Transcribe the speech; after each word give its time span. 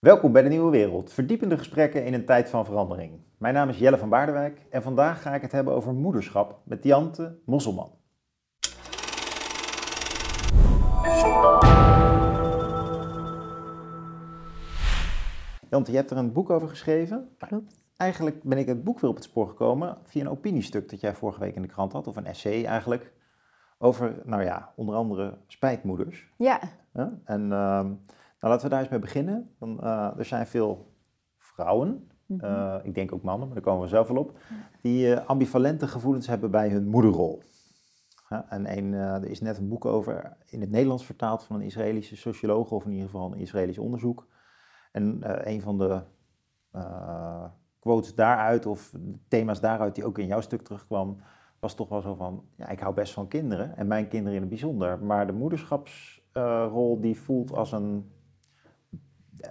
Welkom 0.00 0.32
bij 0.32 0.42
de 0.42 0.48
Nieuwe 0.48 0.70
Wereld, 0.70 1.12
verdiepende 1.12 1.58
gesprekken 1.58 2.04
in 2.04 2.14
een 2.14 2.24
tijd 2.24 2.48
van 2.48 2.64
verandering. 2.64 3.20
Mijn 3.38 3.54
naam 3.54 3.68
is 3.68 3.78
Jelle 3.78 3.98
van 3.98 4.08
Baardewijk 4.08 4.66
en 4.70 4.82
vandaag 4.82 5.22
ga 5.22 5.34
ik 5.34 5.42
het 5.42 5.52
hebben 5.52 5.74
over 5.74 5.94
moederschap 5.94 6.60
met 6.64 6.82
Diante 6.82 7.38
Mosselman. 7.44 7.90
Jante, 15.70 15.90
je 15.90 15.96
hebt 15.96 16.10
er 16.10 16.16
een 16.16 16.32
boek 16.32 16.50
over 16.50 16.68
geschreven. 16.68 17.28
Klopt. 17.38 17.84
Eigenlijk 17.96 18.42
ben 18.42 18.58
ik 18.58 18.66
het 18.66 18.84
boek 18.84 19.00
weer 19.00 19.10
op 19.10 19.16
het 19.16 19.24
spoor 19.24 19.48
gekomen 19.48 19.98
via 20.04 20.20
een 20.20 20.30
opiniestuk 20.30 20.90
dat 20.90 21.00
jij 21.00 21.14
vorige 21.14 21.40
week 21.40 21.54
in 21.54 21.62
de 21.62 21.68
krant 21.68 21.92
had, 21.92 22.06
of 22.06 22.16
een 22.16 22.26
essay 22.26 22.64
eigenlijk, 22.64 23.12
over, 23.78 24.22
nou 24.24 24.42
ja, 24.42 24.72
onder 24.76 24.94
andere 24.94 25.38
spijtmoeders. 25.46 26.32
Ja? 26.36 26.60
En 27.24 27.52
ehm, 27.52 27.92
nou, 28.40 28.52
laten 28.52 28.62
we 28.64 28.68
daar 28.68 28.80
eens 28.80 28.88
mee 28.90 28.98
beginnen. 28.98 29.54
Dan, 29.58 29.80
eh, 29.80 30.18
er 30.18 30.24
zijn 30.24 30.46
veel 30.46 30.92
vrouwen, 31.38 32.10
Mhm. 32.26 32.44
eh, 32.44 32.76
ik 32.82 32.94
denk 32.94 33.12
ook 33.12 33.22
mannen, 33.22 33.46
maar 33.46 33.54
daar 33.54 33.64
komen 33.64 33.82
we 33.82 33.88
zelf 33.88 34.08
wel 34.08 34.16
op, 34.16 34.38
die 34.82 35.14
eh, 35.14 35.26
ambivalente 35.26 35.88
gevoelens 35.88 36.26
hebben 36.26 36.50
bij 36.50 36.68
hun 36.68 36.86
moederrol. 36.88 37.42
En 38.48 38.76
een, 38.78 38.92
er 38.92 39.30
is 39.30 39.40
net 39.40 39.58
een 39.58 39.68
boek 39.68 39.84
over, 39.84 40.36
in 40.46 40.60
het 40.60 40.70
Nederlands 40.70 41.04
vertaald 41.04 41.44
van 41.44 41.56
een 41.56 41.62
Israëlische 41.62 42.16
socioloog, 42.16 42.70
of 42.70 42.84
in 42.84 42.90
ieder 42.90 43.06
geval 43.06 43.32
een 43.32 43.38
Israëlisch 43.38 43.78
onderzoek. 43.78 44.26
En 44.92 45.20
een 45.50 45.60
van 45.60 45.78
de 45.78 46.02
quotes 47.78 48.14
daaruit, 48.14 48.66
of 48.66 48.92
thema's 49.28 49.60
daaruit 49.60 49.94
die 49.94 50.04
ook 50.04 50.18
in 50.18 50.26
jouw 50.26 50.40
stuk 50.40 50.62
terugkwam, 50.62 51.20
was 51.60 51.74
toch 51.74 51.88
wel 51.88 52.00
zo 52.00 52.14
van, 52.14 52.44
ja, 52.56 52.68
ik 52.68 52.80
hou 52.80 52.94
best 52.94 53.12
van 53.12 53.28
kinderen, 53.28 53.76
en 53.76 53.86
mijn 53.86 54.08
kinderen 54.08 54.34
in 54.34 54.40
het 54.40 54.50
bijzonder, 54.50 55.04
maar 55.04 55.26
de 55.26 55.32
moederschapsrol 55.32 57.00
die 57.00 57.18
voelt 57.20 57.52
als 57.52 57.72
een 57.72 58.10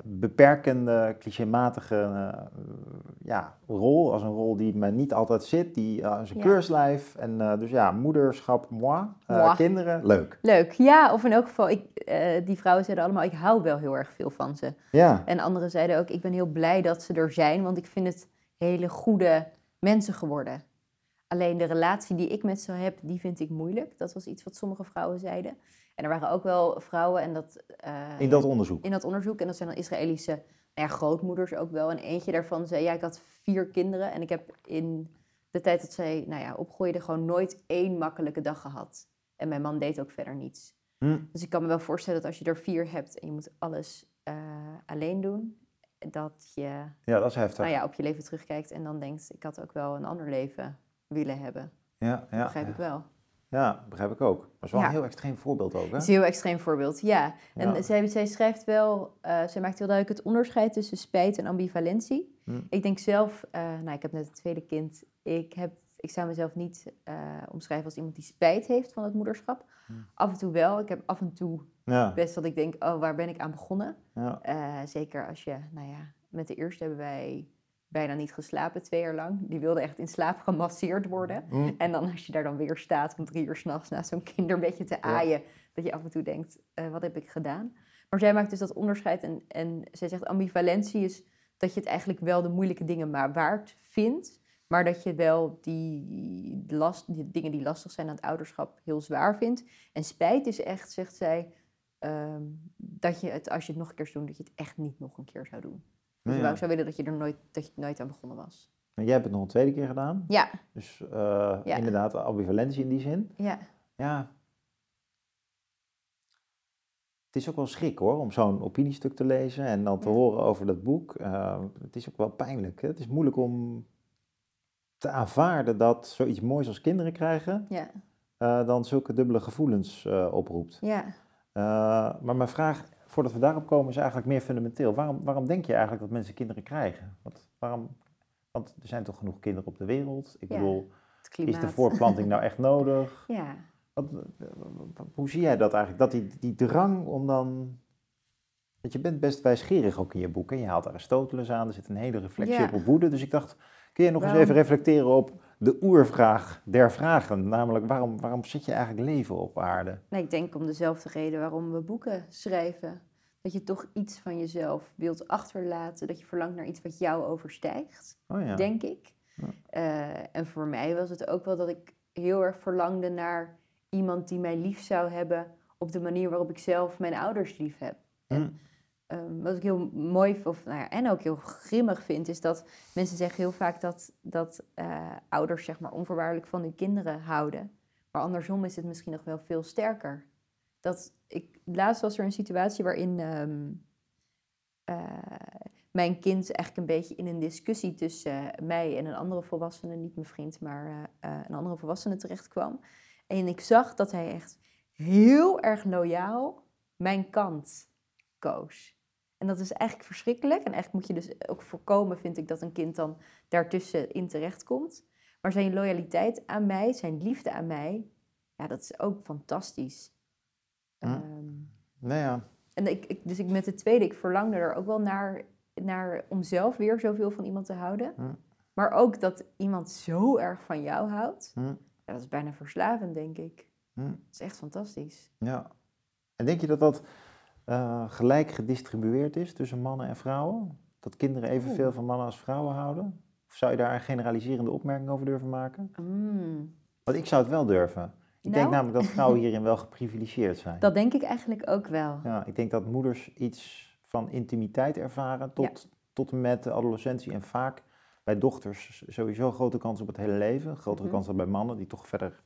beperkende, 0.03 1.15
clichématige 1.19 1.95
eh, 1.95 2.41
ja, 3.23 3.53
rol, 3.67 4.13
als 4.13 4.21
een 4.21 4.29
rol 4.33 4.55
die 4.57 4.75
me 4.75 4.91
niet 4.91 5.13
altijd 5.13 5.43
zit, 5.43 5.73
die 5.73 6.01
eh, 6.01 6.17
als 6.19 6.29
een 6.29 6.37
Ja. 6.37 6.43
keurslijf. 6.43 7.15
En 7.15 7.41
eh, 7.41 7.59
dus 7.59 7.69
ja, 7.69 7.91
moederschap, 7.91 8.69
moi, 8.69 9.03
eh, 9.27 9.37
Moi. 9.37 9.55
kinderen, 9.55 10.05
leuk. 10.05 10.37
leuk. 10.41 10.71
Ja, 10.71 11.13
of 11.13 11.23
in 11.23 11.31
elk 11.31 11.47
geval, 11.47 11.69
ik, 11.69 11.85
eh, 11.95 12.45
die 12.45 12.57
vrouwen 12.57 12.85
zeiden 12.85 13.05
allemaal, 13.05 13.23
ik 13.23 13.33
hou 13.33 13.61
wel 13.61 13.77
heel 13.77 13.97
erg 13.97 14.09
veel 14.09 14.29
van 14.29 14.57
ze. 14.57 14.73
Ja, 14.91 15.21
En 15.25 15.39
anderen 15.39 15.71
zeiden 15.71 15.97
ook, 15.97 16.09
ik 16.09 16.21
ben 16.21 16.33
heel 16.33 16.45
blij 16.45 16.81
dat 16.81 17.01
ze 17.03 17.13
er 17.13 17.31
zijn, 17.31 17.63
want 17.63 17.77
ik 17.77 17.85
vind 17.85 18.07
het 18.07 18.27
hele 18.57 18.89
goede 18.89 19.47
mensen 19.79 20.13
geworden. 20.13 20.61
Alleen 21.29 21.57
de 21.57 21.63
relatie 21.63 22.15
die 22.15 22.27
ik 22.27 22.43
met 22.43 22.61
ze 22.61 22.71
heb, 22.71 22.99
die 23.01 23.19
vind 23.19 23.39
ik 23.39 23.49
moeilijk. 23.49 23.97
Dat 23.97 24.13
was 24.13 24.27
iets 24.27 24.43
wat 24.43 24.55
sommige 24.55 24.83
vrouwen 24.83 25.19
zeiden. 25.19 25.57
En 25.95 26.03
er 26.03 26.09
waren 26.09 26.29
ook 26.29 26.43
wel 26.43 26.79
vrouwen 26.79 27.21
en 27.21 27.33
dat... 27.33 27.63
eh, 27.77 28.19
in 28.19 28.29
dat 28.29 28.43
onderzoek. 28.43 28.83
in 28.83 28.91
dat 28.91 29.03
onderzoek. 29.03 29.39
En 29.39 29.47
dat 29.47 29.55
zijn 29.55 29.69
dan 29.69 29.77
Israëlische 29.77 30.31
nou 30.31 30.87
ja, 30.87 30.87
grootmoeders 30.87 31.53
ook 31.53 31.71
wel. 31.71 31.91
En 31.91 31.97
eentje 31.97 32.31
daarvan 32.31 32.67
zei, 32.67 32.83
ja, 32.83 32.93
ik 32.93 33.01
had 33.01 33.21
vier 33.41 33.67
kinderen. 33.67 34.11
En 34.11 34.21
ik 34.21 34.29
heb 34.29 34.57
in 34.65 35.15
de 35.51 35.61
tijd 35.61 35.81
dat 35.81 35.91
zij 35.93 36.23
nou 36.27 36.41
ja, 36.41 36.55
opgroeide 36.55 37.01
gewoon 37.01 37.25
nooit 37.25 37.63
één 37.67 37.97
makkelijke 37.97 38.41
dag 38.41 38.61
gehad. 38.61 39.07
En 39.35 39.47
mijn 39.47 39.61
man 39.61 39.79
deed 39.79 39.99
ook 39.99 40.11
verder 40.11 40.35
niets. 40.35 40.75
Hm. 40.97 41.19
Dus 41.31 41.43
ik 41.43 41.49
kan 41.49 41.61
me 41.61 41.67
wel 41.67 41.79
voorstellen 41.79 42.21
dat 42.21 42.29
als 42.29 42.39
je 42.39 42.45
er 42.45 42.57
vier 42.57 42.91
hebt 42.91 43.19
en 43.19 43.27
je 43.27 43.33
moet 43.33 43.51
alles 43.59 44.05
eh, 44.23 44.35
alleen 44.85 45.21
doen, 45.21 45.59
dat 46.09 46.51
je 46.55 46.83
Ja, 47.03 47.19
dat 47.19 47.29
is 47.29 47.35
heftig. 47.35 47.57
nou 47.57 47.69
ja, 47.71 47.83
op 47.83 47.93
je 47.93 48.03
leven 48.03 48.23
terugkijkt 48.23 48.71
en 48.71 48.83
dan 48.83 48.99
denkt, 48.99 49.33
ik 49.33 49.43
had 49.43 49.61
ook 49.61 49.73
wel 49.73 49.95
een 49.95 50.05
ander 50.05 50.29
leven 50.29 50.79
willen 51.09 51.39
hebben. 51.39 51.71
ja, 51.97 52.15
Dat 52.15 52.27
ja, 52.31 52.43
begrijp 52.43 52.65
ja. 52.65 52.71
ik 52.71 52.77
wel. 52.77 53.03
Ja, 53.47 53.85
begrijp 53.89 54.11
ik 54.11 54.21
ook. 54.21 54.39
Dat 54.41 54.49
is 54.61 54.71
wel 54.71 54.81
Ja. 54.81 54.87
een 54.87 54.93
heel 54.93 55.03
extreem 55.03 55.37
voorbeeld 55.37 55.75
ook, 55.75 55.83
hè? 55.85 55.89
Dat 55.89 56.01
is 56.01 56.07
een 56.07 56.13
heel 56.13 56.23
extreem 56.23 56.59
voorbeeld, 56.59 56.99
ja. 57.01 57.33
En 57.55 57.83
zij, 57.83 58.07
zij 58.07 58.25
schrijft 58.25 58.63
wel, 58.63 59.17
eh, 59.21 59.47
zij 59.47 59.61
maakt 59.61 59.77
heel 59.77 59.87
duidelijk 59.87 60.17
het 60.17 60.27
onderscheid 60.27 60.73
tussen 60.73 60.97
spijt 60.97 61.37
en 61.37 61.45
ambivalentie. 61.45 62.39
Hm. 62.43 62.61
Ik 62.69 62.83
denk 62.83 62.99
zelf, 62.99 63.43
eh, 63.51 63.61
nou 63.61 63.91
ik 63.91 64.01
heb 64.01 64.11
net 64.11 64.25
het 64.25 64.35
tweede 64.35 64.61
kind, 64.61 65.03
ik, 65.21 65.53
heb, 65.53 65.71
ik 65.95 66.09
zou 66.09 66.27
mezelf 66.27 66.55
niet 66.55 66.93
eh, 67.03 67.15
omschrijven 67.51 67.85
als 67.85 67.95
iemand 67.95 68.15
die 68.15 68.23
spijt 68.23 68.65
heeft 68.65 68.93
van 68.93 69.03
het 69.03 69.13
moederschap. 69.13 69.65
Hm. 69.85 69.93
Af 70.13 70.29
en 70.31 70.37
toe 70.37 70.51
wel, 70.51 70.79
ik 70.79 70.89
heb 70.89 71.01
af 71.05 71.21
en 71.21 71.33
toe 71.33 71.61
Ja, 71.85 72.13
best 72.13 72.35
dat 72.35 72.45
ik 72.45 72.55
denk, 72.55 72.75
oh 72.79 72.99
waar 72.99 73.15
ben 73.15 73.29
ik 73.29 73.39
aan 73.39 73.51
begonnen? 73.51 73.95
ja. 74.13 74.85
Zeker 74.85 75.27
als 75.27 75.43
je, 75.43 75.57
nou 75.71 75.87
ja, 75.87 76.11
met 76.29 76.47
de 76.47 76.55
eerste 76.55 76.83
hebben 76.83 77.01
wij 77.01 77.47
bijna 77.89 78.13
niet 78.13 78.33
geslapen, 78.33 78.81
twee 78.81 79.01
jaar 79.01 79.15
lang. 79.15 79.37
Die 79.41 79.59
wilde 79.59 79.81
echt 79.81 79.99
in 79.99 80.07
slaap 80.07 80.39
gemasseerd 80.47 81.05
worden. 81.05 81.45
Hm. 81.49 81.71
En 81.77 81.91
dan 81.91 82.11
als 82.11 82.25
je 82.25 82.31
daar 82.31 82.43
dan 82.43 82.57
weer 82.57 82.77
staat 82.77 83.15
om 83.17 83.25
drie 83.25 83.45
uur 83.45 83.55
s'nachts 83.55 83.89
naast 83.89 84.09
zo'n 84.09 84.23
kinderbedje 84.23 84.83
te 84.83 85.01
aaien, 85.01 85.41
dat 85.73 85.85
je 85.85 85.91
af 85.91 86.03
en 86.03 86.09
toe 86.09 86.21
denkt, 86.23 86.59
eh, 86.73 86.89
wat 86.89 87.01
heb 87.01 87.17
ik 87.17 87.29
gedaan? 87.29 87.75
Maar 88.09 88.19
zij 88.19 88.33
maakt 88.33 88.49
dus 88.49 88.59
dat 88.59 88.73
onderscheid 88.73 89.23
en, 89.23 89.43
en 89.47 89.83
zij 89.91 90.07
zegt 90.07 90.25
ambivalentie 90.25 91.03
is 91.03 91.23
dat 91.57 91.73
je 91.73 91.79
het 91.79 91.89
eigenlijk 91.89 92.19
wel 92.19 92.41
de 92.41 92.49
moeilijke 92.49 92.83
dingen 92.83 93.09
maar 93.09 93.33
waard 93.33 93.77
vindt, 93.81 94.41
maar 94.67 94.83
dat 94.83 95.03
je 95.03 95.13
wel 95.13 95.57
die, 95.61 96.65
last, 96.67 97.15
die 97.15 97.29
dingen 97.31 97.51
die 97.51 97.61
lastig 97.61 97.91
zijn 97.91 98.09
aan 98.09 98.15
het 98.15 98.23
ouderschap 98.23 98.79
heel 98.83 99.01
zwaar 99.01 99.37
vindt. 99.37 99.63
En 99.93 100.03
spijt 100.03 100.47
is 100.47 100.61
echt, 100.61 100.91
zegt 100.91 101.15
zij, 101.15 101.53
ehm, 101.99 102.43
dat 102.75 103.21
je 103.21 103.29
het 103.29 103.49
als 103.49 103.65
je 103.65 103.71
het 103.71 103.81
nog 103.81 103.89
een 103.89 103.95
keer 103.95 104.07
zou 104.07 104.17
doen, 104.17 104.25
dat 104.25 104.37
je 104.37 104.43
het 104.43 104.53
echt 104.55 104.77
niet 104.77 104.99
nog 104.99 105.17
een 105.17 105.25
keer 105.25 105.45
zou 105.45 105.61
doen. 105.61 105.83
Ja. 106.21 106.41
wou 106.41 106.57
zou 106.57 106.69
willen 106.69 106.85
dat 106.85 106.95
je 106.95 107.03
er 107.03 107.13
nooit, 107.13 107.35
dat 107.51 107.65
je 107.65 107.71
nooit 107.75 107.99
aan 107.99 108.07
begonnen 108.07 108.37
was. 108.37 108.71
En 108.93 109.03
jij 109.03 109.13
hebt 109.13 109.23
het 109.23 109.33
nog 109.33 109.41
een 109.41 109.47
tweede 109.47 109.73
keer 109.73 109.87
gedaan. 109.87 110.25
Ja, 110.27 110.49
Dus 110.73 111.01
eh, 111.11 111.59
Ja. 111.63 111.75
inderdaad, 111.75 112.13
ambivalentie 112.15 112.81
in 112.83 112.89
die 112.89 112.99
zin. 112.99 113.31
ja, 113.35 113.59
Ja. 113.95 114.31
Het 117.25 117.35
is 117.41 117.49
ook 117.49 117.55
wel 117.55 117.67
schrik 117.67 117.97
hoor, 117.99 118.19
om 118.19 118.31
zo'n 118.31 118.61
opiniestuk 118.61 119.13
te 119.15 119.23
lezen 119.25 119.65
en 119.65 119.83
dan 119.83 119.99
te 119.99 120.07
Ja. 120.09 120.13
horen 120.15 120.43
over 120.43 120.65
dat 120.65 120.83
boek. 120.83 121.15
Eh, 121.15 121.59
het 121.81 121.95
is 121.95 122.09
ook 122.09 122.17
wel 122.17 122.29
pijnlijk. 122.29 122.81
Hè? 122.81 122.87
Het 122.87 122.99
is 122.99 123.07
moeilijk 123.07 123.35
om 123.37 123.85
te 124.97 125.09
aanvaarden 125.09 125.77
dat 125.77 126.07
zoiets 126.07 126.39
moois 126.41 126.67
als 126.67 126.81
kinderen 126.81 127.13
krijgen, 127.13 127.65
ja, 127.69 127.91
eh, 128.37 128.65
dan 128.67 128.85
zulke 128.85 129.13
dubbele 129.13 129.39
gevoelens 129.39 130.05
oproept. 130.31 130.77
ja. 130.81 131.05
Maar 132.21 132.35
mijn 132.35 132.47
vraag, 132.49 132.83
voordat 133.09 133.33
we 133.33 133.39
daarop 133.39 133.67
komen, 133.67 133.89
is 133.89 133.95
eigenlijk 133.97 134.27
meer 134.27 134.41
fundamenteel. 134.41 134.93
Waarom, 134.93 135.23
waarom 135.23 135.45
denk 135.47 135.65
je 135.65 135.71
eigenlijk 135.71 136.01
dat 136.01 136.11
mensen 136.11 136.33
kinderen 136.33 136.63
krijgen? 136.63 137.17
Wat, 137.21 137.47
waarom, 137.59 137.97
want 138.51 138.75
er 138.81 138.87
zijn 138.87 139.03
toch 139.03 139.17
genoeg 139.17 139.39
kinderen 139.39 139.67
op 139.69 139.77
de 139.77 139.85
wereld? 139.85 140.35
Ik 140.39 140.49
Ja, 140.49 140.55
bedoel, 140.55 140.91
is 141.35 141.59
de 141.59 141.67
voortplanting 141.69 142.27
nou 142.27 142.41
echt 142.41 142.57
nodig? 142.57 143.23
Ja, 143.27 143.55
Wat, 143.93 144.05
hoe 145.13 145.29
zie 145.29 145.41
jij 145.41 145.57
dat 145.57 145.73
eigenlijk? 145.73 146.03
Dat 146.03 146.11
die, 146.21 146.39
die 146.39 146.55
drang 146.55 147.05
om 147.05 147.27
dan. 147.27 147.77
Want 148.81 148.93
je 148.93 148.99
bent 148.99 149.19
best 149.19 149.41
wijsgerig 149.41 149.99
ook 149.99 150.13
in 150.13 150.19
je 150.19 150.29
boek. 150.29 150.51
En 150.51 150.57
je 150.59 150.65
haalt 150.67 150.87
Aristoteles 150.87 151.51
aan, 151.51 151.67
er 151.67 151.73
zit 151.73 151.89
een 151.89 151.95
hele 151.95 152.17
reflectie 152.17 152.59
Ja. 152.59 152.69
op 152.73 152.85
woede. 152.85 153.09
Dus 153.09 153.21
ik 153.21 153.31
dacht, 153.31 153.57
kun 153.93 154.05
je 154.05 154.11
nog 154.11 154.23
eens 154.23 154.33
even 154.33 154.55
reflecteren 154.55 155.07
op 155.07 155.41
de 155.59 155.77
oervraag 155.81 156.61
der 156.65 156.91
vragen? 156.91 157.47
Namelijk, 157.47 157.87
waarom, 157.87 158.19
waarom 158.19 158.43
zit 158.43 158.65
je 158.65 158.71
eigenlijk 158.71 159.07
leven 159.07 159.35
op 159.35 159.59
aarde? 159.59 159.97
nee, 160.09 160.23
ik 160.23 160.29
denk 160.29 160.55
om 160.55 160.65
dezelfde 160.65 161.09
reden 161.09 161.39
waarom 161.39 161.71
we 161.71 161.79
boeken 161.81 162.25
schrijven. 162.29 163.01
Dat 163.41 163.53
je 163.53 163.63
toch 163.63 163.85
iets 163.93 164.19
van 164.19 164.39
jezelf 164.39 164.93
wilt 164.95 165.27
achterlaten. 165.27 166.07
Dat 166.07 166.19
je 166.19 166.25
verlangt 166.25 166.55
naar 166.55 166.65
iets 166.65 166.81
wat 166.81 166.97
jou 166.97 167.23
overstijgt, 167.23 168.19
Oh 168.27 168.41
ja. 168.41 168.55
denk 168.55 168.83
ik. 168.83 169.13
Ja. 169.35 169.47
Eh, 169.69 170.25
en 170.31 170.45
voor 170.47 170.65
mij 170.67 170.95
was 170.95 171.09
het 171.09 171.27
ook 171.27 171.45
wel 171.45 171.57
dat 171.57 171.69
ik 171.69 171.93
heel 172.13 172.43
erg 172.43 172.59
verlangde 172.59 173.09
naar 173.09 173.57
iemand 173.89 174.27
die 174.27 174.39
mij 174.39 174.57
lief 174.57 174.79
zou 174.81 175.11
hebben. 175.11 175.47
Op 175.77 175.91
de 175.91 175.99
manier 175.99 176.29
waarop 176.29 176.49
ik 176.49 176.57
zelf 176.57 176.99
mijn 176.99 177.13
ouders 177.13 177.57
lief 177.57 177.77
heb. 177.77 177.95
Hm. 178.27 178.47
Ehm, 179.09 179.41
wat 179.41 179.55
ik 179.55 179.63
heel 179.63 179.89
mooi 179.93 180.41
of, 180.43 180.65
nou 180.65 180.77
ja, 180.77 180.89
en 180.89 181.09
ook 181.09 181.21
heel 181.21 181.35
grimmig 181.35 182.03
vind, 182.03 182.27
is 182.27 182.41
dat 182.41 182.65
mensen 182.93 183.17
zeggen 183.17 183.37
heel 183.37 183.51
vaak 183.51 183.81
dat, 183.81 184.13
dat 184.21 184.63
eh, 184.73 185.15
ouders 185.29 185.65
zeg 185.65 185.79
maar, 185.79 185.91
onvoorwaardelijk 185.91 186.47
van 186.47 186.61
hun 186.61 186.75
kinderen 186.75 187.21
houden. 187.21 187.71
Maar 188.11 188.21
andersom 188.21 188.65
is 188.65 188.75
het 188.75 188.85
misschien 188.85 189.11
nog 189.11 189.23
wel 189.23 189.39
veel 189.39 189.63
sterker. 189.63 190.25
Dat 190.79 191.13
ik, 191.27 191.59
laatst 191.63 192.01
was 192.01 192.17
er 192.17 192.25
een 192.25 192.31
situatie 192.31 192.83
waarin 192.83 193.19
ehm, 193.19 193.71
eh, 194.83 195.21
mijn 195.91 196.19
kind 196.19 196.51
eigenlijk 196.51 196.77
een 196.77 196.97
beetje 196.97 197.15
in 197.15 197.27
een 197.27 197.39
discussie 197.39 197.93
tussen 197.93 198.53
mij 198.63 198.97
en 198.97 199.05
een 199.05 199.15
andere 199.15 199.41
volwassene, 199.43 199.95
niet 199.95 200.15
mijn 200.15 200.27
vriend, 200.27 200.59
maar 200.59 201.09
eh, 201.19 201.39
een 201.47 201.55
andere 201.55 201.77
volwassene 201.77 202.15
terecht 202.15 202.47
kwam. 202.47 202.79
En 203.27 203.47
ik 203.47 203.59
zag 203.59 203.95
dat 203.95 204.11
hij 204.11 204.33
echt 204.33 204.59
heel 204.91 205.59
erg 205.59 205.83
loyaal 205.83 206.63
mijn 206.95 207.29
kant 207.29 207.89
koos. 208.39 208.98
En 209.39 209.47
dat 209.47 209.59
is 209.59 209.71
eigenlijk 209.71 210.09
verschrikkelijk. 210.09 210.63
En 210.63 210.73
eigenlijk 210.73 210.93
moet 210.93 211.07
je 211.07 211.13
dus 211.27 211.49
ook 211.49 211.61
voorkomen, 211.61 212.17
vind 212.19 212.37
ik, 212.37 212.47
dat 212.47 212.61
een 212.61 212.71
kind 212.71 212.95
dan 212.95 213.17
daartussen 213.47 214.11
in 214.11 214.27
terechtkomt. 214.27 215.05
Maar 215.41 215.51
zijn 215.51 215.73
loyaliteit 215.73 216.47
aan 216.47 216.65
mij, 216.65 216.93
zijn 216.93 217.21
liefde 217.23 217.51
aan 217.51 217.67
mij, 217.67 218.09
ja, 218.55 218.67
dat 218.67 218.79
is 218.81 218.99
ook 218.99 219.21
fantastisch. 219.21 220.13
Hm. 220.99 221.05
Ehm, 221.05 221.45
Nou 221.99 222.19
ja, 222.19 222.47
en 222.73 222.87
ik, 222.87 223.05
ik, 223.05 223.19
dus 223.27 223.39
ik 223.39 223.47
met 223.47 223.65
de 223.65 223.73
tweede, 223.73 224.05
ik 224.05 224.13
verlangde 224.13 224.57
er 224.57 224.73
ook 224.73 224.85
wel 224.85 224.99
naar, 225.01 225.41
naar 225.73 226.25
om 226.27 226.43
zelf 226.43 226.77
weer 226.77 226.99
zoveel 226.99 227.31
van 227.31 227.45
iemand 227.45 227.65
te 227.65 227.73
houden. 227.73 228.13
Hm. 228.15 228.33
Maar 228.73 228.91
ook 228.91 229.19
dat 229.19 229.43
iemand 229.57 229.89
zo 229.89 230.37
erg 230.37 230.61
van 230.61 230.81
jou 230.81 231.09
houdt. 231.09 231.51
hm, 231.53 231.65
Ja, 231.65 231.75
dat 232.05 232.19
is 232.19 232.27
bijna 232.27 232.53
verslavend, 232.53 233.13
denk 233.13 233.37
ik. 233.37 233.67
hm, 233.93 234.01
Dat 234.07 234.17
is 234.31 234.39
echt 234.39 234.57
fantastisch. 234.57 235.31
ja. 235.37 235.71
En 236.35 236.45
denk 236.45 236.61
je 236.61 236.67
dat 236.67 236.79
dat 236.79 237.01
eh, 237.69 238.03
gelijk 238.11 238.51
gedistribueerd 238.51 239.35
is 239.35 239.53
tussen 239.53 239.81
mannen 239.81 240.07
en 240.07 240.15
vrouwen? 240.15 240.79
Dat 240.99 241.15
kinderen 241.15 241.49
evenveel 241.49 241.91
van 241.91 242.05
mannen 242.05 242.25
als 242.25 242.39
vrouwen 242.39 242.73
houden? 242.73 243.21
Of 243.47 243.55
zou 243.55 243.71
je 243.71 243.77
daar 243.77 243.93
een 243.93 244.01
generaliserende 244.01 244.71
opmerking 244.71 245.09
over 245.09 245.25
durven 245.25 245.49
maken? 245.49 245.91
Mm, 246.01 246.75
Want 247.03 247.17
ik 247.17 247.25
zou 247.25 247.41
het 247.41 247.51
wel 247.51 247.65
durven. 247.65 248.13
Ik 248.41 248.51
denk 248.53 248.55
Nou. 248.55 248.69
namelijk 248.69 249.03
dat 249.03 249.05
vrouwen 249.13 249.39
hierin 249.43 249.61
wel 249.63 249.77
geprivilegeerd 249.77 250.57
zijn. 250.57 250.79
dat 250.79 250.93
denk 250.93 251.13
ik 251.13 251.21
eigenlijk 251.23 251.69
ook 251.69 251.87
wel. 251.87 252.19
Ja, 252.23 252.45
ik 252.45 252.55
denk 252.55 252.71
dat 252.71 252.85
moeders 252.85 253.33
iets 253.33 253.87
van 254.01 254.29
intimiteit 254.29 254.97
ervaren 254.97 255.53
tot, 255.53 255.89
tot 256.13 256.31
en 256.31 256.41
met 256.41 256.63
de 256.63 256.71
adolescentie. 256.71 257.31
En 257.33 257.41
vaak 257.41 257.83
bij 258.23 258.37
dochters 258.37 259.03
sowieso 259.07 259.51
grote 259.51 259.77
kans 259.77 260.01
op 260.01 260.07
het 260.07 260.17
hele 260.17 260.33
leven. 260.37 260.77
Grotere 260.77 261.03
Mhm. 261.07 261.13
kans 261.13 261.25
dan 261.27 261.35
bij 261.37 261.45
mannen, 261.45 261.77
die 261.77 261.87
toch 261.87 262.07
verder... 262.07 262.41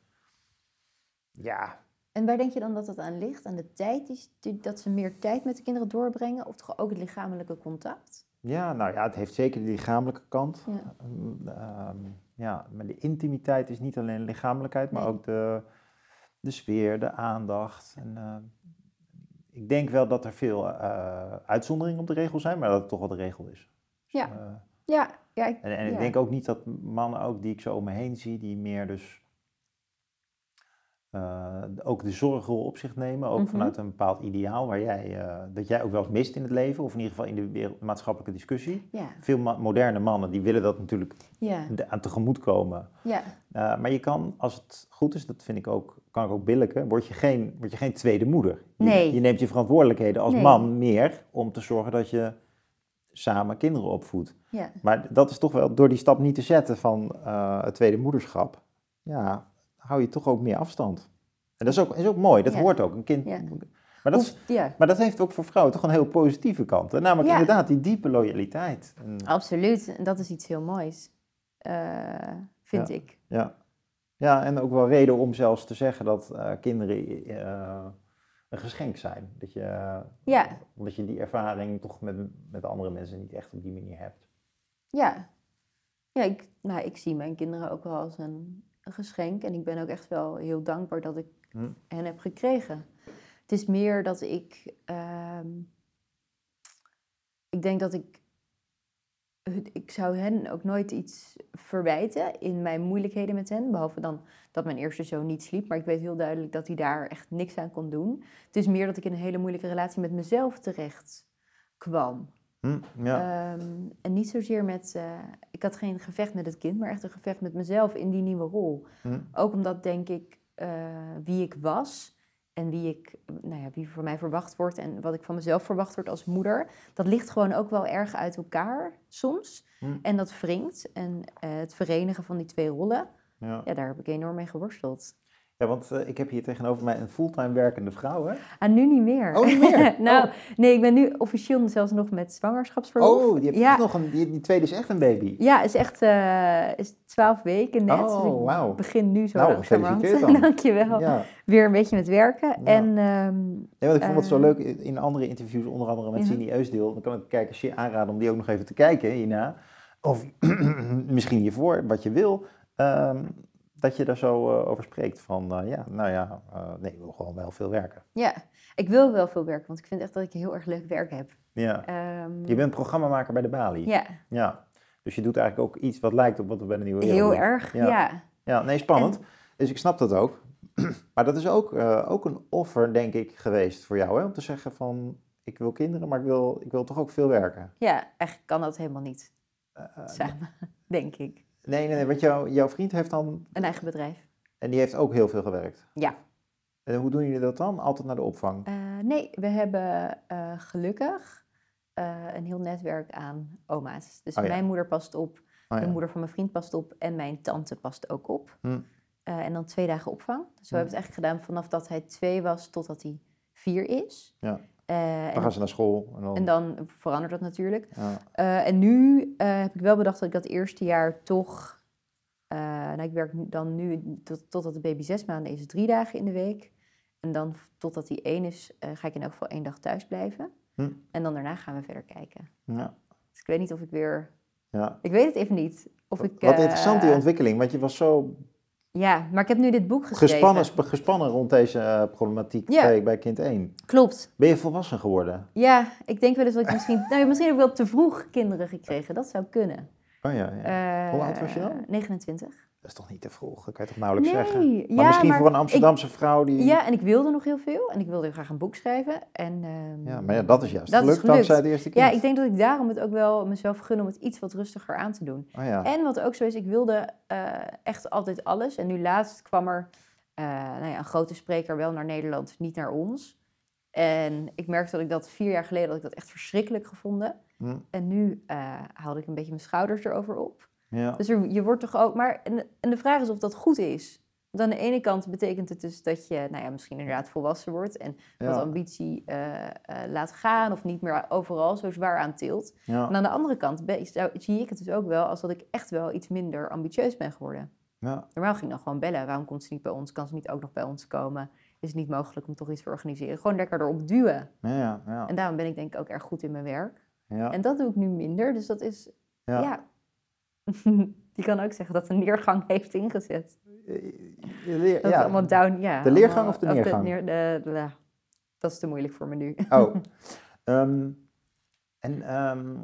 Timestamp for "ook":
6.78-6.90, 15.12-15.24, 26.16-26.30, 27.22-27.42, 31.84-32.04, 33.30-33.40, 35.84-35.92, 45.68-45.98, 46.32-46.44, 60.28-60.42, 61.80-61.96, 62.06-62.18, 62.80-62.94, 65.20-65.32, 74.60-74.72, 87.72-87.84, 89.78-89.88, 100.48-100.64, 119.34-119.54, 127.54-127.70, 158.30-158.36, 175.70-175.84, 180.14-180.42, 181.48-181.74, 182.08-182.26, 187.00-187.10, 194.96-195.14, 208.10-208.28, 263.00-263.12, 266.20-266.36, 281.96-282.16, 294.90-295.08, 300.50-300.62, 306.00-306.08, 311.60-311.74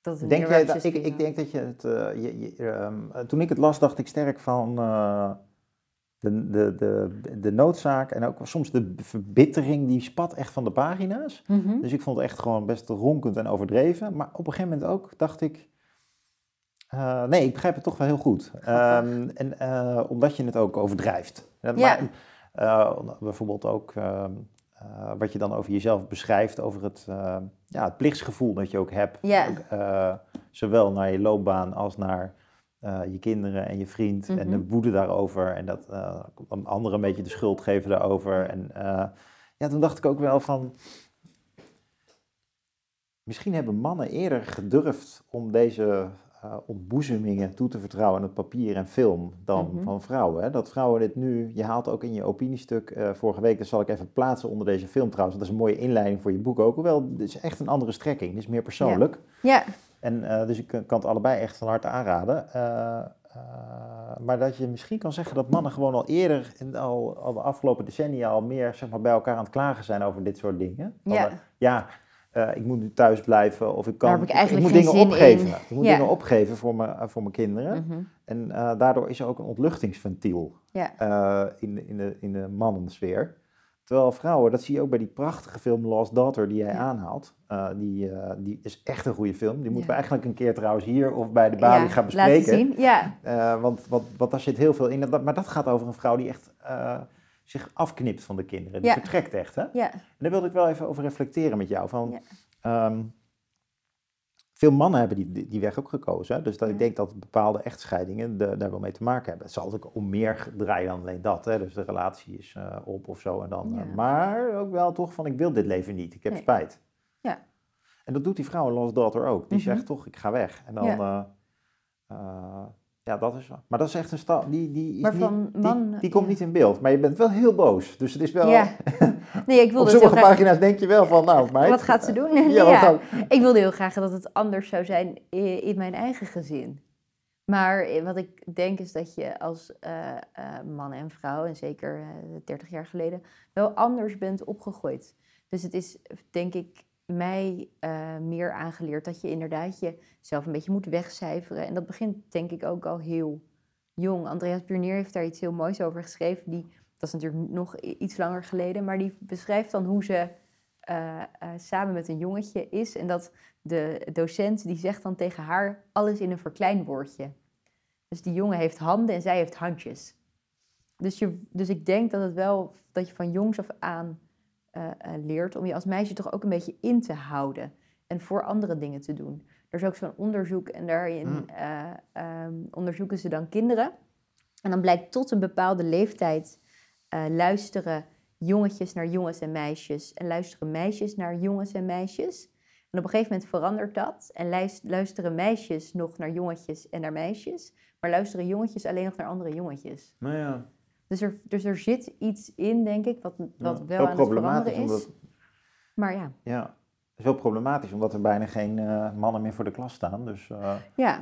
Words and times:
Dat 0.00 0.18
denk 0.28 0.46
jij 0.48 0.64
dat, 0.64 0.84
ik, 0.84 0.94
ik 0.94 1.18
denk 1.18 1.36
dat 1.36 1.50
je 1.50 1.58
het. 1.58 1.84
eh, 1.84 2.22
je, 2.22 2.38
je, 2.38 2.54
ehm, 2.70 2.94
eh, 3.12 3.20
toen 3.20 3.40
ik 3.40 3.48
het 3.48 3.58
las, 3.58 3.78
dacht 3.78 3.98
ik 3.98 4.06
sterk 4.08 4.40
van 4.40 4.78
eh, 4.78 5.30
de, 6.18 6.50
de, 6.50 6.74
de, 6.76 7.40
de 7.40 7.52
noodzaak 7.52 8.10
en 8.10 8.24
ook 8.24 8.46
soms 8.46 8.70
de 8.70 8.92
verbittering 8.96 9.88
die 9.88 10.00
spat 10.00 10.34
echt 10.34 10.52
van 10.52 10.64
de 10.64 10.70
pagina's. 10.72 11.42
Mhm. 11.46 11.80
Dus 11.80 11.92
ik 11.92 12.00
vond 12.00 12.16
het 12.16 12.26
echt 12.26 12.38
gewoon 12.38 12.66
best 12.66 12.88
ronkend 12.88 13.36
en 13.36 13.46
overdreven. 13.46 14.16
Maar 14.16 14.28
op 14.32 14.46
een 14.46 14.52
gegeven 14.52 14.78
moment 14.78 14.90
ook 14.90 15.10
dacht 15.16 15.40
ik. 15.40 15.68
Eh, 16.88 17.24
nee, 17.24 17.44
ik 17.44 17.52
begrijp 17.52 17.74
het 17.74 17.84
toch 17.84 17.96
wel 17.96 18.06
heel 18.06 18.16
goed. 18.16 18.50
Ehm, 18.60 19.28
en 19.34 19.58
eh, 19.58 20.04
omdat 20.08 20.36
je 20.36 20.44
het 20.44 20.56
ook 20.56 20.76
overdrijft. 20.76 21.48
Ja. 21.60 21.72
Maar, 21.72 22.00
eh, 22.52 22.98
bijvoorbeeld 23.20 23.64
ook 23.64 23.92
ehm, 23.94 24.32
eh, 24.74 25.12
wat 25.18 25.32
je 25.32 25.38
dan 25.38 25.52
over 25.52 25.72
jezelf 25.72 26.08
beschrijft, 26.08 26.60
over 26.60 26.82
het, 26.82 27.04
ja, 27.66 27.84
het 27.84 27.96
plichtsgevoel 27.96 28.54
dat 28.54 28.70
je 28.70 28.78
ook 28.78 28.90
hebt. 28.90 29.18
Ja. 29.22 30.22
Zowel 30.50 30.92
naar 30.92 31.10
je 31.10 31.20
loopbaan 31.20 31.74
als 31.74 31.96
naar 31.96 32.34
je 33.10 33.18
kinderen 33.20 33.68
en 33.68 33.78
je 33.78 33.86
vriend. 33.86 34.28
En 34.28 34.50
de 34.50 34.56
Mhm. 34.56 34.68
woede 34.68 34.90
daarover. 34.90 35.54
En 35.54 35.66
dat 35.66 35.88
anderen 36.64 36.92
een 36.94 37.00
beetje 37.00 37.22
de 37.22 37.28
schuld 37.28 37.60
geven 37.60 37.90
daarover. 37.90 38.48
En 38.48 38.70
ja, 39.56 39.68
toen 39.68 39.80
dacht 39.80 39.98
ik 39.98 40.06
ook 40.06 40.18
wel 40.18 40.40
van. 40.40 40.74
Misschien 43.22 43.54
hebben 43.54 43.74
mannen 43.74 44.08
eerder 44.08 44.42
gedurfd 44.42 45.24
om 45.30 45.52
deze 45.52 46.08
eh, 46.42 46.54
ontboezemingen 46.66 47.54
toe 47.54 47.68
te 47.68 47.78
vertrouwen 47.78 48.16
aan 48.16 48.22
het 48.26 48.34
papier 48.34 48.76
en 48.76 48.86
film 48.86 49.32
dan 49.44 49.70
Mhm. 49.74 49.82
van 49.82 50.00
vrouwen. 50.02 50.42
Hè? 50.42 50.50
Dat 50.50 50.68
vrouwen 50.70 51.00
dit 51.00 51.16
nu, 51.16 51.50
je 51.54 51.64
haalt 51.64 51.88
ook 51.88 52.02
in 52.04 52.14
je 52.14 52.24
opiniestuk 52.24 52.90
eh, 52.90 53.10
vorige 53.12 53.40
week, 53.40 53.58
dat 53.58 53.66
zal 53.66 53.80
ik 53.80 53.88
even 53.88 54.12
plaatsen 54.12 54.48
onder 54.48 54.66
deze 54.66 54.86
film 54.88 55.10
trouwens, 55.10 55.38
dat 55.38 55.46
is 55.46 55.52
een 55.52 55.58
mooie 55.60 55.78
inleiding 55.78 56.22
voor 56.22 56.32
je 56.32 56.38
boek 56.38 56.58
ook. 56.58 56.74
Hoewel, 56.74 57.08
het 57.12 57.20
is 57.20 57.40
echt 57.40 57.60
een 57.60 57.68
andere 57.68 57.92
strekking, 57.92 58.30
het 58.34 58.42
is 58.42 58.48
meer 58.48 58.62
persoonlijk. 58.62 59.18
Ja, 59.42 59.64
En 60.00 60.24
eh, 60.40 60.46
dus 60.46 60.58
ik 60.58 60.66
kan 60.68 60.98
het 60.98 61.04
allebei 61.04 61.40
echt 61.40 61.56
van 61.56 61.68
harte 61.68 61.88
aanraden. 61.88 62.46
Maar 64.20 64.38
dat 64.38 64.56
je 64.56 64.66
misschien 64.66 64.98
kan 64.98 65.12
zeggen 65.12 65.34
dat 65.34 65.50
mannen 65.50 65.72
gewoon 65.72 65.94
al 65.94 66.06
eerder, 66.06 66.52
in, 66.58 66.76
al, 66.76 67.16
al 67.16 67.32
de 67.32 67.40
afgelopen 67.40 67.84
decennia, 67.84 68.28
al 68.30 68.42
meer 68.42 68.74
zeg 68.74 68.88
maar, 68.88 69.00
bij 69.00 69.12
elkaar 69.12 69.34
aan 69.36 69.42
het 69.42 69.52
klagen 69.52 69.84
zijn 69.84 70.02
over 70.02 70.22
dit 70.22 70.36
soort 70.36 70.58
dingen. 70.58 70.94
Ja. 71.02 71.28
ja, 71.56 71.86
eh, 72.30 72.48
ik 72.56 72.64
moet 72.64 72.78
nu 72.78 72.92
thuis 72.92 73.20
blijven 73.20 73.74
of 73.76 73.86
ik 73.86 73.98
kan. 73.98 74.08
Daar 74.10 74.18
heb 74.18 74.28
ik 74.28 74.34
eigenlijk 74.34 74.66
moet 74.66 74.74
geen 74.74 74.84
dingen 74.84 74.98
zin 74.98 75.06
opgeven. 75.10 75.46
in. 75.46 75.52
Ik 75.52 75.70
moet 75.70 75.84
Ja. 75.84 75.96
dingen 75.96 76.10
opgeven 76.10 76.56
voor 76.56 76.74
mijn, 76.74 76.90
eh, 76.90 77.08
voor 77.08 77.22
mijn 77.22 77.34
kinderen. 77.34 77.84
Mhm. 77.88 77.98
En 78.24 78.50
eh, 78.50 78.78
daardoor 78.78 79.08
is 79.10 79.20
er 79.20 79.26
ook 79.26 79.38
een 79.38 79.44
ontluchtingsventiel 79.44 80.56
ja. 80.70 80.90
in, 81.58 81.74
de, 81.74 81.86
in, 81.86 81.96
de, 81.96 82.16
in 82.20 82.32
de 82.32 82.48
mannensfeer. 82.48 83.36
Terwijl 83.84 84.12
vrouwen, 84.12 84.50
dat 84.50 84.62
zie 84.62 84.74
je 84.74 84.80
ook 84.80 84.88
bij 84.90 84.98
die 84.98 85.06
prachtige 85.08 85.58
film 85.58 85.86
Lost 85.86 86.14
Daughter 86.14 86.48
die 86.48 86.56
jij 86.56 86.72
Ja. 86.72 86.78
aanhaalt. 86.78 87.34
Die, 87.76 88.10
die 88.38 88.60
is 88.62 88.80
echt 88.84 89.06
een 89.06 89.14
goede 89.14 89.34
film. 89.34 89.60
Die 89.62 89.70
moeten 89.70 89.86
we 89.88 89.92
eigenlijk 89.94 90.24
een 90.24 90.34
keer 90.34 90.54
trouwens 90.54 90.84
hier 90.84 91.12
of 91.14 91.32
bij 91.32 91.50
de 91.50 91.56
Bali 91.56 91.82
Ja, 91.82 91.88
gaan 91.88 92.04
Laten 92.12 92.34
bespreken. 92.34 92.58
zien, 92.58 92.74
ja. 92.78 93.58
Want, 93.60 93.86
want, 93.88 94.02
want 94.16 94.30
daar 94.30 94.40
zit 94.40 94.56
heel 94.56 94.74
veel 94.74 94.88
in. 94.88 95.04
Maar 95.24 95.34
dat 95.34 95.48
gaat 95.48 95.66
over 95.66 95.86
een 95.86 95.92
vrouw 95.92 96.16
die 96.16 96.28
echt 96.28 96.52
zich 97.50 97.70
afknipt 97.74 98.22
van 98.24 98.36
de 98.36 98.44
kinderen. 98.44 98.80
Die 98.82 98.90
Ja. 98.90 98.96
vertrekt 98.96 99.34
echt. 99.34 99.54
Hè? 99.54 99.64
ja. 99.72 99.92
En 99.92 100.00
daar 100.18 100.30
wilde 100.30 100.46
ik 100.46 100.52
wel 100.52 100.68
even 100.68 100.88
over 100.88 101.02
reflecteren 101.02 101.58
met 101.58 101.68
jou. 101.68 101.88
Van, 101.88 102.10
Ja. 102.10 102.20
ehm, 102.60 103.02
veel 104.52 104.70
mannen 104.72 104.98
hebben 105.00 105.16
die, 105.32 105.48
die, 105.48 105.60
weg 105.60 105.78
ook 105.78 105.88
gekozen. 105.88 106.36
Hè? 106.36 106.42
Dus 106.42 106.58
dat, 106.58 106.68
ik 106.68 106.78
denk 106.78 106.96
dat 106.96 107.20
bepaalde 107.20 107.62
echtscheidingen 107.62 108.38
de- 108.38 108.56
daar 108.56 108.70
wel 108.70 108.78
mee 108.78 108.92
te 108.92 109.02
maken 109.02 109.26
hebben. 109.28 109.44
Het 109.44 109.54
zal 109.54 109.72
ook 109.72 109.94
om 109.94 110.08
meer 110.08 110.52
draaien 110.56 110.88
dan 110.88 111.00
alleen 111.00 111.22
dat. 111.22 111.44
Hè? 111.44 111.58
Dus 111.58 111.74
de 111.74 111.82
relatie 111.82 112.38
is 112.38 112.54
eh, 112.56 112.76
op 112.84 113.08
of 113.08 113.20
zo. 113.20 113.42
En 113.42 113.48
dan, 113.48 113.78
eh, 113.78 113.94
maar 113.94 114.54
ook 114.54 114.70
wel 114.70 114.92
toch 114.92 115.12
van 115.14 115.26
ik 115.26 115.38
wil 115.38 115.52
dit 115.52 115.66
leven 115.66 115.94
niet. 115.94 116.14
Ik 116.14 116.22
heb 116.22 116.32
Nee. 116.32 116.42
spijt. 116.42 116.80
Ja. 117.20 117.46
En 118.04 118.12
dat 118.12 118.24
doet 118.24 118.36
die 118.36 118.44
vrouw 118.44 118.70
Lost 118.70 118.94
Daughter 118.94 119.26
ook. 119.26 119.48
Die 119.48 119.58
Mhm. 119.58 119.66
zegt 119.68 119.86
toch 119.86 120.06
ik 120.06 120.16
ga 120.16 120.30
weg. 120.30 120.62
En 120.66 120.74
dan... 120.74 120.84
Ja. 120.84 121.36
Ja, 123.08 123.16
dat 123.16 123.34
is 123.34 123.48
wel. 123.48 123.58
Maar 123.68 123.78
dat 123.78 123.88
is 123.88 123.94
echt 123.94 124.12
een 124.12 124.18
stap. 124.18 124.50
Die, 124.50 124.72
die, 124.72 125.00
Maar 125.00 125.14
van 125.14 125.48
die, 125.52 125.62
man- 125.62 125.96
die 126.00 126.10
komt 126.10 126.24
ja. 126.24 126.30
niet 126.30 126.40
in 126.40 126.52
beeld. 126.52 126.80
Maar 126.80 126.90
je 126.90 126.98
bent 126.98 127.18
wel 127.18 127.30
heel 127.30 127.54
boos. 127.54 127.96
Dus 127.96 128.12
het 128.12 128.22
is 128.22 128.32
wel. 128.32 128.48
Ja. 128.48 128.68
Nee, 129.46 129.58
ik 129.60 129.66
Op 129.66 129.72
wilde 129.72 129.90
heel 129.90 129.98
sommige 130.00 130.16
graag... 130.20 130.30
pagina's 130.30 130.58
denk 130.58 130.78
je 130.78 130.86
wel 130.86 131.06
van, 131.06 131.24
nou, 131.24 131.52
meid, 131.52 131.70
Wat 131.70 131.82
gaat 131.82 132.04
ze 132.04 132.12
doen? 132.12 132.32
Ja, 132.50 132.70
ja. 132.70 132.78
gaat- 132.78 133.00
Ik 133.28 133.40
wilde 133.40 133.58
heel 133.58 133.70
graag 133.70 133.94
dat 133.94 134.12
het 134.12 134.34
anders 134.34 134.68
zou 134.68 134.84
zijn 134.84 135.18
in 135.30 135.76
mijn 135.76 135.94
eigen 135.94 136.26
gezin. 136.26 136.80
Maar 137.44 137.80
eh, 137.82 138.02
wat 138.02 138.16
ik 138.16 138.54
denk 138.54 138.78
is 138.78 138.92
dat 138.92 139.14
je 139.14 139.38
als 139.38 139.72
eh, 139.80 140.08
eh, 140.16 140.18
man 140.74 140.92
en 140.92 141.10
vrouw, 141.10 141.44
en 141.44 141.56
zeker 141.56 142.00
eh 142.00 142.36
30 142.44 142.70
jaar 142.70 142.86
geleden, 142.86 143.22
wel 143.52 143.70
anders 143.70 144.18
bent 144.18 144.44
opgegroeid. 144.44 145.14
Dus 145.48 145.62
het 145.62 145.74
is, 145.74 145.98
denk 146.30 146.54
ik, 146.54 146.84
mij 147.12 147.68
eh, 147.78 148.16
meer 148.16 148.52
aangeleerd 148.52 149.04
dat 149.04 149.20
je 149.20 149.30
inderdaad 149.30 149.78
jezelf 149.78 150.46
een 150.46 150.52
beetje 150.52 150.72
moet 150.72 150.86
wegcijferen. 150.86 151.66
En 151.66 151.74
dat 151.74 151.86
begint 151.86 152.32
denk 152.32 152.50
ik 152.50 152.64
ook 152.64 152.86
al 152.86 152.98
heel 152.98 153.40
jong. 153.94 154.26
Andreas 154.26 154.64
Burnier 154.64 154.94
heeft 154.94 155.12
daar 155.12 155.24
iets 155.24 155.40
heel 155.40 155.52
moois 155.52 155.80
over 155.80 156.02
geschreven. 156.02 156.50
Die, 156.50 156.68
dat 156.96 157.08
is 157.08 157.20
natuurlijk 157.20 157.50
nog 157.50 157.76
iets 157.76 158.16
langer 158.16 158.44
geleden, 158.44 158.84
maar 158.84 158.98
die 158.98 159.16
beschrijft 159.20 159.70
dan 159.70 159.84
hoe 159.84 160.04
ze 160.04 160.28
eh, 160.80 161.22
eh, 161.22 161.50
samen 161.56 161.94
met 161.94 162.08
een 162.08 162.18
jongetje 162.18 162.68
is. 162.68 162.96
En 162.96 163.06
dat 163.06 163.32
de 163.62 164.08
docent 164.12 164.62
die 164.62 164.76
zegt 164.76 165.02
dan 165.02 165.14
tegen 165.14 165.42
haar 165.42 165.84
alles 165.92 166.20
in 166.20 166.30
een 166.30 166.38
verkleinwoordje. 166.38 167.30
Dus 168.08 168.22
die 168.22 168.32
jongen 168.32 168.58
heeft 168.58 168.78
handen 168.78 169.14
en 169.14 169.22
zij 169.22 169.36
heeft 169.36 169.54
handjes. 169.54 170.16
Dus, 170.96 171.18
je, 171.18 171.40
dus 171.50 171.68
ik 171.68 171.86
denk 171.86 172.10
dat 172.10 172.22
het 172.22 172.34
wel 172.34 172.74
dat 172.92 173.08
je 173.08 173.14
van 173.14 173.30
jongs 173.30 173.58
af 173.58 173.68
aan 173.78 174.18
eh, 174.70 174.90
eh, 174.98 175.12
leert 175.24 175.56
om 175.56 175.66
je 175.66 175.74
als 175.74 175.84
meisje 175.84 176.14
toch 176.14 176.32
ook 176.32 176.42
een 176.42 176.48
beetje 176.48 176.76
in 176.80 177.00
te 177.00 177.12
houden 177.12 177.72
en 178.06 178.20
voor 178.20 178.42
andere 178.44 178.78
dingen 178.78 179.00
te 179.00 179.12
doen. 179.12 179.46
Er 179.68 179.80
is 179.80 179.86
ook 179.86 179.94
zo'n 179.96 180.16
onderzoek 180.16 180.68
en 180.68 180.86
daarin 180.86 181.26
Hmm. 181.26 181.48
eh, 181.48 181.90
ehm, 182.12 182.54
onderzoeken 182.70 183.18
ze 183.18 183.28
dan 183.28 183.48
kinderen. 183.48 183.92
En 184.62 184.70
dan 184.70 184.80
blijkt 184.80 185.12
tot 185.12 185.30
een 185.30 185.40
bepaalde 185.40 185.84
leeftijd 185.84 186.60
luisteren 187.30 188.04
jongetjes 188.36 188.92
naar 188.92 189.06
jongens 189.06 189.38
en 189.38 189.52
meisjes 189.52 190.14
en 190.14 190.26
luisteren 190.26 190.70
meisjes 190.70 191.16
naar 191.16 191.36
jongens 191.38 191.72
en 191.72 191.84
meisjes. 191.86 192.50
En 192.90 192.98
op 192.98 193.04
een 193.04 193.10
gegeven 193.10 193.32
moment 193.32 193.50
verandert 193.50 193.94
dat 193.94 194.30
en 194.34 194.48
luis- 194.48 194.80
luisteren 194.82 195.34
meisjes 195.34 195.92
nog 195.92 196.18
naar 196.18 196.30
jongetjes 196.30 196.88
en 196.88 197.00
naar 197.00 197.12
meisjes, 197.12 197.74
maar 198.00 198.10
luisteren 198.10 198.46
jongetjes 198.46 198.86
alleen 198.86 199.04
nog 199.04 199.16
naar 199.16 199.26
andere 199.26 199.54
jongetjes. 199.54 200.14
Nou 200.18 200.36
ja, 200.36 200.70
Dus 201.08 201.20
er, 201.20 201.34
dus 201.44 201.64
er 201.64 201.76
zit 201.78 202.12
iets 202.18 202.54
in, 202.54 202.84
denk 202.84 203.06
ik, 203.06 203.22
wat, 203.22 203.34
wat 203.58 203.78
ja, 203.78 203.84
wel 203.84 204.06
aan 204.08 204.18
het 204.18 204.28
veranderen 204.28 204.72
is. 204.74 204.80
Omdat, 204.80 205.08
Maar 205.94 206.12
ja, 206.14 206.32
ja, 206.42 206.60
het 206.62 207.18
is 207.18 207.24
wel 207.24 207.34
problematisch, 207.34 207.92
omdat 207.92 208.12
er 208.12 208.20
bijna 208.20 208.46
geen 208.46 208.78
eh, 208.78 209.12
mannen 209.12 209.42
meer 209.42 209.52
voor 209.54 209.64
de 209.64 209.70
klas 209.70 209.94
staan. 209.94 210.24
Dus 210.24 210.50
eh, 210.50 210.74
ja 210.96 211.20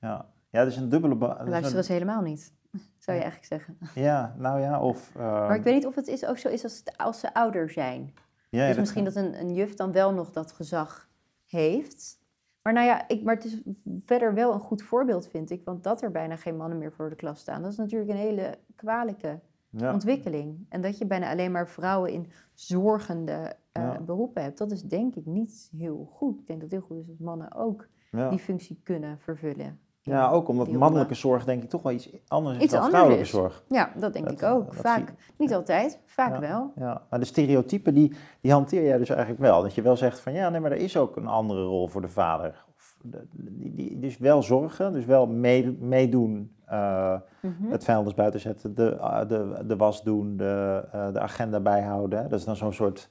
ja. 0.00 0.26
ja, 0.50 0.58
dat 0.62 0.66
is 0.66 0.76
een 0.76 0.88
dubbele... 0.88 1.14
luisteren 1.16 1.76
een- 1.76 1.84
ze 1.84 1.92
helemaal 1.92 2.22
niet, 2.22 2.52
zou 2.98 3.16
je 3.18 3.22
Ja. 3.24 3.30
eigenlijk 3.30 3.44
zeggen. 3.44 3.78
Ja, 3.94 4.34
nou 4.38 4.60
ja, 4.60 4.80
of... 4.80 5.16
eh, 5.16 5.22
Maar 5.22 5.54
ik 5.56 5.62
weet 5.62 5.74
niet 5.74 5.86
of 5.86 5.94
het 5.94 6.06
is, 6.08 6.26
ook 6.26 6.38
zo 6.38 6.48
is 6.48 6.62
als, 6.64 6.82
als 6.96 7.20
ze 7.20 7.34
ouder 7.34 7.70
zijn. 7.70 8.14
ja, 8.50 8.58
dus 8.58 8.68
dat 8.68 8.78
misschien 8.78 9.04
kan. 9.04 9.12
dat 9.14 9.24
een, 9.24 9.40
een 9.40 9.54
juf 9.54 9.74
dan 9.74 9.92
wel 9.92 10.12
nog 10.12 10.30
dat 10.32 10.52
gezag 10.52 11.08
heeft. 11.46 12.18
Maar 12.62 12.72
nou 12.72 12.86
ja, 12.86 13.08
ik, 13.08 13.22
maar 13.22 13.34
het 13.34 13.44
is 13.44 13.60
verder 14.04 14.34
wel 14.34 14.52
een 14.52 14.60
goed 14.60 14.82
voorbeeld, 14.82 15.28
vind 15.28 15.50
ik. 15.50 15.64
Want 15.64 15.84
dat 15.84 16.02
er 16.02 16.10
bijna 16.10 16.36
geen 16.36 16.56
mannen 16.56 16.78
meer 16.78 16.92
voor 16.92 17.08
de 17.08 17.16
klas 17.16 17.40
staan, 17.40 17.62
dat 17.62 17.70
is 17.72 17.78
natuurlijk 17.78 18.10
een 18.10 18.16
hele 18.16 18.58
kwalijke 18.74 19.40
ja. 19.70 19.92
ontwikkeling. 19.92 20.66
En 20.68 20.80
dat 20.80 20.98
je 20.98 21.06
bijna 21.06 21.30
alleen 21.30 21.52
maar 21.52 21.68
vrouwen 21.68 22.12
in 22.12 22.30
zorgende 22.54 23.56
eh, 23.72 23.82
Ja. 23.82 24.00
beroepen 24.00 24.42
hebt, 24.42 24.58
dat 24.58 24.70
is 24.70 24.82
denk 24.82 25.14
ik 25.14 25.26
niet 25.26 25.70
heel 25.76 26.08
goed. 26.12 26.40
Ik 26.40 26.46
denk 26.46 26.60
dat 26.60 26.70
het 26.70 26.78
heel 26.80 26.88
goed 26.88 26.98
is 26.98 27.06
dat 27.06 27.18
mannen 27.18 27.54
ook 27.54 27.88
ja. 28.10 28.28
die 28.30 28.38
functie 28.38 28.80
kunnen 28.82 29.18
vervullen 29.18 29.80
Ja, 30.08 30.30
ook 30.30 30.48
omdat 30.48 30.68
mannelijke 30.70 31.14
zorg 31.14 31.44
denk 31.44 31.62
ik 31.62 31.68
toch 31.70 31.82
wel 31.82 31.92
iets 31.92 32.08
anders 32.28 32.56
is 32.56 32.62
Iets 32.62 32.72
dan 32.72 32.88
vrouwelijke 32.88 33.22
is. 33.24 33.30
zorg. 33.30 33.62
Ja, 33.68 33.90
dat 33.96 34.12
denk 34.12 34.24
Dat, 34.24 34.34
ik 34.34 34.42
ook. 34.42 34.64
dat 34.66 34.74
Vaak. 34.80 35.14
Niet 35.36 35.54
altijd, 35.54 36.00
vaak 36.04 36.34
Ja. 36.34 36.40
wel. 36.40 36.72
Ja, 36.76 37.02
maar 37.10 37.18
de 37.18 37.24
stereotypen 37.24 37.94
die, 37.94 38.12
die 38.40 38.52
hanteer 38.52 38.84
jij 38.84 38.98
dus 38.98 39.08
eigenlijk 39.08 39.40
wel. 39.40 39.62
Dat 39.62 39.74
je 39.74 39.82
wel 39.82 39.96
zegt 39.96 40.20
van 40.20 40.32
ja, 40.32 40.48
nee, 40.48 40.60
maar 40.60 40.70
er 40.72 40.76
is 40.76 40.96
ook 40.96 41.16
een 41.16 41.26
andere 41.26 41.62
rol 41.64 41.88
voor 41.88 42.00
de 42.00 42.08
vader. 42.08 42.64
Of 42.76 42.96
die, 43.32 43.74
die, 43.74 43.98
dus 43.98 44.18
wel 44.18 44.42
zorgen, 44.42 44.92
dus 44.92 45.04
wel 45.04 45.26
mee- 45.26 45.76
meedoen, 45.80 46.56
eh, 46.66 47.14
Mhm. 47.42 47.70
het 47.70 47.84
vuilnis 47.84 48.14
buiten 48.14 48.40
zetten, 48.40 48.74
de, 48.74 48.96
ah, 48.98 49.28
de, 49.28 49.62
de 49.66 49.76
was 49.76 50.02
doen, 50.02 50.36
de, 50.36 50.84
eh, 50.92 51.12
de 51.12 51.20
agenda 51.20 51.60
bijhouden. 51.60 52.28
Dat 52.28 52.38
is 52.38 52.44
dan 52.44 52.56
zo'n 52.56 52.72
soort 52.72 53.10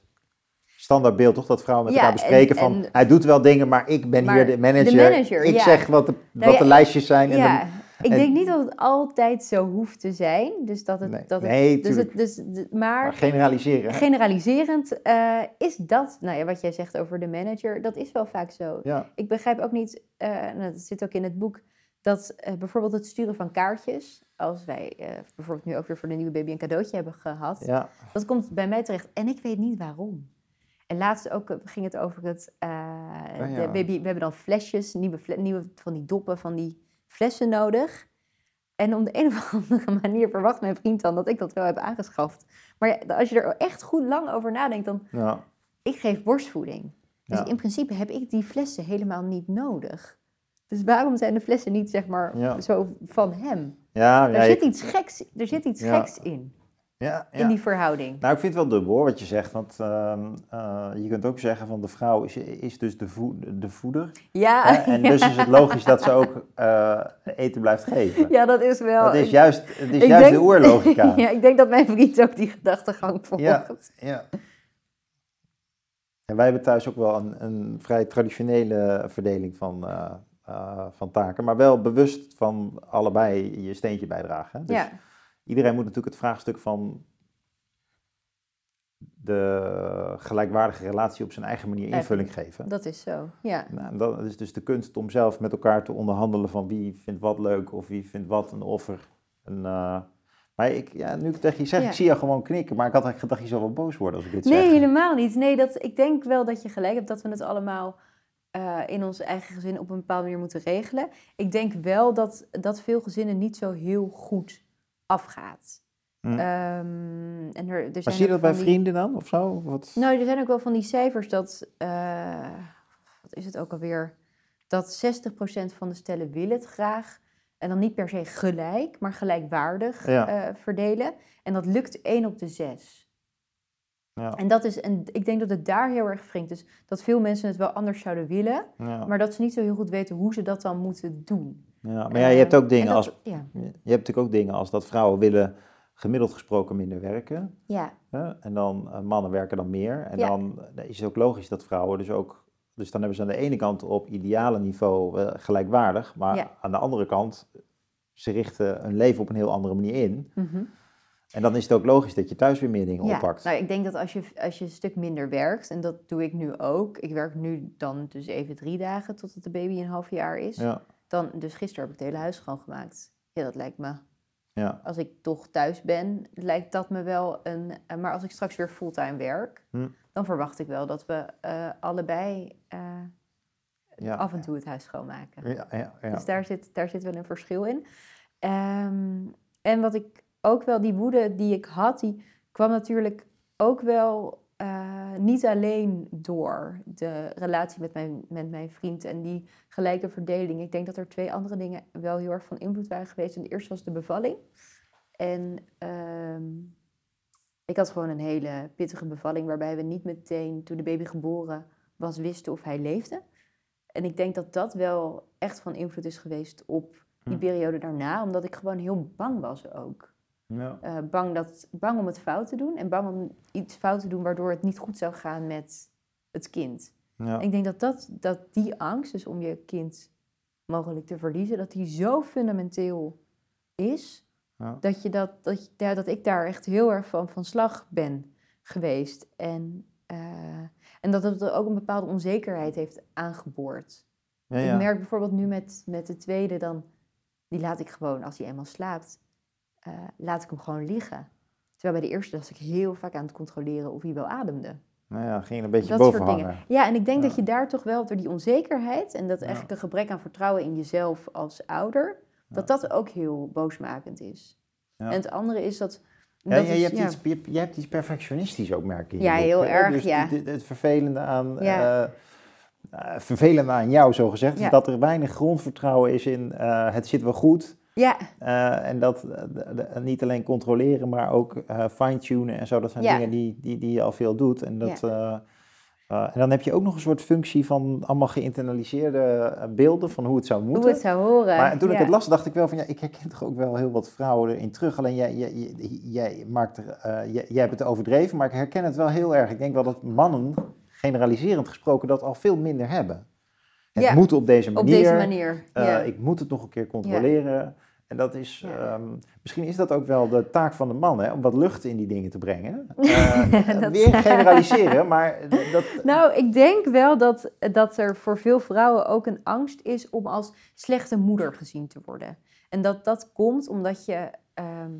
standaardbeeld 0.92 1.34
toch, 1.34 1.46
dat 1.46 1.62
vrouwen 1.62 1.86
met 1.86 1.94
Ja, 1.94 2.00
elkaar 2.00 2.16
bespreken 2.16 2.56
en- 2.56 2.62
van 2.62 2.84
en- 2.84 2.88
hij 2.92 3.06
doet 3.06 3.24
wel 3.24 3.42
dingen, 3.42 3.68
maar 3.68 3.88
ik 3.88 4.10
ben 4.10 4.24
Maar 4.24 4.34
hier 4.34 4.46
de 4.46 4.58
manager. 4.58 4.90
de 4.90 4.96
manager, 4.96 5.44
ik 5.44 5.54
ja. 5.54 5.62
zeg 5.62 5.86
wat 5.86 6.06
de, 6.06 6.14
Nou 6.32 6.50
wat 6.50 6.58
de 6.60 6.64
lijstjes 6.66 7.06
zijn. 7.06 7.30
En 7.30 7.68
ik 8.00 8.10
en- 8.10 8.18
denk 8.18 8.32
niet 8.34 8.46
dat 8.46 8.64
het 8.64 8.76
altijd 8.76 9.44
zo 9.44 9.66
hoeft 9.70 10.00
te 10.00 10.12
zijn. 10.12 10.52
Dus 10.64 10.84
dat 10.84 11.00
het, 11.00 11.10
Nee, 11.10 11.24
dat 11.26 11.40
het, 11.42 11.50
nee, 11.50 11.80
dus 11.82 11.96
het, 11.96 12.16
dus, 12.16 12.42
maar 12.70 13.02
maar 13.02 13.12
generaliseren. 13.12 13.94
generaliserend 13.94 15.02
eh, 15.02 15.38
is 15.58 15.76
dat, 15.76 16.18
nou 16.20 16.38
ja, 16.38 16.44
wat 16.44 16.60
jij 16.60 16.72
zegt 16.72 16.98
over 16.98 17.18
de 17.20 17.28
manager, 17.28 17.82
dat 17.82 17.96
is 17.96 18.12
wel 18.12 18.26
vaak 18.26 18.50
zo. 18.50 18.80
Ik 19.14 19.28
begrijp 19.28 19.58
ook 19.58 19.72
niet, 19.72 20.02
nou, 20.18 20.58
dat 20.72 20.80
zit 20.80 21.02
ook 21.04 21.12
in 21.12 21.22
het 21.22 21.38
boek, 21.38 21.60
dat 22.00 22.32
eh, 22.36 22.52
bijvoorbeeld 22.54 22.92
het 22.92 23.06
sturen 23.06 23.34
van 23.34 23.50
kaartjes, 23.50 24.22
als 24.36 24.64
wij 24.64 24.92
bijvoorbeeld 25.36 25.66
nu 25.66 25.76
ook 25.76 25.86
weer 25.86 25.96
voor 25.98 26.08
de 26.08 26.14
nieuwe 26.14 26.30
baby 26.32 26.50
een 26.50 26.58
cadeautje 26.58 26.96
hebben 26.96 27.14
gehad, 27.14 27.62
ja, 27.66 27.88
dat 28.12 28.24
komt 28.24 28.50
bij 28.50 28.68
mij 28.68 28.82
terecht 28.82 29.08
en 29.14 29.28
ik 29.28 29.38
weet 29.42 29.58
niet 29.58 29.78
waarom. 29.78 30.36
En 30.88 30.96
laatst 30.98 31.30
ook 31.30 31.50
eh, 31.50 31.56
ging 31.64 31.84
het 31.84 31.96
over 31.96 32.22
het, 32.24 32.54
eh, 32.58 32.68
Oh 33.40 33.50
ja. 33.50 33.60
de 33.66 33.68
baby, 33.72 33.98
we 33.98 34.04
hebben 34.04 34.20
dan 34.20 34.32
flesjes, 34.32 34.94
nieuwe, 34.94 35.18
nieuwe 35.36 35.66
van 35.74 35.94
die 35.94 36.04
doppen, 36.04 36.38
van 36.38 36.54
die 36.54 36.82
flessen 37.06 37.48
nodig. 37.48 38.06
En 38.76 38.94
op 38.94 39.04
de 39.04 39.10
een 39.18 39.26
of 39.32 39.54
andere 39.54 39.98
manier 40.02 40.28
verwacht 40.28 40.60
mijn 40.60 40.76
vriend 40.76 41.00
dan 41.00 41.14
dat 41.14 41.28
ik 41.28 41.38
dat 41.38 41.52
wel 41.52 41.64
heb 41.64 41.76
aangeschaft. 41.76 42.44
Maar 42.78 42.98
als 43.06 43.28
je 43.28 43.40
er 43.40 43.56
echt 43.56 43.82
goed 43.82 44.02
lang 44.04 44.30
over 44.30 44.52
nadenkt, 44.52 44.84
dan 44.84 45.06
ja. 45.10 45.44
ik 45.82 45.94
geef 45.96 46.22
borstvoeding. 46.22 46.82
Dus 47.24 47.38
Ja. 47.38 47.44
in 47.44 47.56
principe 47.56 47.94
heb 47.94 48.10
ik 48.10 48.30
die 48.30 48.42
flessen 48.42 48.84
helemaal 48.84 49.22
niet 49.22 49.48
nodig. 49.48 50.18
Dus 50.66 50.82
waarom 50.84 51.16
zijn 51.16 51.34
de 51.34 51.40
flessen 51.40 51.72
niet, 51.72 51.90
zeg 51.90 52.06
maar, 52.06 52.62
zo 52.62 52.96
van 53.06 53.32
hem? 53.32 53.78
Ja, 53.92 54.28
Er 54.30 54.44
zit 54.44 54.62
iets 54.62 54.82
geks, 54.82 55.24
er 55.36 55.46
zit 55.46 55.64
iets 55.64 55.82
geks 55.82 56.18
in, 56.18 56.52
ja, 56.98 57.28
ja. 57.32 57.38
in 57.38 57.48
die 57.48 57.60
verhouding. 57.60 58.20
Nou, 58.20 58.34
ik 58.34 58.40
vind 58.40 58.54
het 58.54 58.62
wel 58.62 58.72
dubbel 58.78 58.94
hoor, 58.94 59.04
wat 59.04 59.18
je 59.18 59.24
zegt. 59.24 59.52
Want 59.52 59.76
ehm, 59.80 60.26
eh, 60.50 60.90
je 60.94 61.08
kunt 61.08 61.24
ook 61.24 61.38
zeggen 61.38 61.66
van 61.66 61.80
de 61.80 61.88
vrouw 61.88 62.22
is, 62.22 62.36
is 62.36 62.78
dus 62.78 62.98
de, 62.98 63.08
voed, 63.08 63.44
de 63.48 63.68
voeder. 63.68 64.10
Ja? 64.32 64.84
En 64.86 65.02
dus 65.02 65.20
is 65.20 65.36
het 65.36 65.48
logisch 65.48 65.84
dat 65.84 66.02
ze 66.02 66.10
ook 66.10 66.46
eh, 66.54 67.00
eten 67.36 67.60
blijft 67.60 67.84
geven. 67.84 68.26
ja, 68.30 68.46
dat 68.46 68.62
is 68.62 68.80
wel... 68.80 69.04
dat 69.04 69.14
is 69.14 69.30
juist, 69.30 69.62
het 69.66 69.90
is 69.90 70.02
ik 70.02 70.08
juist 70.08 70.24
denk- 70.24 70.36
de 70.36 70.42
oerlogica. 70.42 71.12
ja, 71.16 71.28
ik 71.28 71.42
denk 71.42 71.58
dat 71.58 71.68
mijn 71.68 71.86
vriend 71.86 72.20
ook 72.20 72.36
die 72.36 72.48
gedachtegang 72.48 73.26
volgt. 73.26 73.42
Ja. 73.44 73.66
ja. 73.96 74.24
En 76.24 76.36
wij 76.36 76.44
hebben 76.44 76.62
thuis 76.62 76.88
ook 76.88 76.96
wel 76.96 77.16
een, 77.16 77.34
een 77.44 77.78
vrij 77.80 78.04
traditionele 78.04 79.04
verdeling 79.08 79.56
van, 79.56 79.86
eh, 80.44 80.86
van 80.92 81.10
taken. 81.10 81.44
Maar 81.44 81.56
wel 81.56 81.80
bewust 81.80 82.34
van 82.36 82.82
allebei 82.88 83.62
je 83.66 83.74
steentje 83.74 84.06
bijdragen. 84.06 84.66
Dus 84.66 84.76
Ja. 84.76 84.88
Iedereen 85.48 85.74
moet 85.74 85.84
natuurlijk 85.84 86.14
het 86.14 86.22
vraagstuk 86.24 86.58
van 86.58 87.04
de 89.22 90.14
gelijkwaardige 90.18 90.84
relatie 90.84 91.24
op 91.24 91.32
zijn 91.32 91.44
eigen 91.46 91.68
manier 91.68 91.88
invulling 91.88 92.32
geven. 92.32 92.68
dat 92.68 92.84
is 92.84 93.00
zo. 93.00 93.28
Ja. 93.42 93.66
Nou, 93.70 93.96
dat 93.98 94.24
is 94.24 94.36
dus 94.36 94.52
de 94.52 94.60
kunst 94.60 94.96
om 94.96 95.10
zelf 95.10 95.40
met 95.40 95.52
elkaar 95.52 95.84
te 95.84 95.92
onderhandelen 95.92 96.48
van 96.48 96.68
wie 96.68 96.94
vindt 96.94 97.20
wat 97.20 97.38
leuk 97.38 97.72
of 97.72 97.88
wie 97.88 98.08
vindt 98.08 98.28
wat 98.28 98.52
een 98.52 98.62
offer. 98.62 99.08
Een, 99.44 99.64
eh, 99.66 100.00
maar 100.54 100.70
ik, 100.70 100.92
ja, 100.92 101.16
nu 101.16 101.28
ik 101.28 101.36
tegen 101.36 101.58
je 101.58 101.66
zeg, 101.66 101.82
Ja. 101.82 101.88
ik 101.88 101.94
zie 101.94 102.04
jou 102.06 102.18
gewoon 102.18 102.42
knikken, 102.42 102.76
maar 102.76 102.86
ik 102.86 102.92
had 102.92 103.04
eigenlijk 103.04 103.32
gedacht 103.32 103.40
je 103.50 103.56
zou 103.56 103.60
wel 103.60 103.84
boos 103.84 103.96
worden 103.96 104.16
als 104.20 104.28
ik 104.28 104.34
dit 104.34 104.44
Nee, 104.44 104.62
zeg. 104.62 104.72
helemaal 104.72 105.14
niet. 105.14 105.34
Nee, 105.34 105.56
dat, 105.56 105.82
ik 105.84 105.96
denk 105.96 106.24
wel 106.24 106.44
dat 106.44 106.62
je 106.62 106.68
gelijk 106.68 106.94
hebt 106.94 107.08
dat 107.08 107.22
we 107.22 107.28
het 107.28 107.40
allemaal 107.40 107.96
eh, 108.50 108.80
in 108.86 109.04
ons 109.04 109.20
eigen 109.20 109.54
gezin 109.54 109.78
op 109.78 109.90
een 109.90 109.96
bepaalde 109.96 110.22
manier 110.22 110.38
moeten 110.38 110.60
regelen. 110.64 111.08
Ik 111.36 111.52
denk 111.52 111.72
wel 111.72 112.14
dat, 112.14 112.48
dat 112.50 112.80
veel 112.80 113.00
gezinnen 113.00 113.38
niet 113.38 113.56
zo 113.56 113.72
heel 113.72 114.08
goed 114.08 114.66
afgaat. 115.12 115.82
Hm. 116.20 116.28
Ehm, 116.28 117.48
en 117.52 117.68
er, 117.68 117.84
er 117.96 118.02
zijn 118.02 118.14
zie 118.14 118.24
je 118.24 118.30
dat 118.30 118.40
bij 118.40 118.52
die- 118.52 118.60
vrienden 118.60 118.92
dan 118.94 119.16
of 119.16 119.26
zo? 119.26 119.62
Wat? 119.62 119.92
Nou, 119.94 120.18
er 120.18 120.24
zijn 120.24 120.38
ook 120.40 120.46
wel 120.46 120.58
van 120.58 120.72
die 120.72 120.82
cijfers 120.82 121.28
dat, 121.28 121.68
eh, 121.76 122.50
wat 123.22 123.34
is 123.34 123.44
het 123.44 123.58
ook 123.58 123.72
alweer, 123.72 124.16
dat 124.66 124.92
60% 124.94 125.72
van 125.72 125.88
de 125.88 125.94
stellen 125.94 126.30
wil 126.30 126.48
het 126.50 126.64
graag. 126.64 127.18
En 127.58 127.68
dan 127.68 127.78
niet 127.78 127.94
per 127.94 128.08
se 128.08 128.24
gelijk, 128.24 129.00
maar 129.00 129.12
gelijkwaardig 129.12 130.06
Ja. 130.06 130.28
eh, 130.48 130.54
verdelen. 130.54 131.14
En 131.42 131.52
dat 131.52 131.66
lukt 131.66 131.98
1 132.02 132.24
op 132.24 132.38
de 132.38 132.48
6. 132.48 133.06
Ja, 134.12 134.34
En, 134.34 134.48
dat 134.48 134.64
is, 134.64 134.80
en 134.80 135.02
ik 135.12 135.24
denk 135.24 135.40
dat 135.40 135.50
het 135.50 135.64
daar 135.64 135.90
heel 135.90 136.06
erg 136.06 136.32
wringt. 136.32 136.48
Dus 136.48 136.66
dat 136.86 137.02
veel 137.02 137.20
mensen 137.20 137.48
het 137.48 137.56
wel 137.56 137.68
anders 137.70 138.00
zouden 138.00 138.26
willen, 138.26 138.66
ja, 138.78 139.04
maar 139.06 139.18
dat 139.18 139.34
ze 139.34 139.42
niet 139.42 139.52
zo 139.52 139.60
heel 139.62 139.74
goed 139.74 139.90
weten 139.90 140.16
hoe 140.16 140.34
ze 140.34 140.42
dat 140.42 140.62
dan 140.62 140.78
moeten 140.78 141.24
doen. 141.24 141.67
Ja. 141.80 142.08
Maar 142.08 142.20
ja, 142.20 142.28
je 142.28 142.38
hebt 142.38 142.54
ook 142.54 142.62
Eh, 142.62 142.68
dingen 142.68 142.86
dat- 142.86 142.96
als, 142.96 143.12
Ja, 143.22 143.46
je 143.52 143.60
hebt 143.62 143.84
natuurlijk 143.84 144.18
ook 144.18 144.30
dingen 144.32 144.54
als 144.54 144.70
dat 144.70 144.86
vrouwen 144.86 145.18
willen 145.18 145.54
gemiddeld 145.94 146.32
gesproken 146.32 146.76
minder 146.76 147.00
werken. 147.00 147.58
ja, 147.66 147.92
Hè? 148.10 148.30
En 148.40 148.54
dan 148.54 148.88
eh, 148.92 149.00
mannen 149.00 149.30
werken 149.30 149.56
dan 149.56 149.70
meer. 149.70 150.06
En 150.10 150.18
Ja. 150.18 150.28
dan 150.28 150.58
eh, 150.76 150.88
is 150.88 150.98
het 150.98 151.08
ook 151.08 151.16
logisch 151.16 151.48
dat 151.48 151.64
vrouwen 151.64 151.98
dus 151.98 152.10
ook. 152.10 152.44
Dus 152.74 152.90
dan 152.90 153.00
hebben 153.00 153.16
ze 153.18 153.22
aan 153.22 153.28
de 153.28 153.36
ene 153.36 153.56
kant 153.56 153.82
op 153.82 154.08
ideale 154.08 154.58
niveau 154.58 155.20
eh, 155.20 155.26
gelijkwaardig. 155.36 156.14
Maar 156.16 156.36
Ja. 156.36 156.50
aan 156.60 156.70
de 156.70 156.78
andere 156.78 157.06
kant, 157.06 157.50
ze 158.12 158.30
richten 158.30 158.80
hun 158.82 158.96
leven 158.96 159.20
op 159.22 159.28
een 159.28 159.36
heel 159.36 159.52
andere 159.52 159.74
manier 159.74 159.94
in. 159.94 160.30
mhm. 160.34 160.62
En 161.28 161.42
dan 161.42 161.56
is 161.56 161.62
het 161.62 161.72
ook 161.72 161.84
logisch 161.84 162.14
dat 162.14 162.28
je 162.28 162.34
thuis 162.34 162.60
weer 162.60 162.70
meer 162.70 162.86
dingen 162.86 163.04
ja. 163.04 163.14
oppakt. 163.14 163.44
Nou, 163.44 163.56
ik 163.56 163.68
denk 163.68 163.84
dat 163.84 163.94
als 163.94 164.12
je, 164.12 164.22
als 164.42 164.58
je 164.58 164.64
een 164.64 164.70
stuk 164.70 164.96
minder 164.96 165.28
werkt, 165.28 165.70
en 165.70 165.80
dat 165.80 166.08
doe 166.08 166.22
ik 166.22 166.32
nu 166.32 166.58
ook. 166.58 166.98
Ik 166.98 167.12
werk 167.12 167.34
nu 167.34 167.74
dan 167.78 168.06
dus 168.08 168.26
even 168.26 168.56
drie 168.56 168.78
dagen 168.78 169.16
totdat 169.16 169.42
de 169.42 169.50
baby 169.50 169.80
een 169.80 169.86
half 169.86 170.10
jaar 170.10 170.38
is. 170.38 170.56
Ja, 170.56 170.82
Dan, 171.08 171.30
dus 171.34 171.54
gisteren 171.54 171.84
heb 171.84 171.92
ik 171.92 171.98
het 171.98 172.08
hele 172.08 172.22
huis 172.22 172.36
schoongemaakt. 172.36 173.12
Ja, 173.32 173.42
dat 173.44 173.54
lijkt 173.54 173.78
me, 173.78 173.94
ja, 174.52 174.80
als 174.84 174.96
ik 174.98 175.22
toch 175.22 175.48
thuis 175.48 175.82
ben, 175.82 176.26
lijkt 176.32 176.72
dat 176.72 176.90
me 176.90 177.02
wel 177.02 177.40
een... 177.46 177.78
eh, 177.86 177.96
Maar 177.96 178.12
als 178.12 178.22
ik 178.22 178.30
straks 178.30 178.56
weer 178.56 178.68
fulltime 178.68 179.16
werk, 179.16 179.66
Hm. 179.70 179.88
dan 180.12 180.24
verwacht 180.24 180.58
ik 180.58 180.66
wel 180.66 180.86
dat 180.86 181.06
we 181.06 181.26
eh, 181.40 181.70
allebei 181.80 182.60
eh, 182.68 183.02
ja. 183.96 184.14
af 184.14 184.32
en 184.32 184.40
toe 184.40 184.54
het 184.54 184.64
huis 184.64 184.84
schoonmaken. 184.84 185.48
Ja, 185.54 185.66
ja, 185.70 185.98
ja. 186.02 186.10
Dus 186.14 186.24
daar 186.24 186.44
zit, 186.44 186.74
daar 186.74 186.88
zit 186.88 187.02
wel 187.02 187.14
een 187.14 187.24
verschil 187.24 187.64
in. 187.64 187.86
Ehm, 188.38 189.26
en 189.62 189.80
wat 189.80 189.94
ik 189.94 190.24
ook 190.40 190.62
wel, 190.64 190.80
die 190.80 190.94
woede 190.94 191.34
die 191.34 191.54
ik 191.54 191.64
had, 191.64 192.00
die 192.00 192.24
kwam 192.52 192.70
natuurlijk 192.70 193.26
ook 193.56 193.80
wel 193.80 194.42
niet 195.18 195.46
alleen 195.46 196.08
door 196.10 196.80
de 196.84 197.26
relatie 197.26 197.80
met 197.80 197.92
mijn, 197.92 198.24
met 198.28 198.50
mijn 198.50 198.70
vriend 198.70 199.04
en 199.04 199.22
die 199.22 199.48
gelijke 199.68 200.08
verdeling. 200.08 200.60
Ik 200.60 200.72
denk 200.72 200.86
dat 200.86 200.96
er 200.96 201.08
twee 201.08 201.32
andere 201.32 201.56
dingen 201.56 201.84
wel 201.92 202.16
heel 202.16 202.30
erg 202.30 202.44
van 202.44 202.58
invloed 202.58 202.86
waren 202.86 203.06
geweest. 203.06 203.36
En 203.36 203.42
de 203.42 203.48
eerste 203.48 203.68
was 203.68 203.84
de 203.84 203.90
bevalling. 203.90 204.36
En 205.10 205.58
ehm, 205.78 206.46
ik 207.64 207.76
had 207.76 207.90
gewoon 207.90 208.08
een 208.08 208.18
hele 208.18 208.70
pittige 208.74 209.06
bevalling 209.06 209.46
waarbij 209.46 209.76
we 209.76 209.82
niet 209.82 210.04
meteen, 210.04 210.64
toen 210.64 210.76
de 210.76 210.82
baby 210.82 211.04
geboren 211.04 211.66
was, 211.96 212.18
wisten 212.18 212.52
of 212.52 212.62
hij 212.62 212.78
leefde. 212.78 213.22
En 213.86 214.04
ik 214.04 214.16
denk 214.16 214.34
dat 214.34 214.52
dat 214.52 214.74
wel 214.74 215.28
echt 215.38 215.60
van 215.60 215.74
invloed 215.74 216.04
is 216.04 216.18
geweest 216.18 216.64
op 216.66 217.06
die 217.22 217.34
Hm. 217.34 217.38
periode 217.38 217.78
daarna, 217.78 218.22
omdat 218.22 218.44
ik 218.44 218.56
gewoon 218.56 218.78
heel 218.78 219.12
bang 219.16 219.40
was 219.40 219.72
ook. 219.72 220.14
Ja. 220.54 220.78
Eh, 220.82 220.98
bang, 221.10 221.34
dat, 221.34 221.68
bang 221.70 221.98
om 221.98 222.06
het 222.06 222.18
fout 222.18 222.46
te 222.48 222.56
doen 222.56 222.76
en 222.76 222.88
bang 222.88 223.08
om 223.08 223.36
iets 223.52 223.74
fout 223.74 224.00
te 224.00 224.08
doen 224.08 224.22
waardoor 224.22 224.50
het 224.50 224.62
niet 224.62 224.78
goed 224.78 224.98
zou 224.98 225.14
gaan 225.14 225.46
met 225.46 225.90
het 226.30 226.50
kind. 226.50 226.92
Ja. 227.16 227.38
Ik 227.40 227.50
denk 227.50 227.64
dat, 227.64 227.80
dat, 227.80 228.08
dat 228.10 228.38
die 228.54 228.80
angst, 228.80 229.12
dus 229.12 229.26
om 229.26 229.40
je 229.40 229.56
kind 229.56 230.10
mogelijk 230.66 231.06
te 231.06 231.18
verliezen, 231.18 231.56
dat 231.58 231.70
die 231.70 231.86
zo 231.86 232.22
fundamenteel 232.22 233.18
is, 233.74 234.26
Ja. 234.56 234.76
dat, 234.80 235.02
je 235.02 235.08
dat, 235.10 235.44
dat, 235.44 235.64
je- 235.64 235.70
ja, 235.76 235.94
dat 235.94 236.06
ik 236.06 236.24
daar 236.24 236.46
echt 236.46 236.64
heel 236.64 236.92
erg 236.92 237.06
van, 237.06 237.28
van 237.28 237.44
slag 237.44 237.86
ben 237.90 238.34
geweest. 238.62 239.26
En, 239.36 239.86
eh, 240.06 240.18
en 241.00 241.10
dat 241.10 241.22
het 241.22 241.50
ook 241.50 241.66
een 241.66 241.74
bepaalde 241.74 242.06
onzekerheid 242.06 242.74
heeft 242.74 243.02
aangeboord. 243.12 244.06
Ja, 244.46 244.56
Ik 244.72 244.78
merk 244.78 244.96
bijvoorbeeld 244.96 245.32
nu 245.32 245.46
met, 245.46 245.82
met 245.86 246.06
de 246.06 246.16
tweede, 246.16 246.56
dan, 246.56 246.84
die 247.48 247.60
laat 247.60 247.80
ik 247.80 247.90
gewoon, 247.90 248.22
als 248.22 248.38
hij 248.38 248.46
eenmaal 248.46 248.64
slaapt, 248.64 249.18
eh, 249.80 249.92
laat 250.16 250.42
ik 250.42 250.50
hem 250.50 250.58
gewoon 250.58 250.84
liggen. 250.86 251.28
Terwijl 251.76 252.00
bij 252.00 252.08
de 252.08 252.14
eerste 252.14 252.36
was 252.36 252.50
ik 252.50 252.56
heel 252.56 252.94
vaak 252.94 253.14
aan 253.14 253.22
het 253.22 253.32
controleren 253.32 253.92
of 253.92 254.02
hij 254.02 254.12
wel 254.14 254.26
ademde. 254.26 254.76
Nou 255.06 255.24
ja, 255.24 255.40
ging 255.40 255.58
er 255.58 255.64
een 255.64 255.70
beetje 255.70 255.88
Dat 255.88 255.98
boven 255.98 256.26
soort 256.26 256.36
dingen. 256.36 256.56
Ja, 256.68 256.86
en 256.86 256.94
ik 256.94 257.04
denk 257.04 257.22
Ja. 257.22 257.26
dat 257.28 257.36
je 257.36 257.42
daar 257.42 257.68
toch 257.68 257.82
wel 257.82 258.06
door 258.06 258.16
die 258.16 258.28
onzekerheid 258.28 259.14
en 259.14 259.28
dat 259.28 259.38
Ja. 259.38 259.44
eigenlijk 259.46 259.74
een 259.74 259.80
gebrek 259.80 260.10
aan 260.10 260.20
vertrouwen 260.20 260.62
in 260.62 260.76
jezelf 260.76 261.28
als 261.32 261.66
ouder, 261.66 262.16
dat 262.48 262.66
dat 262.66 262.90
ook 262.90 263.08
heel 263.08 263.50
boosmakend 263.52 264.20
is. 264.20 264.58
Ja. 264.96 265.06
En 265.06 265.12
het 265.12 265.30
andere 265.30 265.64
is 265.64 265.78
dat. 265.78 266.00
Ja, 266.36 266.54
dat 266.54 266.64
is- 266.64 266.76
je, 266.76 266.82
hebt. 266.82 266.98
Iets, 266.98 267.18
je, 267.22 267.52
je 267.52 267.58
hebt 267.58 267.76
iets 267.76 267.88
perfectionistisch 267.88 268.72
ook, 268.72 268.84
merk 268.84 269.10
je 269.10 269.18
Ja, 269.20 269.34
boek, 269.34 269.42
heel 269.44 269.60
hè? 269.60 269.66
erg, 269.68 269.92
Dus 269.92 270.02
ja. 270.02 270.26
die- 270.26 270.42
die- 270.42 270.52
het 270.52 270.62
vervelende 270.62 271.18
aan... 271.20 271.62
Uh, 271.62 272.04
vervelende 273.18 273.72
aan 273.72 273.90
jou, 273.90 274.12
zo 274.12 274.30
gezegd, 274.30 274.58
is 274.60 274.70
dat 274.70 274.86
er 274.86 274.98
weinig 274.98 275.30
grondvertrouwen 275.30 276.12
is 276.12 276.26
in 276.26 276.52
het 276.92 277.06
zit 277.06 277.22
wel 277.22 277.32
goed. 277.32 277.76
Ja, 277.98 278.16
Eh, 278.38 278.88
en 278.88 278.98
dat 278.98 279.22
eh, 279.24 279.42
de- 279.54 279.74
de- 279.74 280.00
niet 280.00 280.22
alleen 280.22 280.42
controleren, 280.42 281.08
maar 281.08 281.32
ook 281.32 281.56
eh, 281.66 281.84
fine-tunen 281.88 282.58
en 282.58 282.66
zo. 282.66 282.80
Dat 282.80 282.90
zijn 282.90 283.04
Ja. 283.04 283.14
dingen 283.14 283.30
die, 283.30 283.58
die, 283.60 283.78
die 283.78 283.92
je 283.92 284.02
al 284.02 284.12
veel 284.12 284.34
doet. 284.36 284.62
En, 284.62 284.78
dat, 284.78 285.02
en 286.08 286.32
dan 286.34 286.50
heb 286.50 286.62
je 286.62 286.72
ook 286.72 286.82
nog 286.82 286.94
een 286.94 287.00
soort 287.00 287.20
functie 287.22 287.66
van 287.66 288.02
allemaal 288.06 288.28
geïnternaliseerde 288.28 289.56
beelden 289.74 290.10
van 290.10 290.24
hoe 290.26 290.36
het 290.36 290.46
zou 290.46 290.62
moeten. 290.62 290.82
hoe 290.82 290.92
het 290.92 291.00
zou 291.00 291.22
horen. 291.22 291.56
Maar 291.56 291.78
toen 291.78 291.90
ik 291.90 291.98
het 291.98 292.08
las, 292.08 292.26
dacht 292.26 292.46
ik 292.46 292.54
wel 292.54 292.68
van 292.68 292.78
ja, 292.78 292.84
ik 292.86 292.98
herken 293.00 293.28
toch 293.28 293.44
ook 293.44 293.56
wel 293.56 293.76
heel 293.76 293.90
wat 293.90 294.10
vrouwen 294.10 294.50
erin 294.50 294.70
terug. 294.70 294.98
Alleen 294.98 295.14
jij, 295.14 295.34
jij, 295.34 295.52
jij, 295.52 295.88
jij 296.02 296.46
maakt 296.48 296.76
er, 296.76 296.84
jij, 297.30 297.44
jij 297.48 297.60
hebt 297.66 297.78
het 297.78 297.82
overdreven, 297.88 298.36
maar 298.36 298.46
ik 298.46 298.52
herken 298.52 298.84
het 298.84 298.96
wel 298.96 299.08
heel 299.08 299.36
erg. 299.36 299.50
Ik 299.50 299.58
denk 299.58 299.74
wel 299.74 299.82
dat 299.82 300.02
mannen, 300.02 300.54
generaliserend 300.86 301.68
gesproken, 301.68 302.08
dat 302.08 302.22
al 302.22 302.34
veel 302.34 302.56
minder 302.56 302.88
hebben. 302.90 303.26
Het 303.92 304.14
moet 304.14 304.32
op 304.32 304.46
deze 304.46 304.68
Op 304.68 304.74
manier. 304.74 304.96
deze 305.02 305.14
manier. 305.14 305.64
Ik 306.06 306.18
moet 306.18 306.38
het 306.38 306.48
nog 306.48 306.62
een 306.62 306.68
keer 306.68 306.86
controleren. 306.86 307.74
En 308.08 308.16
dat 308.16 308.34
is, 308.34 308.58
Ja. 308.60 308.76
ehm, 308.92 309.08
misschien 309.42 309.64
is 309.64 309.76
dat 309.76 309.92
ook 309.92 310.06
wel 310.06 310.28
de 310.28 310.50
taak 310.50 310.72
van 310.72 310.88
de 310.88 310.94
man, 310.94 311.18
hè, 311.20 311.32
om 311.32 311.40
wat 311.40 311.54
lucht 311.54 311.84
in 311.84 311.96
die 311.96 312.06
dingen 312.06 312.30
te 312.30 312.38
brengen. 312.38 312.86
Dat- 313.80 313.92
Weer 313.92 314.14
generaliseren, 314.14 315.08
maar 315.08 315.38
dat, 315.72 315.84
Nou, 316.04 316.32
ik 316.34 316.52
denk 316.52 316.84
wel 316.84 317.18
dat, 317.18 317.50
dat 317.72 317.96
er 317.96 318.16
voor 318.16 318.38
veel 318.38 318.60
vrouwen 318.60 319.06
ook 319.06 319.26
een 319.26 319.40
angst 319.44 319.80
is 319.82 320.10
om 320.10 320.26
als 320.26 320.52
slechte 320.74 321.16
moeder 321.18 321.54
gezien 321.54 321.86
te 321.88 322.00
worden. 322.04 322.38
En 322.68 322.82
dat 322.82 323.04
dat 323.04 323.32
komt 323.32 323.68
omdat 323.68 324.04
je 324.04 324.30
ehm, 324.54 324.92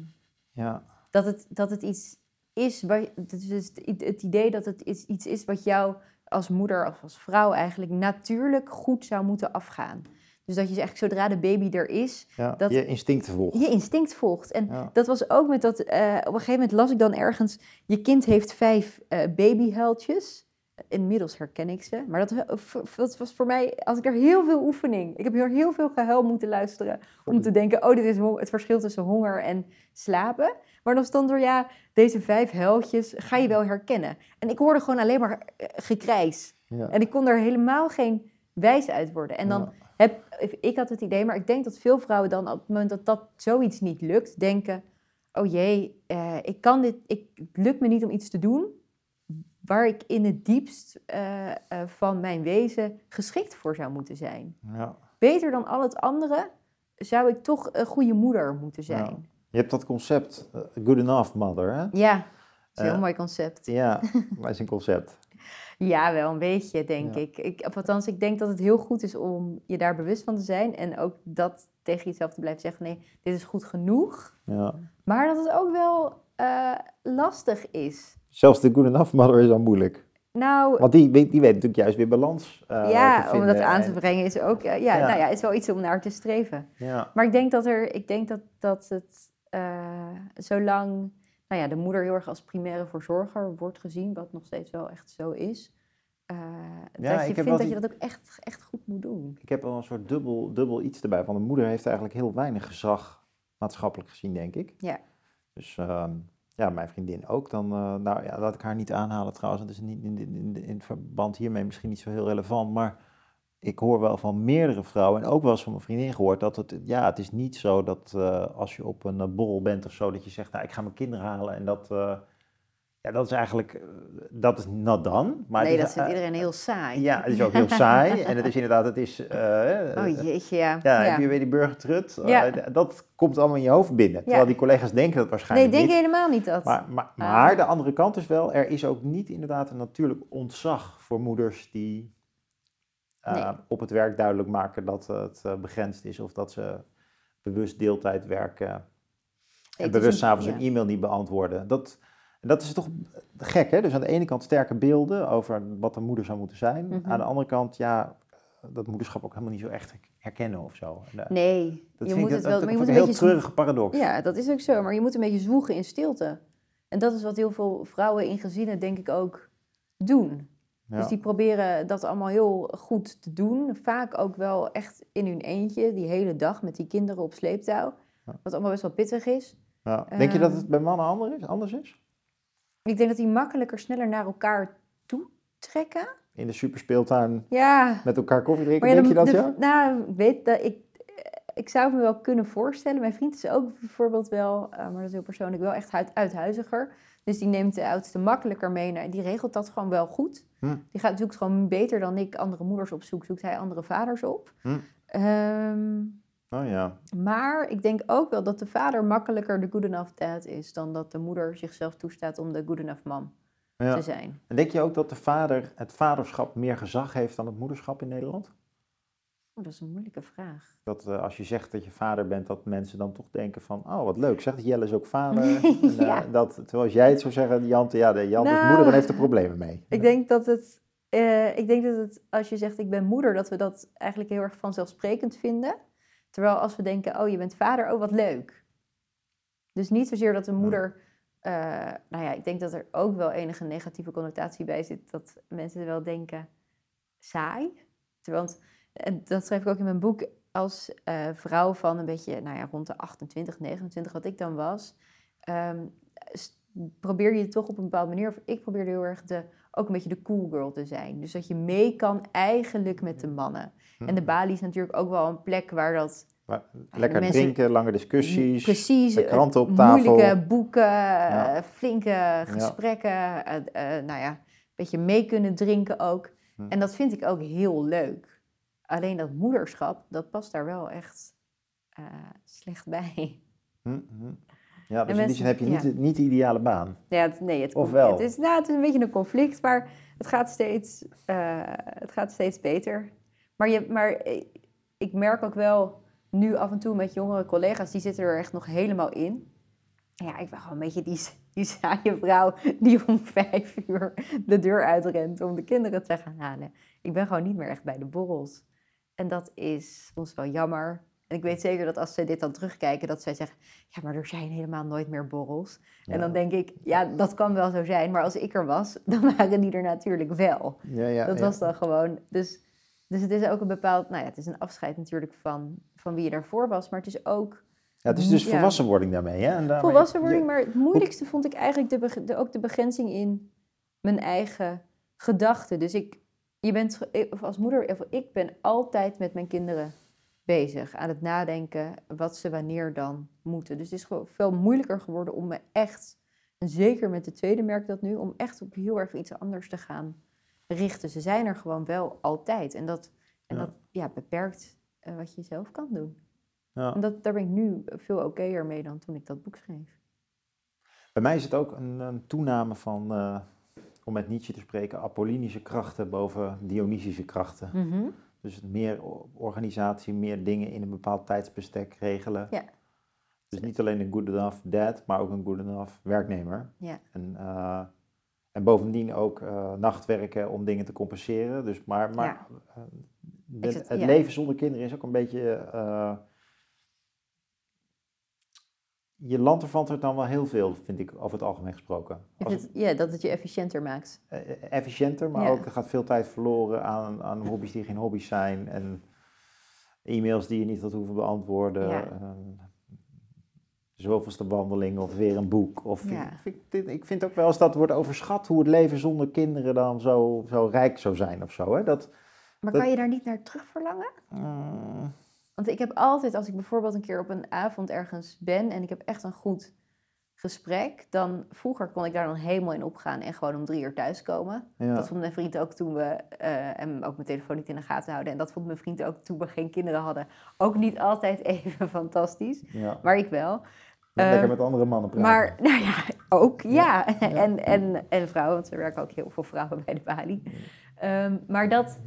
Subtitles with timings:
[0.52, 2.16] ja, dat, het, dat het iets
[2.52, 2.80] is,
[3.16, 5.94] dus het, het idee dat het iets, iets is wat jou
[6.24, 10.02] als moeder of als vrouw eigenlijk natuurlijk goed zou moeten afgaan.
[10.48, 13.58] Dus dat je eigenlijk zodra de baby er is, ja, Dat- je instincten volgt.
[13.60, 14.52] je instinct volgt.
[14.52, 14.90] En Ja.
[14.92, 18.00] dat was ook met dat, eh, op een gegeven moment las ik dan ergens, je
[18.00, 20.46] kind heeft vijf eh babyhuiltjes.
[20.88, 22.04] Inmiddels herken ik ze.
[22.08, 22.26] Maar
[22.96, 25.16] dat, was voor mij, als ik er heel veel oefening.
[25.16, 27.00] Ik heb hier heel veel gehuil moeten luisteren.
[27.24, 30.54] Om te denken, oh, dit is het verschil tussen honger en slapen.
[30.82, 34.16] Maar dan stond er, ja, deze vijf huiltjes ga je wel herkennen.
[34.38, 36.54] En ik hoorde gewoon alleen maar eh, gekrijs.
[36.66, 36.88] Ja.
[36.88, 39.38] En ik kon er helemaal geen wijs uit worden.
[39.38, 39.72] En dan Ja.
[39.96, 40.26] heb
[40.60, 43.06] ik had het idee, maar ik denk dat veel vrouwen dan op het moment dat
[43.06, 44.82] dat zoiets niet lukt, denken:
[45.32, 48.66] oh jee, eh, ik kan dit, ik, het lukt me niet om iets te doen
[49.60, 54.56] waar ik in het diepst eh, eh, van mijn wezen geschikt voor zou moeten zijn.
[54.72, 54.96] Ja.
[55.18, 56.50] Beter dan al het andere
[56.96, 59.28] zou ik toch een goede moeder moeten zijn.
[59.50, 60.50] Je hebt dat concept,
[60.84, 61.86] good enough mother, hè?
[61.92, 62.24] Ja, dat
[62.74, 63.66] is een heel mooi concept.
[63.66, 64.00] Ja,
[64.38, 65.18] maar is een concept.
[65.78, 67.20] Ja, wel een beetje, denk Ja.
[67.20, 67.38] ik.
[67.38, 67.62] ik.
[67.74, 70.76] Althans, ik denk dat het heel goed is om je daar bewust van te zijn.
[70.76, 74.38] En ook dat tegen jezelf te blijven zeggen, nee, dit is goed genoeg.
[74.44, 74.74] Ja.
[75.04, 78.16] Maar dat het ook wel eh, lastig is.
[78.28, 80.06] Zelfs de good enough mother is al moeilijk.
[80.32, 83.80] Nou, Want die, weet- die weet natuurlijk juist weer balans te ja, om dat aan
[83.82, 85.06] te En- brengen is ook, eh, ja, Ja.
[85.06, 86.68] Nou ja, is wel iets om naar te streven.
[86.76, 91.10] Ja, Maar ik denk dat er, ik denk dat, dat het eh, zolang,
[91.48, 94.90] nou ja, de moeder heel erg als primaire verzorger wordt gezien, wat nog steeds wel
[94.90, 95.72] echt zo is.
[96.26, 96.36] eh,
[97.00, 99.36] Ja, dat ik je vindt dat die- je dat ook echt, echt goed moet doen.
[99.40, 101.24] ik heb wel een soort dubbel, dubbel iets erbij.
[101.24, 103.24] Want de moeder heeft eigenlijk heel weinig gezag,
[103.58, 104.74] maatschappelijk gezien, denk ik.
[104.78, 105.00] Ja.
[105.52, 106.12] Dus ehm,
[106.52, 107.50] ja, mijn vriendin ook.
[107.50, 109.62] Dan, eh, nou ja, laat ik haar niet aanhalen trouwens.
[109.64, 112.72] Dat is niet in, in, in, in verband hiermee misschien niet zo heel relevant.
[112.72, 112.96] Maar
[113.60, 116.56] ik hoor wel van meerdere vrouwen, en ook wel eens van mijn vriendin gehoord, dat
[116.56, 119.86] het, ja, het is niet zo dat eh, als je op een eh, borrel bent
[119.86, 121.54] of zo, dat je zegt, nou, ik ga mijn kinderen halen.
[121.54, 122.12] En dat, eh,
[123.00, 123.80] ja, dat is eigenlijk,
[124.30, 125.34] dat is not done.
[125.48, 127.00] Maar nee, dat vindt iedereen heel saai.
[127.00, 128.22] Ja, het is ook heel saai.
[128.22, 129.20] En het is inderdaad, het is...
[129.96, 130.78] Oh jeetje, ja.
[130.82, 132.20] ja, heb je weer die burgertrut?
[132.24, 132.50] Ja.
[132.50, 134.20] Dat komt allemaal in je hoofd binnen.
[134.20, 134.48] Terwijl Ja.
[134.48, 135.94] die collega's denken dat Nee, waarschijnlijk denk niet.
[135.96, 136.64] helemaal niet dat.
[136.64, 137.18] Maar, maar, Ah.
[137.18, 141.20] maar de andere kant is wel, er is ook niet inderdaad een natuurlijk ontzag voor
[141.20, 142.16] moeders die
[143.22, 143.44] Nee.
[143.68, 146.80] op het werk duidelijk maken dat het eh, begrensd is of dat ze
[147.42, 148.84] bewust deeltijd werken
[149.78, 150.54] en bewust s'avonds ja.
[150.54, 151.68] een e-mail niet beantwoorden.
[151.68, 151.98] Dat,
[152.40, 152.88] dat is toch
[153.36, 153.80] gek, hè?
[153.80, 156.86] Dus aan de ene kant sterke beelden over wat een moeder zou moeten zijn.
[156.86, 157.10] Mhm.
[157.10, 158.16] Aan de andere kant, ja,
[158.66, 161.02] dat moederschap ook helemaal niet zo echt herkennen of zo.
[161.16, 163.06] Eh, Nee, dat je moet ik, het wel, dat maar je moet een een heel
[163.06, 163.98] beetje treurige paradox.
[163.98, 164.82] Ja, dat is ook zo.
[164.82, 166.38] Maar je moet een beetje zwoegen in stilte.
[166.88, 169.48] En dat is wat heel veel vrouwen in gezinnen, denk ik, ook
[169.96, 170.48] doen.
[170.88, 170.96] Ja.
[170.96, 173.76] Dus die proberen dat allemaal heel goed te doen.
[173.82, 177.92] Vaak ook wel echt in hun eentje, die hele dag met die kinderen op sleeptouw.
[178.42, 179.56] Wat allemaal best wel pittig is.
[179.84, 180.06] Ja.
[180.18, 182.02] Denk je dat Ehm, het bij mannen ander is, anders is?
[182.82, 185.26] Ik denk dat die makkelijker, sneller naar elkaar toe
[185.58, 186.08] trekken.
[186.34, 188.00] In de superspeeltuin Ja.
[188.04, 189.54] met elkaar koffie drinken, ja, denk je dat de- ja?
[189.58, 190.76] Nou, weet dat ik,
[191.54, 193.00] ik zou het me wel kunnen voorstellen.
[193.00, 196.10] Mijn vriend is ook bijvoorbeeld wel, eh, maar dat is heel persoonlijk, wel echt uit,
[196.14, 196.92] uithuiziger.
[197.28, 198.92] Dus die neemt de oudste makkelijker mee.
[198.92, 200.46] naar- die regelt dat gewoon wel goed.
[200.58, 200.66] Hm.
[200.66, 204.54] Die gaat natuurlijk gewoon beter dan ik andere moeders opzoek, zoekt hij andere vaders op.
[204.62, 204.78] Hm.
[205.06, 206.00] Ehm,
[206.50, 206.98] Oh ja.
[207.16, 210.92] maar ik denk ook wel dat de vader makkelijker de good enough dad is dan
[210.92, 213.32] dat de moeder zichzelf toestaat om de good enough mom
[213.76, 213.94] ja.
[213.94, 214.40] te zijn.
[214.46, 218.02] En denk je ook dat de vader, het vaderschap meer gezag heeft dan het moederschap
[218.02, 218.50] in Nederland?
[219.58, 220.76] Oh, dat is een moeilijke vraag.
[220.82, 223.78] Dat eh, als je zegt dat je vader bent, dat mensen dan toch denken van,
[223.86, 225.42] oh wat leuk, zegt Jelle is ook vader.
[225.64, 228.66] En, eh, dat, terwijl als jij het zou zeggen, Jante, ja, de Jan is Nou,
[228.66, 229.84] moeder en heeft er problemen mee.
[229.88, 233.34] Ik denk dat het, eh, ik denk dat het, als je zegt ik ben moeder,
[233.34, 235.74] dat we dat eigenlijk heel erg vanzelfsprekend vinden.
[236.30, 238.64] Terwijl als we denken, oh je bent vader, oh wat leuk.
[239.72, 241.00] Dus niet zozeer dat een moeder,
[242.08, 245.10] nou ja, ik denk dat er ook wel enige negatieve connotatie bij zit.
[245.10, 246.48] Dat mensen wel denken,
[247.18, 247.86] saai.
[248.20, 248.60] Terwijl, want,
[248.98, 252.56] en dat schrijf ik ook in mijn boek, als eh, vrouw van een beetje, nou
[252.56, 254.96] ja, rond de 28, 29, wat ik dan was,
[255.40, 255.78] ehm,
[257.00, 259.92] probeer je toch op een bepaalde manier, of ik probeerde heel erg de, ook een
[259.92, 261.20] beetje de cool girl te zijn.
[261.20, 263.72] Dus dat je mee kan eigenlijk met de mannen.
[264.06, 267.70] En de Bali is natuurlijk ook wel een plek waar dat Maar lekker mensen- drinken,
[267.70, 268.62] lange discussies.
[268.62, 270.04] Precies, de eh, kranten op tafel.
[270.10, 271.54] moeilijke boeken, Ja.
[271.56, 273.10] eh, flinke gesprekken,
[274.06, 274.38] nou ja, een
[274.74, 276.30] beetje mee kunnen drinken ook.
[276.56, 276.62] Hm.
[276.68, 278.37] En dat vind ik ook heel leuk.
[278.88, 281.34] Alleen dat moederschap, dat past daar wel echt
[281.88, 282.04] eh,
[282.44, 283.40] slecht bij.
[283.82, 283.98] Hm.
[284.88, 286.00] Ja, dus in die mensen- zin heb je niet, ja.
[286.02, 286.96] niet de ideale baan.
[287.08, 288.10] Ja, het, nee, het, Of wel?
[288.10, 292.12] Het is, nou, het is een beetje een conflict, maar het gaat steeds, eh, het
[292.12, 293.12] gaat steeds beter.
[293.56, 294.22] Maar, je, maar
[294.96, 298.52] ik merk ook wel nu af en toe met jongere collega's, die zitten er echt
[298.52, 299.52] nog helemaal in.
[300.14, 301.20] Ja, ik ben gewoon een beetje die,
[301.54, 304.12] die saaie vrouw die om vijf uur
[304.46, 306.72] de deur uitrent om de kinderen te gaan halen.
[307.02, 308.66] Ik ben gewoon niet meer echt bij de borrels.
[309.18, 311.02] En dat is soms wel jammer.
[311.26, 313.56] En ik weet zeker dat als ze dit dan terugkijken, dat zij zeggen,
[313.88, 315.80] ja, maar er zijn helemaal nooit meer borrels.
[316.04, 318.98] En dan denk ik, ja, dat kan wel zo zijn, maar als ik er was,
[319.06, 320.78] dan waren die er natuurlijk wel.
[320.82, 322.60] Ja, ja, dat was dan gewoon, dus,
[323.06, 326.14] dus het is ook een bepaald, nou ja, het is een afscheid natuurlijk van, van
[326.14, 327.64] wie je daarvoor was, maar het is ook
[327.96, 329.42] Ja, het is dus volwassenwording daarmee.
[329.42, 329.50] Hè?
[329.54, 333.52] En daarmee- volwassenwording, maar het moeilijkste vond ik eigenlijk de, de, ook de begrenzing in
[334.00, 334.82] mijn eigen
[335.16, 335.78] gedachten.
[335.78, 336.18] Dus ik,
[336.60, 339.92] je bent, of als moeder, of ik ben altijd met mijn kinderen
[340.44, 343.78] bezig, aan het nadenken wat ze wanneer dan moeten.
[343.78, 346.18] Dus het is gewoon veel moeilijker geworden om me echt,
[346.58, 349.68] en zeker met de tweede merk dat nu, om echt op heel erg iets anders
[349.68, 350.22] te gaan
[350.66, 351.08] richten.
[351.10, 352.74] Ze zijn er gewoon wel altijd.
[352.74, 353.12] En dat,
[353.46, 353.64] en Ja.
[353.64, 356.22] dat ja, beperkt eh, wat je zelf kan doen.
[356.72, 356.94] ja.
[356.94, 359.96] En dat, daar ben ik nu veel okéer mee dan toen ik dat boek schreef.
[361.12, 363.40] Bij mij is het ook een, een toename van, eh,
[364.08, 367.70] om met Nietzsche te spreken, apollinische krachten boven Dionysische krachten.
[368.40, 369.02] Dus meer
[369.34, 372.48] organisatie, meer dingen in een bepaald tijdsbestek regelen.
[372.50, 372.64] Ja.
[373.48, 376.70] Dus niet alleen een good enough dad, maar ook een good enough werknemer.
[376.76, 377.00] Ja.
[377.12, 377.80] En, eh,
[378.52, 381.64] en bovendien ook eh, nachtwerken om dingen te compenseren.
[381.64, 382.46] Dus maar, maar Ja.
[383.60, 384.06] eh, het ja.
[384.06, 385.70] leven zonder kinderen is ook een beetje.
[389.20, 392.20] Je lanterfantert dan wel heel veel, vind ik over het algemeen gesproken.
[392.38, 394.24] Als vind- ja, dat het je efficiënter maakt.
[394.28, 395.50] eh, eh, efficiënter, maar Ja.
[395.50, 398.68] ook er gaat veel tijd verloren aan, aan hobby's die geen hobby's zijn.
[398.68, 399.02] En
[400.02, 401.88] e-mails die je niet had hoeven beantwoorden.
[401.88, 402.04] Ja.
[402.10, 402.30] eh,
[403.94, 405.84] zoveelste wandeling of weer een boek.
[405.84, 406.30] Of, Ja.
[406.44, 409.74] ik, vind, ik vind ook wel eens dat wordt overschat hoe het leven zonder kinderen
[409.74, 411.74] dan zo, zo rijk zou zijn of zo.
[411.74, 411.82] Hè?
[411.82, 412.10] Dat,
[412.60, 414.10] Maar Dat- kan je daar niet naar terug verlangen?
[414.28, 415.12] mm,
[415.58, 418.82] Want ik heb altijd, als ik bijvoorbeeld een keer op een avond ergens ben en
[418.82, 419.74] ik heb echt een goed
[420.34, 423.94] gesprek, dan vroeger kon ik daar dan helemaal in opgaan en gewoon om drie uur
[423.94, 424.72] thuiskomen.
[424.76, 424.94] ja.
[424.94, 426.02] Dat vond mijn vriend ook toen we,
[426.38, 428.32] eh, en ook mijn telefoon niet in de gaten houden.
[428.32, 430.26] En dat vond mijn vriend ook toen we geen kinderen hadden.
[430.56, 432.98] Ook niet altijd even fantastisch, ja.
[433.02, 433.60] maar ik wel.
[434.12, 435.28] Lekker eh, met andere mannen praten.
[435.28, 435.94] Maar, nou ja,
[436.28, 437.20] ook, ja.
[437.20, 440.42] En, en, en vrouwen, want er werken ook heel veel vrouwen bij de balie.
[440.96, 441.98] Ehm, maar dat,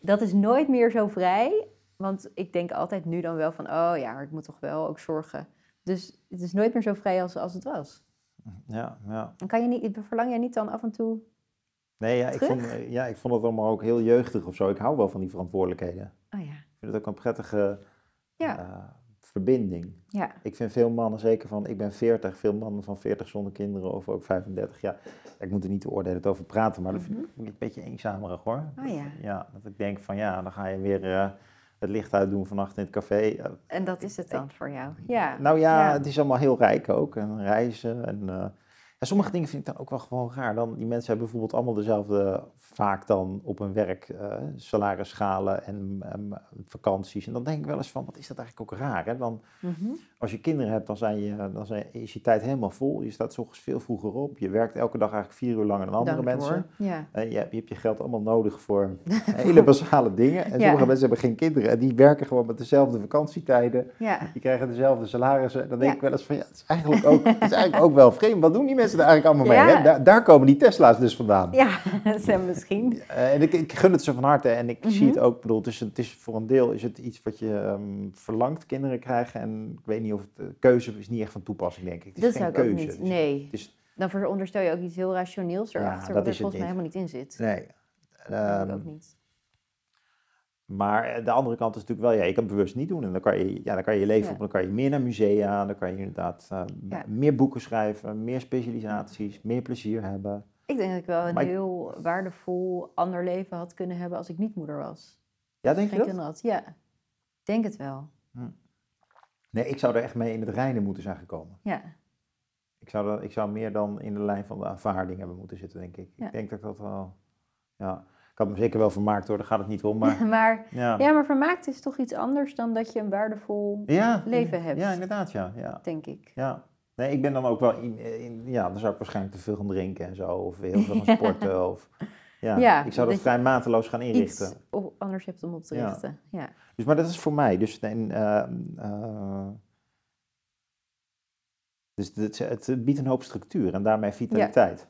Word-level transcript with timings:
dat 0.00 0.20
is 0.20 0.32
nooit 0.32 0.68
meer 0.68 0.90
zo 0.90 1.08
vrij. 1.08 1.74
Want 1.96 2.30
ik 2.34 2.52
denk 2.52 2.70
altijd 2.72 3.04
nu 3.04 3.20
dan 3.20 3.34
wel 3.34 3.52
van, 3.52 3.64
oh 3.66 3.92
ja, 3.96 4.12
maar 4.12 4.22
ik 4.22 4.30
moet 4.30 4.44
toch 4.44 4.60
wel 4.60 4.88
ook 4.88 4.98
zorgen. 4.98 5.46
Dus 5.82 6.24
het 6.28 6.40
is 6.40 6.52
nooit 6.52 6.72
meer 6.72 6.82
zo 6.82 6.94
vrij 6.94 7.22
als, 7.22 7.36
als 7.36 7.54
het 7.54 7.64
was. 7.64 8.04
ja, 8.66 8.98
ja. 9.06 9.34
Dan 9.36 9.48
kan 9.48 9.62
je 9.62 9.68
niet, 9.68 9.98
verlang 10.02 10.28
jij 10.30 10.38
niet 10.38 10.54
dan 10.54 10.68
af 10.68 10.82
en 10.82 10.90
toe... 10.90 11.18
Nee, 11.98 12.16
ja 12.18 12.28
ik, 12.30 12.38
Terug? 12.40 12.48
vond, 12.70 12.90
ja, 12.92 13.06
ik 13.06 13.16
vond 13.16 13.34
het 13.34 13.42
allemaal 13.42 13.70
ook 13.70 13.82
heel 13.82 14.00
jeugdig 14.02 14.46
of 14.46 14.54
zo. 14.54 14.68
Ik 14.68 14.78
hou 14.78 14.96
wel 14.96 15.08
van 15.08 15.20
die 15.20 15.30
verantwoordelijkheden. 15.30 16.12
Oh 16.30 16.40
ja, 16.40 16.52
Ik 16.52 16.76
vind 16.78 16.92
het 16.92 17.00
ook 17.00 17.06
een 17.06 17.14
prettige 17.14 17.78
Ja. 18.36 18.58
eh, 18.58 18.84
verbinding. 19.20 19.92
ja. 20.08 20.32
Ik 20.42 20.56
vind 20.56 20.72
veel 20.72 20.90
mannen, 20.90 21.20
zeker 21.20 21.48
van, 21.48 21.66
ik 21.66 21.76
ben 21.78 21.92
40, 21.92 22.36
veel 22.36 22.54
mannen 22.54 22.82
van 22.82 22.98
40 22.98 23.28
zonder 23.28 23.52
kinderen 23.52 23.92
of 23.92 24.08
ook 24.08 24.24
35. 24.24 24.80
Ja, 24.80 24.96
ik 25.38 25.50
moet 25.50 25.64
er 25.64 25.70
niet 25.70 25.80
te 25.80 25.90
oordelen 25.90 26.24
over 26.24 26.44
praten, 26.44 26.82
maar 26.82 26.92
dat 26.92 27.02
vind 27.02 27.18
ik 27.18 27.28
een 27.36 27.56
beetje 27.58 27.82
eenzamerig 27.82 28.42
hoor. 28.42 28.64
Oh 28.78 28.86
ja. 28.88 29.04
Ja, 29.20 29.48
dat 29.52 29.64
ik 29.66 29.78
denk 29.78 29.98
van 30.00 30.16
ja, 30.16 30.42
dan 30.42 30.52
ga 30.52 30.66
je 30.66 30.78
weer 30.80 31.04
eh, 31.14 31.30
het 31.78 31.90
licht 31.90 32.14
uitdoen 32.14 32.46
vannacht 32.46 32.76
in 32.76 32.82
het 32.82 32.92
café. 32.92 33.36
En 33.66 33.84
dat 33.84 34.02
is 34.02 34.16
het 34.16 34.30
dan 34.30 34.50
voor 34.50 34.70
jou. 34.70 34.92
Ja. 35.06 35.36
nou 35.38 35.58
ja, 35.58 35.86
Ja. 35.86 35.92
het 35.92 36.06
is 36.06 36.18
allemaal 36.18 36.36
heel 36.38 36.58
rijk 36.58 36.88
ook. 36.88 37.16
En 37.16 37.42
reizen. 37.42 38.06
En, 38.06 38.28
eh, 38.28 38.44
ja, 38.98 39.06
sommige 39.06 39.30
dingen 39.30 39.48
vind 39.48 39.66
ik 39.68 39.74
dan 39.74 39.82
ook 39.82 39.90
wel 39.90 39.98
gewoon 39.98 40.30
raar. 40.34 40.54
Dan, 40.54 40.74
die 40.74 40.86
mensen 40.86 41.06
hebben 41.06 41.24
bijvoorbeeld 41.24 41.54
allemaal 41.54 41.74
dezelfde, 41.74 42.42
vaak 42.56 43.06
dan 43.06 43.40
op 43.44 43.58
hun 43.58 43.72
werk, 43.72 44.08
eh 44.08 44.32
salarisschalen 44.56 45.64
en 45.64 45.96
ehm, 46.00 46.40
vakanties. 46.66 47.26
En 47.26 47.32
dan 47.32 47.44
denk 47.44 47.58
ik 47.58 47.66
wel 47.66 47.76
eens 47.76 47.90
van, 47.90 48.04
wat 48.04 48.16
is 48.18 48.26
dat 48.28 48.38
eigenlijk 48.38 48.72
ook 48.72 48.78
raar? 48.78 49.04
Hè? 49.06 49.16
Dan, 49.16 49.40
Mhm. 49.60 49.90
als 50.18 50.30
je 50.30 50.40
kinderen 50.40 50.72
hebt, 50.72 50.86
dan, 50.86 50.96
zijn 50.96 51.18
je, 51.20 51.36
dan 51.52 51.66
zijn, 51.66 51.84
is 51.92 52.12
je 52.12 52.20
tijd 52.20 52.42
helemaal 52.42 52.70
vol. 52.70 53.02
Je 53.02 53.10
staat 53.10 53.38
ochtends 53.38 53.60
veel 53.60 53.80
vroeger 53.80 54.12
op. 54.12 54.38
Je 54.38 54.48
werkt 54.50 54.76
elke 54.76 54.98
dag 54.98 55.10
eigenlijk 55.12 55.38
vier 55.38 55.56
uur 55.56 55.64
langer 55.64 55.86
dan 55.86 55.94
andere 55.94 56.22
Dank 56.22 56.26
mensen. 56.38 56.66
Ja. 56.78 57.06
Je, 57.12 57.36
hebt, 57.36 57.50
je 57.52 57.56
hebt 57.56 57.68
je 57.68 57.74
geld 57.74 58.00
allemaal 58.00 58.20
nodig 58.20 58.60
voor 58.60 58.96
hele 59.46 59.62
basale 59.62 60.14
dingen. 60.14 60.44
En 60.44 60.58
Ja. 60.58 60.64
sommige 60.64 60.86
mensen 60.86 61.08
hebben 61.08 61.18
geen 61.18 61.34
kinderen 61.36 61.70
en 61.70 61.78
die 61.78 61.94
werken 61.94 62.26
gewoon 62.26 62.46
met 62.46 62.58
dezelfde 62.58 63.00
vakantietijden. 63.00 63.90
Die 64.32 64.42
krijgen 64.42 64.68
dezelfde 64.68 65.06
salarissen. 65.06 65.68
Dan 65.68 65.78
denk 65.78 65.94
ik 65.94 66.00
wel 66.00 66.12
eens 66.12 66.24
van 66.24 66.36
ja, 66.36 66.42
het 66.42 66.54
is 66.56 66.64
eigenlijk 66.66 67.06
ook, 67.06 67.24
het 67.24 67.42
is 67.42 67.52
eigenlijk 67.52 67.84
ook 67.84 67.94
wel 67.94 68.12
vreemd. 68.12 68.40
Wat 68.42 68.52
doen 68.54 68.66
die 68.66 68.74
mensen 68.74 68.84
er 68.92 68.98
eigenlijk 69.00 69.26
allemaal 69.26 69.46
mee? 69.46 69.56
Ja. 69.72 69.76
Hè? 69.76 69.82
Daar, 69.82 70.02
daar 70.04 70.22
komen 70.22 70.46
die 70.46 70.56
Tesla's 70.56 70.98
dus 70.98 71.16
vandaan. 71.16 71.48
Ja, 71.52 71.78
dat 72.04 72.22
zijn 72.22 72.46
misschien. 72.46 73.02
En 73.08 73.42
ik, 73.42 73.52
ik 73.52 73.72
gun 73.72 73.92
het 73.92 74.02
ze 74.04 74.14
van 74.14 74.24
harte 74.24 74.48
en 74.48 74.68
ik 74.68 74.78
zie 74.86 75.00
Mhm. 75.00 75.08
het 75.14 75.18
ook. 75.18 75.40
Bedoel, 75.40 75.56
het 75.58 75.66
is, 75.66 75.80
het 75.80 75.98
is 75.98 76.12
voor 76.14 76.36
een 76.36 76.46
deel 76.46 76.70
is 76.70 76.82
het 76.82 76.98
iets 76.98 77.22
wat 77.22 77.38
je 77.38 77.54
ehm, 77.58 78.08
verlangt, 78.12 78.66
kinderen 78.66 78.98
krijgen. 78.98 79.40
En 79.40 79.72
ik 79.78 79.86
weet 79.86 80.02
niet 80.02 80.12
of 80.12 80.20
het 80.20 80.30
eh, 80.36 80.44
keuze 80.58 80.98
is 80.98 81.08
niet 81.08 81.20
echt 81.20 81.32
van 81.32 81.42
toepassing, 81.42 81.86
denk 81.86 82.04
ik. 82.04 82.14
Het 82.14 82.24
is 82.24 82.32
Dat 82.32 82.36
geen 82.42 82.46
ook 82.46 82.54
keuze. 82.54 82.86
Dus 82.86 82.98
Nee. 82.98 83.42
Het 83.44 83.52
is, 83.52 83.76
Dan 83.94 84.10
veronderstel 84.10 84.62
je 84.62 84.72
ook 84.72 84.80
iets 84.80 84.96
heel 84.96 85.12
rationeels 85.14 85.72
Ja, 85.72 85.80
erachter, 85.80 86.06
dat 86.06 86.16
wat 86.16 86.26
er 86.26 86.34
volgens 86.34 86.58
mij 86.60 86.68
helemaal 86.68 86.84
niet 86.92 86.94
in 86.94 87.08
zit. 87.08 87.36
nee. 87.38 87.66
Dat 88.28 88.36
Ehm, 88.38 88.56
denk 88.66 88.68
ik 88.70 88.74
ook 88.86 88.92
niet. 88.92 89.15
Maar 90.66 91.04
eh, 91.04 91.24
de 91.24 91.30
andere 91.30 91.56
kant 91.56 91.74
is 91.76 91.80
natuurlijk 91.80 92.08
wel, 92.08 92.18
ja, 92.18 92.24
je 92.24 92.32
kan 92.32 92.44
het 92.44 92.52
bewust 92.52 92.74
niet 92.76 92.88
doen. 92.88 93.04
En 93.04 93.12
dan 93.12 93.20
kan 93.20 93.38
je 93.38 93.60
ja, 93.64 93.74
dan 93.74 93.82
kan 93.84 93.94
je 93.94 94.00
je 94.00 94.06
leven 94.06 94.26
Ja. 94.26 94.32
op, 94.32 94.38
dan 94.38 94.48
kan 94.48 94.62
je 94.62 94.68
meer 94.68 94.90
naar 94.90 95.00
musea, 95.02 95.64
dan 95.66 95.76
kan 95.78 95.90
je 95.90 95.96
inderdaad 95.98 96.48
eh, 96.52 96.64
Ja. 96.88 97.04
meer 97.06 97.34
boeken 97.34 97.60
schrijven, 97.60 98.24
meer 98.24 98.40
specialisaties, 98.40 99.42
meer 99.42 99.62
plezier 99.62 100.02
hebben. 100.02 100.44
Ik 100.66 100.76
denk 100.76 100.90
dat 100.90 100.98
ik 101.00 101.06
wel 101.06 101.28
een 101.28 101.34
Maar 101.34 101.42
ik- 101.42 101.48
heel 101.48 101.94
waardevol 102.02 102.92
ander 102.94 103.24
leven 103.24 103.56
had 103.56 103.74
kunnen 103.74 103.96
hebben 103.96 104.18
als 104.18 104.28
ik 104.28 104.38
niet 104.38 104.54
moeder 104.54 104.76
was. 104.76 105.20
Ja, 105.60 105.74
denk 105.74 105.90
je 105.90 105.96
Geen 105.96 105.98
dat? 105.98 106.06
kinderen 106.06 106.30
had. 106.30 106.40
Ja, 106.42 106.58
ik 106.68 106.74
denk 107.44 107.64
het 107.64 107.76
wel. 107.76 108.08
Nee, 109.50 109.68
ik 109.68 109.78
zou 109.78 109.96
er 109.96 110.02
echt 110.02 110.14
mee 110.14 110.32
in 110.32 110.40
het 110.40 110.48
reinen 110.48 110.82
moeten 110.82 111.02
zijn 111.02 111.16
gekomen. 111.16 111.58
Ja, 111.62 111.82
Ik 112.78 112.90
zou, 112.90 113.06
dat, 113.06 113.22
ik 113.22 113.32
zou 113.32 113.50
meer 113.50 113.72
dan 113.72 114.00
in 114.00 114.14
de 114.14 114.20
lijn 114.20 114.44
van 114.44 114.58
de 114.58 114.66
aanvaarding 114.66 115.18
hebben 115.18 115.36
moeten 115.36 115.56
zitten, 115.58 115.80
denk 115.80 115.96
ik. 115.96 116.08
Ja. 116.16 116.26
Ik 116.26 116.32
denk 116.32 116.50
dat 116.50 116.58
ik 116.58 116.64
dat 116.64 116.78
wel... 116.78 117.16
Ja, 117.76 118.04
ik 118.36 118.42
had 118.42 118.48
me 118.48 118.56
zeker 118.56 118.78
wel 118.78 118.90
vermaakt 118.90 119.28
hoor, 119.28 119.36
daar 119.36 119.46
gaat 119.46 119.58
het 119.58 119.68
niet 119.68 119.84
om. 119.84 119.98
Maar 119.98 120.26
maar, 120.36 120.66
ja, 120.70 120.98
ja, 120.98 121.12
maar 121.12 121.24
vermaakt 121.24 121.66
is 121.66 121.80
toch 121.80 121.96
iets 121.98 122.12
anders 122.12 122.54
dan 122.54 122.74
dat 122.74 122.92
je 122.92 123.00
een 123.00 123.08
waardevol, 123.10 123.82
ja, 123.86 124.22
leven 124.26 124.62
hebt. 124.62 124.80
Ja, 124.80 124.92
inderdaad, 124.92 125.32
ja. 125.32 125.52
ja, 125.56 125.80
denk 125.82 126.06
ik. 126.06 126.32
ja. 126.34 126.64
Nee, 126.94 127.12
ik 127.12 127.22
ben 127.22 127.32
dan 127.32 127.44
ook 127.44 127.60
wel... 127.60 127.72
In, 127.78 127.98
in- 127.98 128.42
ja, 128.46 128.68
dan 128.68 128.78
zou 128.78 128.92
ik 128.92 128.98
waarschijnlijk 128.98 129.34
te 129.34 129.40
veel 129.40 129.56
gaan 129.56 129.66
drinken 129.66 130.06
en 130.06 130.14
zo. 130.16 130.28
Of 130.36 130.60
heel 130.60 130.80
veel 130.80 131.00
gaan 131.00 131.16
sporten. 131.16 131.70
Of, 131.70 131.88
ja, 132.40 132.84
ik 132.84 132.92
zou 132.92 133.06
dat 133.06 133.14
dat 133.16 133.20
vrij 133.24 133.40
mateloos 133.40 133.88
gaan 133.88 134.02
inrichten. 134.02 134.46
Iets 134.46 134.56
o- 134.70 134.94
anders 134.98 135.24
hebt 135.24 135.42
om 135.42 135.54
op 135.54 135.64
te 135.64 135.74
richten. 135.74 136.20
Ja. 136.30 136.48
Dus, 136.76 136.84
maar 136.84 136.96
dat 136.96 137.08
is 137.08 137.18
voor 137.18 137.32
mij. 137.32 137.56
Dus, 137.58 137.78
en, 137.78 138.10
eh, 138.10 138.42
eh, 138.76 139.46
dus 141.94 142.12
het, 142.14 142.38
het 142.38 142.84
biedt 142.84 142.98
een 142.98 143.06
hoop 143.06 143.22
structuur 143.22 143.74
en 143.74 143.82
daarmee 143.82 144.12
vitaliteit. 144.12 144.86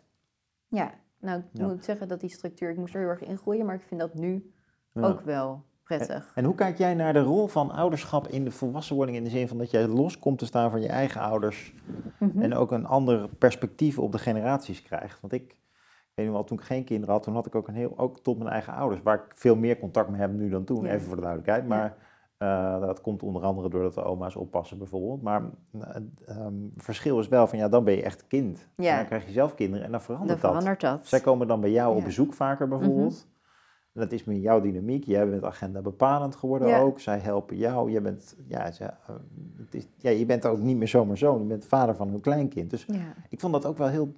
ja, 0.68 0.90
nou, 1.20 1.38
ik 1.38 1.44
Ja. 1.52 1.66
moet 1.66 1.84
zeggen 1.84 2.08
dat 2.08 2.20
die 2.20 2.30
structuur, 2.30 2.70
ik 2.70 2.76
moest 2.76 2.94
er 2.94 3.00
heel 3.00 3.08
erg 3.08 3.22
in 3.24 3.38
groeien, 3.38 3.66
maar 3.66 3.74
ik 3.74 3.82
vind 3.86 4.00
dat 4.00 4.14
nu 4.14 4.50
Ja. 4.92 5.02
ook 5.02 5.20
wel 5.20 5.64
prettig. 5.84 6.32
En 6.34 6.44
hoe 6.44 6.54
kijk 6.54 6.78
jij 6.78 6.94
naar 6.94 7.12
de 7.12 7.20
rol 7.22 7.46
van 7.46 7.70
ouderschap 7.70 8.28
in 8.28 8.44
de 8.44 8.50
volwassenwording 8.50 9.16
in 9.18 9.24
de 9.24 9.30
zin 9.30 9.48
van 9.48 9.58
dat 9.58 9.70
jij 9.70 9.86
los 9.86 10.18
komt 10.18 10.38
te 10.38 10.46
staan 10.46 10.70
van 10.70 10.80
je 10.80 10.88
eigen 10.88 11.20
ouders 11.20 11.74
Mhm. 12.18 12.42
en 12.42 12.54
ook 12.54 12.72
een 12.72 12.86
ander 12.86 13.28
perspectief 13.28 13.98
op 13.98 14.12
de 14.12 14.18
generaties 14.18 14.82
krijgt? 14.82 15.20
Want 15.20 15.32
ik, 15.32 15.42
ik 15.52 16.12
weet 16.14 16.30
wel, 16.30 16.44
toen 16.44 16.58
ik 16.58 16.64
geen 16.64 16.84
kinderen 16.84 17.14
had, 17.14 17.22
toen 17.22 17.34
had 17.34 17.46
ik 17.46 17.54
ook 17.54 17.68
een 17.68 17.74
heel, 17.74 17.98
ook 17.98 18.20
tot 18.20 18.38
mijn 18.38 18.50
eigen 18.50 18.72
ouders, 18.72 19.02
waar 19.02 19.14
ik 19.16 19.24
veel 19.34 19.56
meer 19.56 19.78
contact 19.78 20.08
mee 20.10 20.20
heb 20.20 20.32
nu 20.32 20.48
dan 20.48 20.64
toen, 20.64 20.84
Ja. 20.84 20.90
even 20.90 21.06
voor 21.06 21.16
de 21.16 21.22
duidelijkheid. 21.22 21.66
Maar 21.66 21.96
eh, 22.38 22.80
dat 22.80 23.00
komt 23.00 23.22
onder 23.22 23.42
andere 23.42 23.68
doordat 23.68 23.94
de 23.94 24.02
oma's 24.04 24.36
oppassen 24.36 24.78
bijvoorbeeld. 24.78 25.22
Maar 25.22 25.42
eh, 25.80 25.96
ehm, 26.26 26.54
het 26.74 26.82
verschil 26.84 27.18
is 27.18 27.28
wel 27.28 27.46
van, 27.46 27.58
ja, 27.58 27.68
dan 27.68 27.84
ben 27.84 27.94
je 27.94 28.02
echt 28.02 28.26
kind. 28.26 28.68
Ja. 28.74 28.90
En 28.90 28.96
dan 28.96 29.06
krijg 29.06 29.26
je 29.26 29.32
zelf 29.32 29.54
kinderen 29.54 29.84
en 29.86 29.90
dan 29.90 30.00
verandert 30.00 30.40
Dan 30.40 30.50
dat. 30.52 30.62
verandert 30.62 30.80
dat. 31.00 31.06
Zij 31.08 31.20
komen 31.20 31.46
dan 31.48 31.60
bij 31.60 31.70
jou 31.70 31.96
op 31.96 32.04
bezoek 32.04 32.32
vaker 32.34 32.68
bijvoorbeeld. 32.68 33.26
En 33.94 34.02
dat 34.02 34.12
is 34.12 34.24
meer 34.24 34.38
jouw 34.40 34.60
dynamiek. 34.60 35.04
Jij 35.04 35.28
bent 35.28 35.44
agenda 35.44 35.80
bepalend 35.80 36.36
geworden 36.36 36.68
Ja. 36.68 36.80
ook. 36.80 37.00
Zij 37.00 37.18
helpen 37.18 37.56
jou. 37.56 37.90
Je 37.90 38.00
bent, 38.00 38.36
ja, 38.48 38.70
ze, 38.70 38.84
eh, 38.84 38.94
het 39.58 39.74
is, 39.74 39.88
ja, 39.96 40.10
je 40.10 40.26
bent 40.26 40.46
ook 40.46 40.58
niet 40.58 40.76
meer 40.76 40.88
zomaar 40.88 41.16
zoon. 41.18 41.40
Je 41.40 41.46
bent 41.46 41.64
vader 41.66 41.94
van 41.96 42.08
een 42.14 42.20
kleinkind. 42.20 42.70
Dus 42.70 42.86
ik 43.28 43.40
vond 43.40 43.52
dat 43.52 43.66
ook 43.66 43.78
wel 43.78 43.88
heel... 43.88 44.12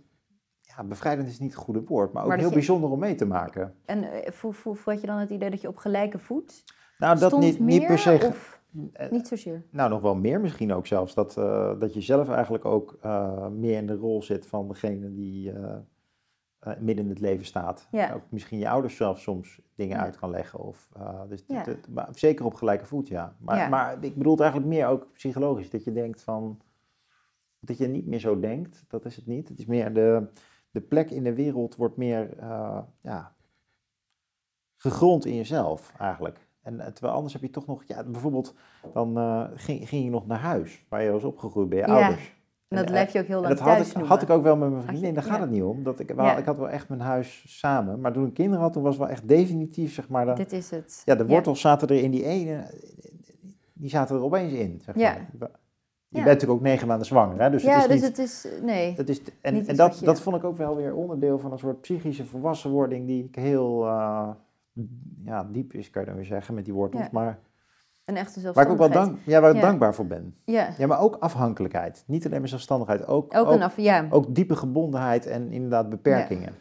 Ja, 0.61 0.85
bevrijdend 0.85 1.28
is 1.28 1.38
niet 1.38 1.52
het 1.54 1.61
goede 1.62 1.83
woord. 1.85 2.12
Maar 2.12 2.22
ook 2.22 2.28
Maar 2.28 2.38
heel 2.38 2.48
je- 2.48 2.54
bijzonder 2.54 2.90
om 2.90 2.98
mee 2.98 3.14
te 3.14 3.24
maken. 3.26 3.74
En 3.85 4.04
voel, 4.33 4.50
voel, 4.52 4.74
voel 4.74 4.92
had 4.92 5.00
je 5.02 5.07
dan 5.09 5.18
het 5.18 5.31
idee 5.31 5.50
dat 5.50 5.61
je 5.61 5.68
op 5.68 5.76
gelijke 5.76 6.18
voet 6.18 6.64
Nou, 6.99 7.19
dat 7.19 7.39
niet, 7.39 7.59
niet 7.59 7.87
per 7.87 7.99
se... 7.99 8.19
of 8.27 8.59
eh, 8.93 9.11
niet 9.11 9.29
zozeer? 9.29 9.65
Nou, 9.71 9.91
nog 9.91 10.01
wel 10.01 10.15
meer 10.15 10.41
misschien 10.41 10.73
ook 10.73 10.87
zelfs. 10.87 11.15
Dat, 11.15 11.37
eh, 11.37 11.79
dat 11.79 11.95
je 11.95 12.01
zelf 12.01 12.29
eigenlijk 12.29 12.65
ook 12.65 12.99
eh, 13.01 13.49
meer 13.49 13.77
in 13.77 13.87
de 13.87 13.95
rol 13.95 14.23
zit 14.23 14.47
van 14.47 14.69
degene 14.69 15.15
die 15.15 15.53
midden 16.79 17.05
in 17.05 17.11
het 17.11 17.21
leven 17.21 17.47
staat. 17.47 17.89
Ja. 17.91 18.13
Ook 18.13 18.23
misschien 18.31 18.59
je 18.59 18.69
ouders 18.69 18.97
zelf 18.97 19.21
soms 19.21 19.61
dingen 19.75 19.97
Ja. 19.97 20.03
uit 20.03 20.17
kan 20.17 20.31
leggen. 20.31 20.59
Of, 20.59 20.89
dus 21.29 21.45
Ja. 21.47 21.65
maar 21.91 22.09
zeker 22.13 22.45
op 22.45 22.55
gelijke 22.55 22.87
voet, 22.87 23.09
ja. 23.09 23.37
Maar, 23.39 23.69
maar 23.69 24.05
ik 24.05 24.17
bedoel 24.17 24.33
het 24.33 24.41
eigenlijk 24.41 24.71
meer 24.71 24.87
ook 24.87 25.13
psychologisch. 25.13 25.71
Dat 25.71 25.85
je 25.85 25.93
denkt 25.93 26.23
van... 26.23 26.61
Dat 27.61 27.79
je 27.79 27.87
niet 27.87 28.07
meer 28.07 28.19
zo 28.21 28.41
denkt. 28.41 28.85
Dat 28.89 29.05
is 29.05 29.17
het 29.17 29.27
niet. 29.27 29.49
Het 29.49 29.59
is 29.59 29.67
meer 29.67 29.95
de, 29.95 30.27
de 30.71 30.81
plek 30.81 31.11
in 31.11 31.23
de 31.23 31.35
wereld 31.35 31.77
wordt 31.77 31.97
meer... 31.97 32.37
ja, 33.01 33.35
gegrond 34.77 35.25
in 35.25 35.35
jezelf 35.35 35.93
eigenlijk. 35.99 36.48
En 36.68 36.81
eh, 36.81 36.87
terwijl 36.92 37.14
anders 37.14 37.33
heb 37.33 37.42
je 37.42 37.50
toch 37.50 37.66
nog, 37.66 37.83
ja, 37.87 38.04
bijvoorbeeld, 38.04 38.54
dan 38.92 39.18
eh, 39.18 39.44
ging, 39.54 39.88
ging 39.88 40.04
je 40.04 40.11
nog 40.11 40.26
naar 40.26 40.38
huis, 40.38 40.85
waar 40.88 41.02
je 41.02 41.11
was 41.11 41.24
opgegroeid 41.24 41.68
bij 41.68 41.78
je 41.78 41.87
Ja. 41.87 41.92
ouders. 42.02 42.37
En 42.68 42.76
dat 42.76 42.87
En, 42.87 42.92
blijf 42.92 43.12
je 43.12 43.18
ook 43.20 43.26
heel 43.26 43.40
lang 43.40 43.48
dat 43.48 43.59
had 43.59 43.74
thuis 43.74 43.88
ik, 43.88 43.92
noemen. 43.94 44.11
had 44.12 44.22
ik 44.22 44.31
ook 44.31 44.42
wel 44.42 44.57
met 44.57 44.68
mijn 44.68 44.81
Had 44.81 44.88
vriendin, 44.90 45.14
daar 45.14 45.22
gaat 45.22 45.35
ja. 45.37 45.40
het 45.40 45.50
niet 45.50 45.62
om. 45.62 45.83
Dat 45.83 45.98
ik, 46.00 46.11
wel, 46.11 46.24
Ja. 46.24 46.37
ik 46.37 46.44
had 46.44 46.57
wel 46.57 46.68
echt 46.70 46.88
mijn 46.88 47.00
huis 47.00 47.44
samen, 47.46 48.00
maar 48.00 48.12
toen 48.12 48.26
ik 48.26 48.35
kinderen 48.35 48.61
had, 48.62 48.72
toen 48.72 48.83
was 48.83 48.92
het 48.96 49.00
wel 49.02 49.11
echt 49.12 49.28
definitief, 49.28 49.94
zeg 49.94 50.09
maar, 50.09 50.26
de, 50.26 50.33
Dit 50.33 50.52
is 50.52 50.70
het. 50.70 51.02
ja, 51.04 51.14
de 51.14 51.26
wortels 51.26 51.61
zaten 51.61 51.88
er 51.88 52.02
in 52.02 52.11
die 52.11 52.24
ene, 52.24 52.70
die 53.72 53.90
zaten 53.90 54.16
er 54.16 54.22
opeens 54.22 54.52
in, 54.52 54.81
zeg 54.85 54.96
Ja. 54.96 55.12
maar. 55.38 55.50
Je 56.11 56.14
bent 56.14 56.24
natuurlijk 56.26 56.52
ook 56.59 56.61
negen 56.66 56.87
maanden 56.87 57.07
zwanger, 57.07 57.40
hè? 57.42 57.50
dus 57.50 57.62
ja, 57.62 57.81
het 57.81 57.90
is 57.90 58.00
dus 58.00 58.09
niet... 58.09 58.16
het 58.16 58.18
is, 58.26 58.48
nee. 58.62 58.94
Het 58.96 59.09
is, 59.09 59.20
en 59.40 59.66
en 59.66 59.76
dat, 59.76 59.98
je- 59.98 60.04
dat 60.04 60.20
vond 60.20 60.37
ik 60.37 60.44
ook 60.44 60.57
wel 60.57 60.76
weer 60.76 60.94
onderdeel 60.94 61.38
van 61.38 61.52
een 61.52 61.59
soort 61.59 61.81
psychische 61.81 62.24
volwassenwording 62.26 63.07
die 63.07 63.24
ik 63.24 63.35
heel 63.35 63.87
eh, 63.87 64.28
ja, 65.25 65.45
diep 65.45 65.73
is, 65.73 65.91
kan 65.91 66.03
je 66.03 66.09
dan 66.09 66.17
weer 66.17 66.27
zeggen, 66.27 66.55
met 66.55 66.64
die 66.64 66.75
wortels. 66.75 67.03
Ja. 67.03 67.09
Maar 67.12 67.38
Een 68.05 68.17
echte 68.17 68.53
waar 68.53 68.64
ik 68.64 68.71
ook 68.71 68.79
wel 68.79 68.91
dank, 68.91 69.19
ja, 69.25 69.41
waar 69.41 69.51
ik 69.51 69.57
Ja. 69.57 69.62
dankbaar 69.62 69.95
voor 69.95 70.07
ben. 70.07 70.37
Ja, 70.45 70.69
Ja, 70.79 70.87
maar 70.87 71.01
ook 71.01 71.17
afhankelijkheid. 71.17 72.05
Niet 72.07 72.27
alleen 72.27 72.38
maar 72.38 72.49
zelfstandigheid, 72.49 73.07
ook, 73.07 73.37
ook 73.37 73.47
ook, 73.47 73.55
een 73.55 73.62
af, 73.62 73.77
ja. 73.77 74.07
ook 74.11 74.35
diepe 74.35 74.57
gebondenheid 74.57 75.27
en 75.27 75.53
inderdaad 75.53 75.88
beperkingen. 75.88 76.55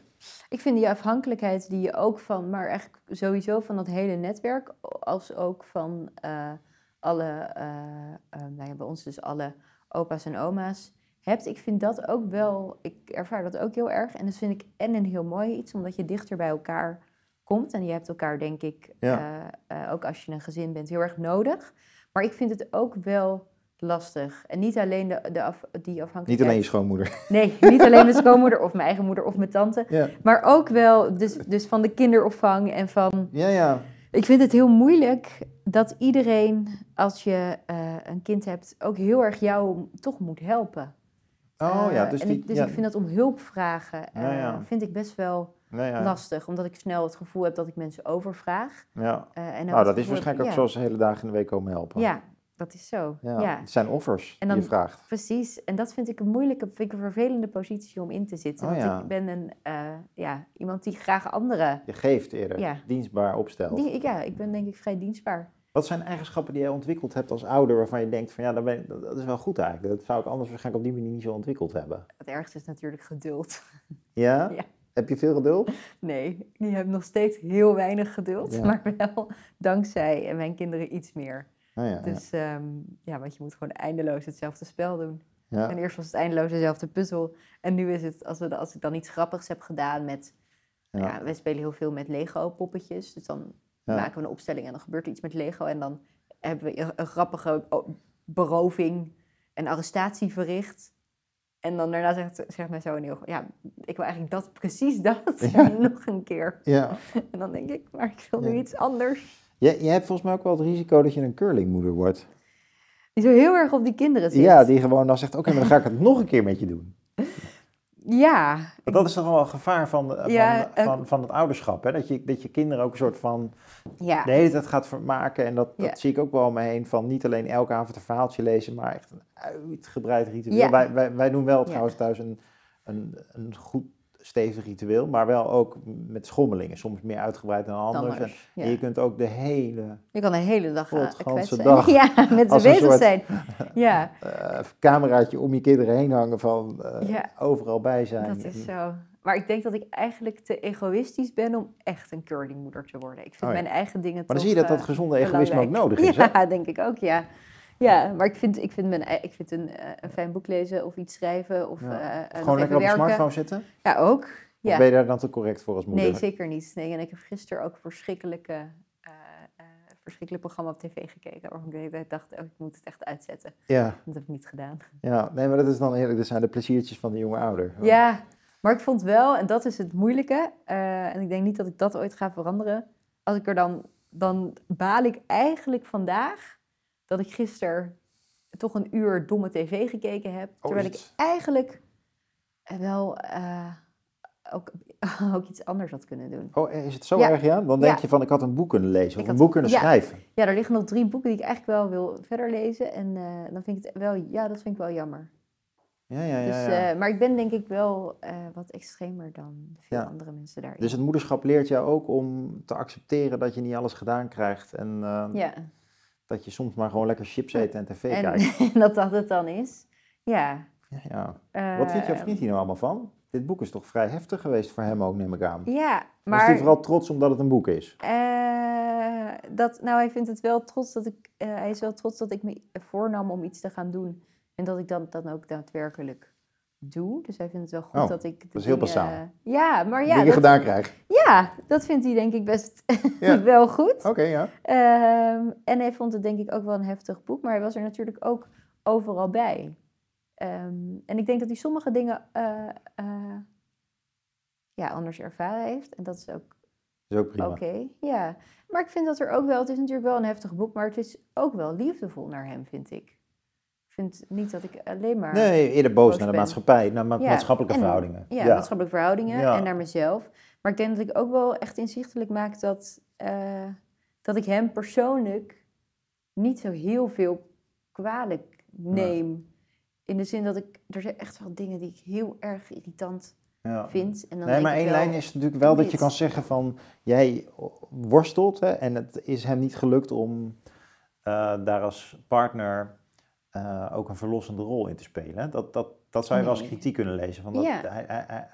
Ik 0.49 0.61
vind 0.61 0.77
die 0.77 0.89
afhankelijkheid 0.89 1.69
die 1.69 1.81
je 1.81 1.93
ook 1.93 2.19
van, 2.19 2.49
maar 2.49 2.67
eigenlijk 2.67 3.01
sowieso 3.07 3.59
van 3.59 3.75
dat 3.75 3.87
hele 3.87 4.15
netwerk, 4.15 4.73
als 4.99 5.35
ook 5.35 5.63
van 5.63 6.09
eh, 6.15 6.51
alle, 6.99 7.23
eh, 7.53 8.13
eh, 8.29 8.41
nou 8.55 8.69
ja, 8.69 8.75
bij 8.75 8.87
ons 8.87 9.03
dus 9.03 9.21
alle 9.21 9.53
opa's 9.89 10.25
en 10.25 10.37
oma's 10.37 10.93
hebt. 11.21 11.45
Ik 11.45 11.57
vind 11.57 11.79
dat 11.79 12.07
ook 12.07 12.29
wel, 12.29 12.79
ik 12.81 13.09
ervaar 13.09 13.43
dat 13.43 13.57
ook 13.57 13.75
heel 13.75 13.91
erg. 13.91 14.13
En 14.13 14.25
dat 14.25 14.35
vind 14.35 14.51
ik 14.51 14.67
en 14.77 14.95
een 14.95 15.05
heel 15.05 15.23
mooi 15.23 15.51
iets, 15.57 15.73
omdat 15.73 15.95
je 15.95 16.05
dichter 16.05 16.37
bij 16.37 16.47
elkaar 16.47 17.03
komt. 17.47 17.73
En 17.73 17.85
je 17.85 17.91
hebt 17.91 18.07
elkaar, 18.07 18.39
denk 18.39 18.61
ik, 18.61 18.89
Ja. 18.99 19.19
eh, 19.67 19.83
eh, 19.83 19.91
ook 19.93 20.05
als 20.05 20.25
je 20.25 20.31
een 20.31 20.41
gezin 20.41 20.73
bent, 20.73 20.89
heel 20.89 20.99
erg 20.99 21.17
nodig. 21.17 21.73
Maar 22.13 22.23
ik 22.23 22.33
vind 22.33 22.49
het 22.49 22.67
ook 22.71 22.95
wel 22.95 23.47
lastig. 23.77 24.43
En 24.47 24.59
niet 24.59 24.77
alleen 24.77 25.07
de, 25.07 25.29
de 25.33 25.43
af, 25.43 25.63
die 25.71 26.03
afhankelijkheid. 26.03 26.27
Niet 26.27 26.41
alleen 26.41 26.55
je 26.57 26.63
schoonmoeder. 26.63 27.25
Nee, 27.29 27.57
niet 27.59 27.81
alleen 27.81 28.05
mijn 28.05 28.17
schoonmoeder 28.17 28.59
of 28.59 28.73
mijn 28.73 28.85
eigen 28.87 29.05
moeder 29.05 29.23
of 29.23 29.35
mijn 29.37 29.49
tante. 29.49 29.85
Ja, 29.89 30.09
Maar 30.23 30.41
ook 30.43 30.69
wel 30.69 31.17
dus, 31.17 31.33
dus 31.33 31.65
van 31.67 31.81
de 31.81 31.89
kinderopvang 31.89 32.71
en 32.71 32.87
van... 32.87 33.29
ja. 33.31 33.47
ja. 33.47 33.81
Ik 34.11 34.25
vind 34.25 34.41
het 34.41 34.51
heel 34.51 34.67
moeilijk 34.67 35.39
dat 35.63 35.95
iedereen, 35.97 36.67
als 36.95 37.23
je 37.23 37.57
eh, 37.65 37.95
een 38.03 38.21
kind 38.21 38.45
hebt, 38.45 38.75
ook 38.79 38.97
heel 38.97 39.23
erg 39.23 39.39
jou 39.39 39.89
toch 39.99 40.19
moet 40.19 40.39
helpen. 40.39 40.95
Oh 41.57 41.87
ja, 41.91 42.05
dus, 42.05 42.21
en 42.21 42.29
ik, 42.29 42.47
dus 42.47 42.57
ja, 42.57 42.63
ik 42.65 42.69
vind 42.71 42.83
dat 42.83 42.95
om 42.95 43.05
hulp 43.05 43.39
vragen, 43.39 44.03
Ja, 44.13 44.31
ja. 44.33 44.61
vind 44.63 44.81
ik 44.81 44.93
best 44.93 45.15
wel 45.15 45.55
ja, 45.69 46.03
lastig. 46.03 46.47
Omdat 46.47 46.65
ik 46.65 46.75
snel 46.75 47.03
het 47.03 47.15
gevoel 47.15 47.43
heb 47.43 47.55
dat 47.55 47.67
ik 47.67 47.75
mensen 47.75 48.05
overvraag. 48.05 48.85
ja. 48.93 49.27
eh, 49.33 49.59
en 49.59 49.65
Nou, 49.65 49.83
dat 49.83 49.97
is 49.97 50.07
waarschijnlijk 50.07 50.43
ook 50.45 50.49
ja, 50.51 50.55
zoals 50.57 50.71
ze 50.73 50.79
hele 50.79 50.97
dagen 50.97 51.21
in 51.21 51.27
de 51.27 51.37
week 51.37 51.47
komen 51.47 51.71
helpen. 51.71 52.01
Ja, 52.01 52.21
dat 52.55 52.73
is 52.73 52.87
zo. 52.87 53.17
Ja, 53.21 53.39
Ja, 53.39 53.59
Het 53.59 53.71
zijn 53.71 53.87
offers 53.87 54.35
En 54.39 54.47
die 54.47 54.57
je 54.57 54.63
vraagt. 54.63 55.07
precies. 55.07 55.63
En 55.63 55.75
dat 55.75 55.93
vind 55.93 56.07
ik 56.09 56.19
een 56.19 56.27
moeilijke, 56.27 56.65
vind 56.65 56.79
ik 56.79 56.93
een 56.93 56.99
vervelende 57.11 57.47
positie 57.47 58.01
om 58.01 58.11
in 58.11 58.27
te 58.27 58.37
zitten. 58.37 58.65
Oh, 58.67 58.71
want 58.73 58.83
ja. 58.83 58.99
ik 59.01 59.07
ben 59.07 59.27
een, 59.27 59.53
eh, 59.61 59.89
ja, 60.13 60.45
iemand 60.53 60.83
die 60.83 60.95
graag 60.95 61.31
anderen... 61.31 61.81
Je 61.85 61.93
geeft 61.93 62.33
eerder, 62.33 62.59
Ja. 62.59 62.75
dienstbaar 62.87 63.35
opstelt. 63.37 63.75
Die, 63.75 64.01
ja, 64.01 64.21
ik 64.21 64.37
ben 64.37 64.51
denk 64.51 64.67
ik 64.67 64.75
vrij 64.75 64.97
dienstbaar. 64.97 65.51
Wat 65.71 65.85
zijn 65.85 66.01
eigenschappen 66.01 66.53
die 66.53 66.61
jij 66.61 66.71
ontwikkeld 66.71 67.13
hebt 67.13 67.31
als 67.31 67.45
ouder 67.45 67.75
waarvan 67.77 67.99
je 67.99 68.09
denkt 68.09 68.31
van 68.31 68.43
ja, 68.43 68.61
ben 68.61 68.79
ik- 68.79 68.87
dat 68.87 69.17
is 69.17 69.23
wel 69.25 69.37
goed 69.37 69.57
eigenlijk. 69.57 69.95
Dat 69.95 70.05
zou 70.05 70.19
ik 70.19 70.25
anders 70.25 70.49
waarschijnlijk 70.49 70.85
op 70.85 70.91
die 70.91 71.01
manier 71.01 71.13
niet 71.15 71.23
zo 71.25 71.33
ontwikkeld 71.33 71.73
hebben. 71.73 72.05
Het 72.17 72.27
ergste 72.27 72.57
is 72.57 72.65
natuurlijk 72.65 73.01
geduld. 73.01 73.61
Ja? 74.13 74.49
Ja. 74.55 74.63
Heb 74.97 75.09
je 75.09 75.17
veel 75.17 75.35
geduld? 75.35 75.71
Nee, 75.99 76.51
die 76.53 76.75
heb 76.75 76.87
nog 76.87 77.03
steeds 77.03 77.37
heel 77.39 77.75
weinig 77.75 78.13
geduld, 78.13 78.53
Ja. 78.53 78.65
maar 78.65 78.93
wel 78.97 79.31
dankzij 79.57 80.35
mijn 80.35 80.55
kinderen 80.55 80.95
iets 80.95 81.13
meer. 81.13 81.47
Oh, 81.75 81.85
ja, 81.85 81.99
Dus 81.99 82.29
ja. 82.29 82.61
ja, 83.03 83.19
want 83.19 83.35
je 83.35 83.43
moet 83.43 83.53
gewoon 83.53 83.73
eindeloos 83.73 84.25
hetzelfde 84.25 84.65
spel 84.65 84.97
doen. 84.97 85.21
En 85.49 85.77
eerst 85.77 85.95
was 85.95 86.05
het 86.05 86.13
eindeloos 86.13 86.51
dezelfde 86.51 86.87
puzzel. 86.87 87.35
En 87.61 87.75
nu 87.75 87.93
is 87.93 88.03
het, 88.03 88.25
als, 88.25 88.39
we, 88.39 88.57
als 88.57 88.75
ik 88.75 88.81
dan 88.81 88.93
iets 88.93 89.09
grappigs 89.09 89.47
heb 89.47 89.61
gedaan 89.61 90.05
met... 90.05 90.33
Ja. 90.91 91.23
We 91.23 91.33
spelen 91.33 91.59
heel 91.59 91.71
veel 91.71 91.91
met 91.91 92.07
Lego-poppetjes. 92.07 93.13
Dus 93.13 93.25
dan 93.25 93.53
maken 93.83 94.13
we 94.13 94.19
een 94.19 94.31
opstelling 94.31 94.65
en 94.65 94.71
dan 94.71 94.81
gebeurt 94.81 95.05
er 95.05 95.11
iets 95.11 95.21
met 95.21 95.33
Lego. 95.33 95.65
En 95.65 95.79
dan 95.79 96.01
hebben 96.39 96.65
we 96.65 96.79
een, 96.79 96.91
een 96.95 97.05
grappige 97.05 97.65
oh, 97.69 97.89
beroving 98.23 99.15
en 99.53 99.67
arrestatie 99.67 100.33
verricht. 100.33 100.93
En 101.67 101.77
dan 101.77 101.91
daarna 101.91 102.13
zegt, 102.13 102.43
zegt 102.47 102.69
mijn 102.69 102.81
zoon 102.81 103.03
heel 103.03 103.17
ja, 103.25 103.45
ik 103.85 103.95
wil 103.95 104.05
eigenlijk 104.05 104.31
dat, 104.31 104.53
precies 104.53 104.97
dat, 105.01 105.49
Ja. 105.51 105.67
nog 105.79 106.05
een 106.05 106.23
keer. 106.23 106.59
ja. 106.63 106.97
En 107.31 107.39
dan 107.39 107.51
denk 107.51 107.69
ik, 107.69 107.87
maar 107.91 108.05
ik 108.17 108.27
wil 108.31 108.39
nu 108.39 108.51
Ja. 108.53 108.59
iets 108.59 108.75
anders. 108.75 109.45
Je, 109.57 109.83
je 109.83 109.89
hebt 109.89 110.05
volgens 110.05 110.27
mij 110.27 110.37
ook 110.37 110.43
wel 110.43 110.57
het 110.57 110.61
risico 110.67 111.01
dat 111.01 111.13
je 111.13 111.21
een 111.21 111.33
curlingmoeder 111.33 111.91
wordt. 111.91 112.27
Die 113.13 113.23
zo 113.23 113.29
heel 113.31 113.55
erg 113.55 113.71
op 113.71 113.83
die 113.83 113.93
kinderen 113.95 114.31
zit. 114.31 114.41
Ja, 114.41 114.63
die 114.63 114.79
gewoon 114.79 115.07
dan 115.07 115.17
zegt, 115.17 115.35
oké, 115.35 115.49
maar 115.49 115.59
dan 115.59 115.67
ga 115.67 115.77
ik 115.77 115.83
het 115.83 115.99
nog 116.09 116.19
een 116.19 116.25
keer 116.25 116.43
met 116.43 116.59
je 116.59 116.65
doen. 116.65 116.95
Ja, 118.09 118.57
Want 118.83 118.95
dat 118.95 119.05
is 119.05 119.13
toch 119.13 119.25
wel 119.25 119.39
een 119.39 119.47
gevaar 119.47 119.89
van, 119.89 120.07
van, 120.17 120.31
Ja, 120.31 120.69
eh, 120.73 120.85
van, 120.85 121.07
van 121.07 121.21
het 121.21 121.31
ouderschap. 121.31 121.83
Hè? 121.83 121.91
Dat, 121.91 122.07
je, 122.07 122.23
dat 122.23 122.41
je 122.41 122.49
kinderen 122.49 122.83
ook 122.83 122.91
een 122.91 122.97
soort 122.97 123.17
van 123.17 123.53
ja. 123.97 124.23
de 124.23 124.31
hele 124.31 124.49
tijd 124.49 124.67
gaat 124.67 124.87
vermaken. 124.87 125.45
En 125.45 125.55
dat, 125.55 125.77
dat 125.77 125.85
Ja. 125.85 125.95
zie 125.95 126.11
ik 126.11 126.17
ook 126.17 126.31
wel 126.31 126.45
om 126.45 126.53
me 126.53 126.61
heen. 126.61 126.85
Van 126.85 127.07
niet 127.07 127.25
alleen 127.25 127.47
elke 127.47 127.73
avond 127.73 127.95
een 127.95 128.01
verhaaltje 128.01 128.43
lezen, 128.43 128.73
maar 128.75 128.93
echt 128.93 129.11
een 129.11 129.21
uitgebreid 129.33 130.27
ritueel. 130.27 130.69
Wij, 130.69 130.93
wij, 130.93 131.15
wij 131.15 131.29
doen 131.29 131.45
wel 131.45 131.63
trouwens 131.63 131.95
thuis 131.95 132.19
een, 132.19 132.39
een, 132.83 133.17
een 133.31 133.55
goed 133.55 133.85
stevig 134.27 134.65
ritueel, 134.65 135.07
maar 135.07 135.25
wel 135.25 135.49
ook 135.51 135.75
met 136.07 136.25
schommelingen. 136.25 136.77
Soms 136.77 137.01
meer 137.01 137.17
uitgebreid 137.17 137.65
dan 137.65 137.75
anders. 137.75 138.13
Anders, 138.13 138.49
En 138.55 138.63
ja. 138.63 138.69
je 138.69 138.79
kunt 138.79 138.99
ook 138.99 139.17
de 139.17 139.25
hele 139.25 139.97
Je 140.11 140.21
kan 140.21 140.31
de 140.31 140.37
hele 140.37 140.71
dag 140.73 140.91
eh, 140.91 141.09
kwetsen. 141.25 141.63
dag 141.63 141.89
Ja, 141.99 142.11
met 142.31 142.51
ze 142.61 142.61
bezig 142.61 142.77
soort- 142.79 142.97
zijn. 142.97 143.21
Ja, 143.73 144.11
eh, 144.21 144.59
cameraatje 144.79 145.39
om 145.39 145.53
je 145.53 145.61
kinderen 145.61 145.95
heen 145.97 146.11
hangen 146.11 146.39
van 146.39 146.83
eh, 146.83 147.09
Ja, 147.09 147.29
overal 147.39 147.81
bij 147.81 148.05
zijn. 148.05 148.27
dat 148.27 148.43
is 148.53 148.65
zo. 148.65 148.93
Maar 149.21 149.35
ik 149.35 149.47
denk 149.47 149.63
dat 149.63 149.73
ik 149.73 149.83
eigenlijk 149.89 150.39
te 150.39 150.59
egoïstisch 150.59 151.33
ben 151.33 151.55
om 151.55 151.73
echt 151.83 152.11
een 152.11 152.23
curlingmoeder 152.23 152.85
te 152.85 152.97
worden. 152.97 153.25
Ik 153.25 153.33
vind 153.33 153.41
Oh 153.43 153.57
ja. 153.57 153.61
mijn 153.61 153.73
eigen 153.73 154.01
dingen 154.01 154.23
Maar 154.27 154.35
dan 154.35 154.39
zie 154.45 154.49
je 154.55 154.59
dat 154.61 154.67
dat 154.67 154.81
gezonde 154.81 155.17
egoïsme 155.17 155.61
ook 155.61 155.69
nodig 155.69 155.99
is. 155.99 156.15
Hè? 156.17 156.25
Ja, 156.33 156.45
denk 156.45 156.65
ik 156.67 156.79
ook, 156.79 156.97
ja. 156.97 157.23
Ja, 157.79 158.13
maar 158.13 158.25
ik 158.25 158.35
vind, 158.35 158.57
ik 158.57 158.71
vind, 158.71 158.87
mijn, 158.89 159.03
ei- 159.03 159.19
ik 159.21 159.33
vind 159.33 159.51
een, 159.51 159.69
eh, 159.69 159.89
een 159.99 160.09
fijn 160.09 160.31
boek 160.31 160.47
lezen 160.47 160.85
of 160.85 160.95
iets 160.97 161.13
schrijven 161.13 161.69
of 161.69 161.81
Ja. 161.81 161.99
eh, 161.99 162.19
eh, 162.19 162.43
Gewoon 162.43 162.59
lekker 162.59 162.75
op 162.77 162.81
je 162.81 162.89
smartphone 162.89 163.31
zitten? 163.31 163.63
Ja, 163.83 163.95
ook. 163.95 164.21
Of 164.23 164.47
Ja. 164.59 164.77
ben 164.77 164.85
je 164.85 164.91
daar 164.91 165.05
dan 165.05 165.17
te 165.17 165.29
correct 165.29 165.63
voor 165.63 165.75
als 165.75 165.85
moeder? 165.85 166.03
Nee, 166.05 166.15
zeker 166.15 166.47
niet. 166.47 166.71
Nee, 166.75 166.93
en 166.93 166.99
ik 166.99 167.09
heb 167.09 167.19
gisteren 167.19 167.63
ook 167.63 167.77
verschrikkelijke, 167.77 168.53
eh, 169.01 169.11
verschrikkelijk 170.03 170.45
programma 170.45 170.71
op 170.71 170.79
tv 170.79 171.09
gekeken. 171.11 171.49
Waarvan 171.49 171.73
ik 171.73 172.09
dacht, 172.09 172.31
oh, 172.31 172.39
ik 172.45 172.51
moet 172.57 172.75
het 172.75 172.85
echt 172.85 173.05
uitzetten. 173.05 173.53
Ja, 173.65 173.95
Dat 174.05 174.13
heb 174.13 174.23
ik 174.23 174.29
niet 174.29 174.47
gedaan. 174.47 174.77
ja, 175.01 175.31
nee, 175.33 175.47
maar 175.47 175.57
dat 175.57 175.67
is 175.67 175.77
dan 175.77 175.93
heerlijk. 175.93 176.17
Dat 176.17 176.27
zijn 176.27 176.41
de 176.41 176.47
pleziertjes 176.47 176.99
van 176.99 177.11
de 177.11 177.17
jonge 177.17 177.37
ouder. 177.37 177.73
Ja, 177.81 178.23
maar 178.59 178.73
ik 178.73 178.79
vond 178.79 179.01
wel, 179.01 179.37
en 179.37 179.45
dat 179.45 179.65
is 179.65 179.77
het 179.77 179.93
moeilijke, 179.93 180.51
en 180.65 181.21
ik 181.21 181.29
denk 181.29 181.43
niet 181.43 181.57
dat 181.57 181.67
ik 181.67 181.77
dat 181.77 181.97
ooit 181.97 182.15
ga 182.15 182.31
veranderen. 182.31 182.85
Als 183.23 183.37
ik 183.37 183.47
er 183.47 183.55
dan, 183.55 183.85
dan 184.09 184.57
baal 184.67 185.03
ik 185.03 185.19
eigenlijk 185.27 185.85
vandaag 185.85 186.56
dat 187.07 187.19
ik 187.19 187.33
gisteren 187.33 187.97
toch 188.57 188.73
een 188.73 188.95
uur 188.95 189.25
domme 189.27 189.49
tv 189.49 189.89
gekeken 189.89 190.33
heb. 190.33 190.49
Oh, 190.49 190.55
terwijl 190.61 190.85
ik 190.85 190.99
eigenlijk 191.15 191.81
eh, 192.63 192.77
wel 192.77 193.17
eh, 193.17 193.71
ook, 194.51 194.71
ook 195.35 195.47
iets 195.47 195.65
anders 195.65 195.91
had 195.91 196.05
kunnen 196.05 196.31
doen. 196.31 196.49
Oh, 196.53 196.71
is 196.71 196.93
het 196.93 197.05
zo 197.05 197.17
Ja. 197.17 197.29
erg, 197.29 197.41
ja? 197.41 197.61
Dan 197.61 197.79
denk 197.79 197.95
Ja. 197.95 198.01
je 198.01 198.07
van, 198.07 198.21
ik 198.21 198.29
had 198.29 198.41
een 198.41 198.53
boek 198.53 198.69
kunnen 198.69 198.89
lezen 198.89 199.07
of 199.15 199.15
Ik 199.15 199.21
een 199.21 199.27
had- 199.27 199.37
boek 199.37 199.51
kunnen 199.51 199.71
ja. 199.71 199.79
schrijven. 199.79 200.19
Ja, 200.33 200.45
er 200.47 200.53
liggen 200.53 200.73
nog 200.73 200.83
drie 200.83 201.05
boeken 201.05 201.29
die 201.29 201.39
ik 201.39 201.45
eigenlijk 201.45 201.79
wel 201.79 201.89
wil 201.89 202.17
verder 202.21 202.49
lezen. 202.49 202.93
En 202.93 203.17
eh, 203.17 203.53
dan 203.53 203.63
vind 203.63 203.77
ik 203.77 203.83
het 203.83 203.97
wel, 204.03 204.13
ja, 204.13 204.47
dat 204.47 204.61
vind 204.61 204.75
ik 204.75 204.81
wel 204.81 204.91
jammer. 204.91 205.29
Ja, 206.05 206.23
ja, 206.23 206.39
ja. 206.39 206.45
dus, 206.65 206.73
eh, 206.73 206.97
maar 206.99 207.09
ik 207.09 207.19
ben 207.19 207.35
denk 207.35 207.51
ik 207.51 207.67
wel 207.67 208.17
eh, 208.19 208.35
wat 208.53 208.69
extremer 208.69 209.31
dan 209.31 209.77
veel 209.79 209.99
andere 209.99 210.31
mensen 210.31 210.61
daarin. 210.61 210.81
Dus 210.81 210.91
het 210.91 211.01
moederschap 211.01 211.43
leert 211.43 211.67
jou 211.67 211.87
ook 211.87 212.07
om 212.07 212.55
te 212.65 212.73
accepteren 212.75 213.39
dat 213.39 213.55
je 213.55 213.61
niet 213.61 213.75
alles 213.75 213.93
gedaan 213.93 214.27
krijgt. 214.27 214.73
En 214.73 214.99
eh, 215.03 215.29
ja. 215.33 215.53
Dat 216.27 216.45
je 216.45 216.51
soms 216.51 216.73
maar 216.73 216.89
gewoon 216.89 217.05
lekker 217.07 217.25
chips 217.25 217.53
eet 217.53 217.75
en 217.75 217.85
tv 217.85 218.03
En, 218.03 218.21
kijkt. 218.21 218.57
en 218.73 218.79
dat 218.79 218.95
dat 218.95 219.11
het 219.11 219.27
dan 219.27 219.47
is. 219.47 219.87
Ja. 220.23 220.65
Ja, 220.89 221.35
ja. 221.51 221.77
Wat 221.77 221.91
vindt 221.91 222.07
jouw 222.07 222.15
eh, 222.15 222.21
vriend 222.21 222.37
hier 222.37 222.47
nou 222.47 222.57
allemaal 222.57 222.75
van? 222.75 223.11
Dit 223.29 223.45
boek 223.45 223.61
is 223.61 223.71
toch 223.71 223.85
vrij 223.87 224.07
heftig 224.07 224.41
geweest 224.41 224.71
voor 224.71 224.83
hem 224.83 225.03
ook, 225.03 225.15
neem 225.15 225.33
ik 225.33 225.41
aan. 225.41 225.61
Ja, 225.65 226.05
Maar... 226.23 226.39
Is 226.39 226.45
hij 226.45 226.57
vooral 226.57 226.79
trots 226.79 227.09
omdat 227.09 227.29
het 227.29 227.39
een 227.39 227.47
boek 227.47 227.67
is? 227.67 227.95
eh, 227.97 229.33
dat, 229.49 229.81
nou, 229.81 229.97
hij 229.97 230.09
vindt 230.09 230.27
het 230.27 230.39
wel 230.39 230.63
trots 230.63 230.93
dat 230.93 231.05
ik, 231.05 231.29
eh, 231.37 231.47
hij 231.47 231.69
is 231.69 231.79
wel 231.79 231.93
trots 231.93 232.17
dat 232.17 232.31
ik 232.31 232.43
me 232.43 232.61
voornam 232.73 233.31
om 233.31 233.43
iets 233.43 233.59
te 233.59 233.69
gaan 233.69 233.91
doen. 233.91 234.23
En 234.55 234.63
dat 234.63 234.77
ik 234.77 234.87
dat 234.87 235.11
dan 235.11 235.27
ook 235.27 235.47
daadwerkelijk 235.47 236.33
doe. 236.79 237.23
Dus 237.23 237.37
hij 237.37 237.49
vindt 237.49 237.71
het 237.71 237.81
wel 237.81 237.89
goed 237.89 238.01
Oh, 238.01 238.07
dat 238.07 238.23
ik. 238.23 238.39
dat 238.39 238.61
is 238.61 238.65
heel 238.67 238.77
dingen- 238.79 238.93
basaal. 238.93 239.29
Ja, 239.41 239.83
maar 239.83 240.01
ja. 240.01 240.07
Dingen 240.07 240.25
dat, 240.25 240.33
gedaan 240.33 240.59
krijgt. 240.59 240.93
ja, 241.07 241.53
dat 241.67 241.85
vindt 241.85 242.05
hij 242.05 242.13
denk 242.13 242.33
ik 242.33 242.45
best 242.45 242.83
Ja. 243.19 243.41
wel 243.41 243.67
goed. 243.67 244.05
Oké, 244.05 244.21
ja. 244.21 244.49
Ehm, 244.61 245.49
en 245.63 245.79
hij 245.79 245.93
vond 245.93 246.13
het 246.13 246.23
denk 246.23 246.39
ik 246.39 246.53
ook 246.53 246.63
wel 246.63 246.73
een 246.73 246.83
heftig 246.85 247.23
boek, 247.23 247.41
maar 247.41 247.51
hij 247.51 247.61
was 247.61 247.75
er 247.75 247.81
natuurlijk 247.81 248.25
ook 248.25 248.47
overal 248.83 249.29
bij. 249.29 249.75
Ehm, 250.33 250.95
en 251.05 251.17
ik 251.17 251.25
denk 251.25 251.39
dat 251.39 251.47
hij 251.47 251.57
sommige 251.57 251.91
dingen 251.91 252.27
eh, 252.31 252.69
eh, 252.95 253.35
ja, 254.73 254.87
anders 254.87 255.19
ervaren 255.19 255.63
heeft. 255.65 255.95
En 255.95 256.03
dat 256.03 256.15
is 256.15 256.29
ook 256.29 256.55
is 257.07 257.17
ook 257.17 257.27
prima. 257.27 257.49
oké. 257.49 257.87
Ja. 258.01 258.35
Maar 258.69 258.81
ik 258.81 258.89
vind 258.89 259.05
dat 259.05 259.19
er 259.19 259.29
ook 259.29 259.45
wel, 259.45 259.59
het 259.59 259.69
is 259.69 259.77
natuurlijk 259.77 260.05
wel 260.07 260.17
een 260.17 260.25
heftig 260.25 260.53
boek, 260.55 260.73
maar 260.73 260.85
het 260.85 260.97
is 260.97 261.17
ook 261.33 261.53
wel 261.53 261.75
liefdevol 261.75 262.27
naar 262.27 262.45
hem, 262.47 262.65
vind 262.65 262.91
ik. 262.91 263.16
Ik 263.97 264.03
vind 264.03 264.25
niet 264.29 264.51
dat 264.51 264.63
ik 264.63 264.79
alleen 264.83 265.19
maar... 265.19 265.33
Nee, 265.33 265.71
eerder 265.71 265.93
boos 265.93 266.03
boos 266.09 266.17
naar 266.17 266.25
de 266.25 266.31
ben. 266.31 266.41
maatschappij, 266.41 266.89
naar 266.89 267.05
ma- 267.05 267.17
Ja, 267.19 267.29
maatschappelijke 267.29 267.75
en- 267.75 267.81
verhoudingen. 267.81 268.25
Ja, 268.29 268.45
maatschappelijke 268.45 268.95
verhoudingen 268.97 269.39
Ja. 269.39 269.57
en 269.57 269.63
naar 269.63 269.75
mezelf. 269.75 270.29
Maar 270.61 270.71
ik 270.71 270.77
denk 270.77 270.97
dat 270.97 271.09
ik 271.09 271.17
ook 271.17 271.31
wel 271.31 271.55
echt 271.55 271.77
inzichtelijk 271.77 272.29
maak 272.29 272.59
dat, 272.59 273.01
eh, 273.15 273.65
dat 274.21 274.35
ik 274.35 274.45
hem 274.45 274.71
persoonlijk 274.71 275.65
niet 276.33 276.59
zo 276.59 276.71
heel 276.71 277.07
veel 277.07 277.49
kwalijk 277.91 278.63
neem. 278.71 279.49
In 280.05 280.17
de 280.17 280.23
zin 280.23 280.43
dat 280.43 280.55
ik, 280.55 280.79
er 280.89 281.01
zijn 281.01 281.17
echt 281.17 281.39
wel 281.39 281.53
dingen 281.55 281.79
die 281.79 281.89
ik 281.89 281.97
heel 281.97 282.37
erg 282.39 282.71
irritant 282.71 283.35
Ja. 283.61 283.89
vind. 283.89 284.27
En 284.27 284.37
dan 284.39 284.47
Nee, 284.47 284.61
maar 284.61 284.73
één 284.75 284.83
wel, 284.85 284.93
lijn 284.93 285.13
is 285.13 285.33
natuurlijk 285.33 285.61
wel 285.61 285.75
dat 285.75 285.91
je 285.91 285.97
kan 285.97 286.11
zeggen 286.11 286.43
van 286.43 286.77
jij 287.03 287.47
worstelt 287.89 288.59
hè, 288.59 288.69
en 288.71 288.95
het 288.95 289.21
is 289.23 289.43
hem 289.43 289.59
niet 289.59 289.75
gelukt 289.75 290.11
om 290.11 290.59
eh, 291.21 291.63
daar 291.63 291.81
als 291.81 292.19
partner 292.27 292.96
eh, 293.65 293.97
ook 293.97 294.09
een 294.09 294.15
verlossende 294.15 294.61
rol 294.61 294.87
in 294.87 294.95
te 294.95 295.03
spelen. 295.03 295.51
Dat, 295.51 295.73
dat, 295.73 295.87
dat 296.09 296.25
zou 296.25 296.39
je 296.39 296.45
wel 296.45 296.53
als 296.55 296.67
kritiek 296.67 296.93
kunnen 296.93 297.13
lezen. 297.15 297.43
Van 297.43 297.53
dat, 297.53 297.63
Ja. 297.63 297.81
hij, 297.81 298.03
hij- 298.07 298.23
hij- 298.27 298.47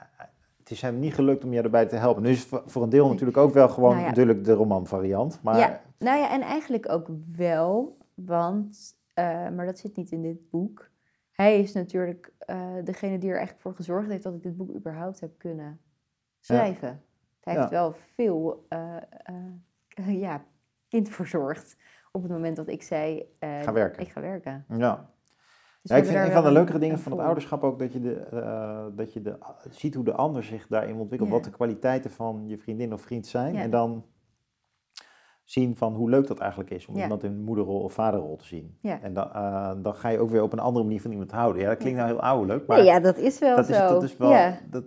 het 0.58 0.72
is 0.72 0.82
hem 0.82 1.00
niet 1.00 1.14
gelukt 1.14 1.44
om 1.44 1.54
je 1.54 1.62
erbij 1.62 1.86
te 1.86 1.96
helpen. 1.96 2.24
Nu 2.24 2.30
is 2.30 2.50
het 2.52 2.62
voor- 2.72 2.84
een 2.84 2.90
deel 2.90 3.08
natuurlijk 3.10 3.38
ook 3.38 3.54
wel 3.54 3.70
gewoon 3.70 3.90
Nou 3.90 4.02
ja. 4.02 4.08
natuurlijk 4.08 4.44
de 4.46 4.54
romanvariant. 4.54 5.40
Maar 5.44 5.58
Ja, 5.58 5.82
nou 6.00 6.18
ja, 6.20 6.32
en 6.32 6.42
eigenlijk 6.42 6.90
ook 6.90 7.08
wel, 7.36 7.98
want, 8.14 8.98
eh, 9.14 9.50
maar 9.50 9.66
dat 9.66 9.80
zit 9.80 9.96
niet 9.96 10.12
in 10.12 10.22
dit 10.22 10.50
boek. 10.50 10.90
Hij 11.32 11.60
is 11.60 11.74
natuurlijk 11.74 12.34
eh, 12.40 12.68
degene 12.84 13.18
die 13.18 13.30
er 13.32 13.40
echt 13.40 13.56
voor 13.60 13.76
gezorgd 13.76 14.10
heeft 14.10 14.24
dat 14.24 14.34
ik 14.34 14.44
dit 14.44 14.58
boek 14.58 14.74
überhaupt 14.76 15.20
heb 15.20 15.38
kunnen 15.38 15.80
schrijven. 16.40 17.02
Hij 17.40 17.56
heeft 17.58 17.70
wel 17.70 17.94
veel 18.16 18.66
ja, 20.26 20.44
kind 20.88 21.10
verzorgd 21.10 21.78
op 22.16 22.22
het 22.22 22.32
moment 22.32 22.56
dat 22.56 22.68
ik 22.68 22.84
zei... 22.84 23.24
eh, 23.40 23.62
Ga 23.62 23.74
werken. 23.74 24.02
Ik 24.02 24.10
ga 24.12 24.22
werken. 24.22 24.66
ja. 24.78 25.12
Dus 25.82 25.92
Ja, 25.92 25.98
ik 25.98 26.06
vind 26.06 26.26
een 26.26 26.32
van 26.32 26.44
de 26.44 26.52
leukere 26.52 26.80
dingen 26.80 27.00
van 27.00 27.12
het 27.12 27.22
ouderschap 27.22 27.64
ook 27.64 27.80
dat 27.80 27.94
je, 27.94 28.00
de, 28.02 28.14
eh, 28.16 28.86
dat 28.96 29.14
je 29.14 29.22
de, 29.22 29.38
ziet 29.70 29.96
hoe 29.96 30.04
de 30.04 30.14
ander 30.14 30.44
zich 30.44 30.68
daarin 30.68 30.96
ontwikkelt. 30.96 31.30
Ja. 31.30 31.36
Wat 31.36 31.44
de 31.44 31.52
kwaliteiten 31.52 32.12
van 32.12 32.44
je 32.48 32.58
vriendin 32.58 32.94
of 32.94 33.02
vriend 33.02 33.28
zijn. 33.28 33.54
Ja. 33.54 33.62
En 33.62 33.70
dan 33.70 34.06
zien 35.44 35.76
van 35.76 35.94
hoe 35.94 36.10
leuk 36.10 36.28
dat 36.28 36.40
eigenlijk 36.40 36.70
is 36.72 36.86
om 36.88 36.96
Ja. 36.96 37.02
iemand 37.02 37.24
in 37.24 37.44
moederrol 37.44 37.80
of 37.82 37.94
vaderrol 37.94 38.36
te 38.36 38.46
zien. 38.46 38.78
Ja. 38.82 39.02
En 39.02 39.14
dan, 39.14 39.32
eh, 39.34 39.72
dan 39.82 39.96
ga 39.96 40.10
je 40.10 40.20
ook 40.20 40.30
weer 40.30 40.42
op 40.44 40.54
een 40.54 40.60
andere 40.60 40.86
manier 40.86 41.02
van 41.02 41.12
iemand 41.12 41.32
houden. 41.32 41.62
Ja, 41.62 41.70
dat 41.70 41.78
klinkt 41.78 41.98
nou 42.00 42.12
heel 42.12 42.22
ouderlijk, 42.22 42.68
maar 42.68 42.78
Nee, 42.78 42.86
ja, 42.86 43.00
dat 43.00 43.18
is 43.18 43.40
wel 43.40 43.56
dat, 43.56 43.66
zo. 43.66 43.72
is, 43.72 43.78
dat 43.78 44.04
is 44.04 44.18
wel... 44.18 44.30
Ja. 44.32 44.60
Dat, 44.70 44.84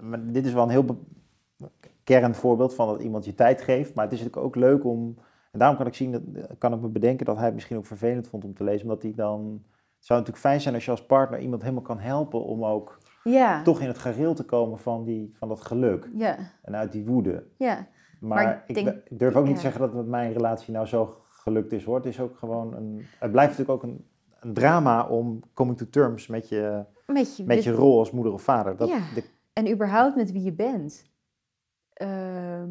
maar 0.00 0.32
dit 0.32 0.46
is 0.46 0.52
wel 0.52 0.62
een 0.62 0.68
heel 0.70 0.84
be- 0.84 1.68
kernvoorbeeld 2.04 2.74
van 2.74 2.86
dat 2.88 3.00
iemand 3.02 3.24
je 3.24 3.34
tijd 3.34 3.62
geeft. 3.62 3.94
Maar 3.94 4.04
het 4.04 4.12
is 4.12 4.18
natuurlijk 4.22 4.46
ook 4.46 4.56
leuk 4.56 4.84
om... 4.84 5.16
En 5.54 5.60
daarom 5.60 5.76
kan 5.78 5.86
ik, 5.86 5.94
zien 5.94 6.12
dat, 6.12 6.22
kan 6.58 6.72
ik 6.74 6.80
me 6.80 6.88
bedenken 6.88 7.26
dat 7.26 7.36
hij 7.36 7.44
het 7.44 7.54
misschien 7.54 7.76
ook 7.76 7.86
vervelend 7.86 8.28
vond 8.28 8.44
om 8.44 8.54
te 8.54 8.64
lezen. 8.64 8.82
Omdat 8.82 9.02
hij 9.02 9.12
dan... 9.14 9.62
Het 9.96 10.06
zou 10.12 10.18
natuurlijk 10.18 10.46
fijn 10.46 10.60
zijn 10.60 10.74
als 10.74 10.84
je 10.84 10.90
als 10.90 11.06
partner 11.06 11.40
iemand 11.40 11.62
helemaal 11.62 11.82
kan 11.82 11.98
helpen 11.98 12.44
om 12.44 12.64
ook 12.64 12.98
Ja. 13.22 13.62
toch 13.62 13.80
in 13.80 13.86
het 13.86 13.98
gareel 13.98 14.34
te 14.34 14.44
komen 14.44 14.78
van, 14.78 15.04
die, 15.04 15.30
van 15.34 15.48
dat 15.48 15.60
geluk. 15.60 16.10
Ja, 16.14 16.36
En 16.62 16.76
uit 16.76 16.92
die 16.92 17.04
woede. 17.06 17.46
ja. 17.56 17.86
Maar, 18.20 18.44
Maar 18.44 18.64
ik, 18.66 18.76
ik 18.76 18.84
denk- 18.84 19.02
ik 19.08 19.18
durf 19.18 19.34
ook 19.36 19.46
niet 19.46 19.54
te 19.54 19.60
zeggen 19.60 19.80
dat 19.92 20.06
mijn 20.06 20.32
relatie 20.32 20.72
nou 20.72 20.86
zo 20.86 21.16
gelukt 21.28 21.72
is 21.72 21.84
hoor. 21.84 21.96
Het 21.96 22.06
is 22.06 22.20
ook 22.20 22.36
gewoon 22.36 22.74
een... 22.74 23.04
Het 23.18 23.30
blijft 23.32 23.58
natuurlijk 23.58 23.84
ook 23.84 23.90
een, 23.90 24.06
een 24.40 24.52
drama 24.54 25.06
om 25.08 25.40
coming 25.54 25.76
to 25.78 25.86
terms 25.90 26.26
met 26.26 26.48
je, 26.48 26.84
Met 27.06 27.36
je, 27.36 27.44
met 27.44 27.64
je 27.64 27.72
rol 27.72 27.98
als 27.98 28.10
moeder 28.10 28.32
of 28.32 28.42
vader. 28.42 28.76
Dat, 28.76 28.88
Ja. 28.88 28.98
de- 29.14 29.24
En 29.52 29.70
überhaupt 29.72 30.16
met 30.16 30.32
wie 30.32 30.42
je 30.42 30.52
bent. 30.52 31.10
Ehm, 31.92 32.68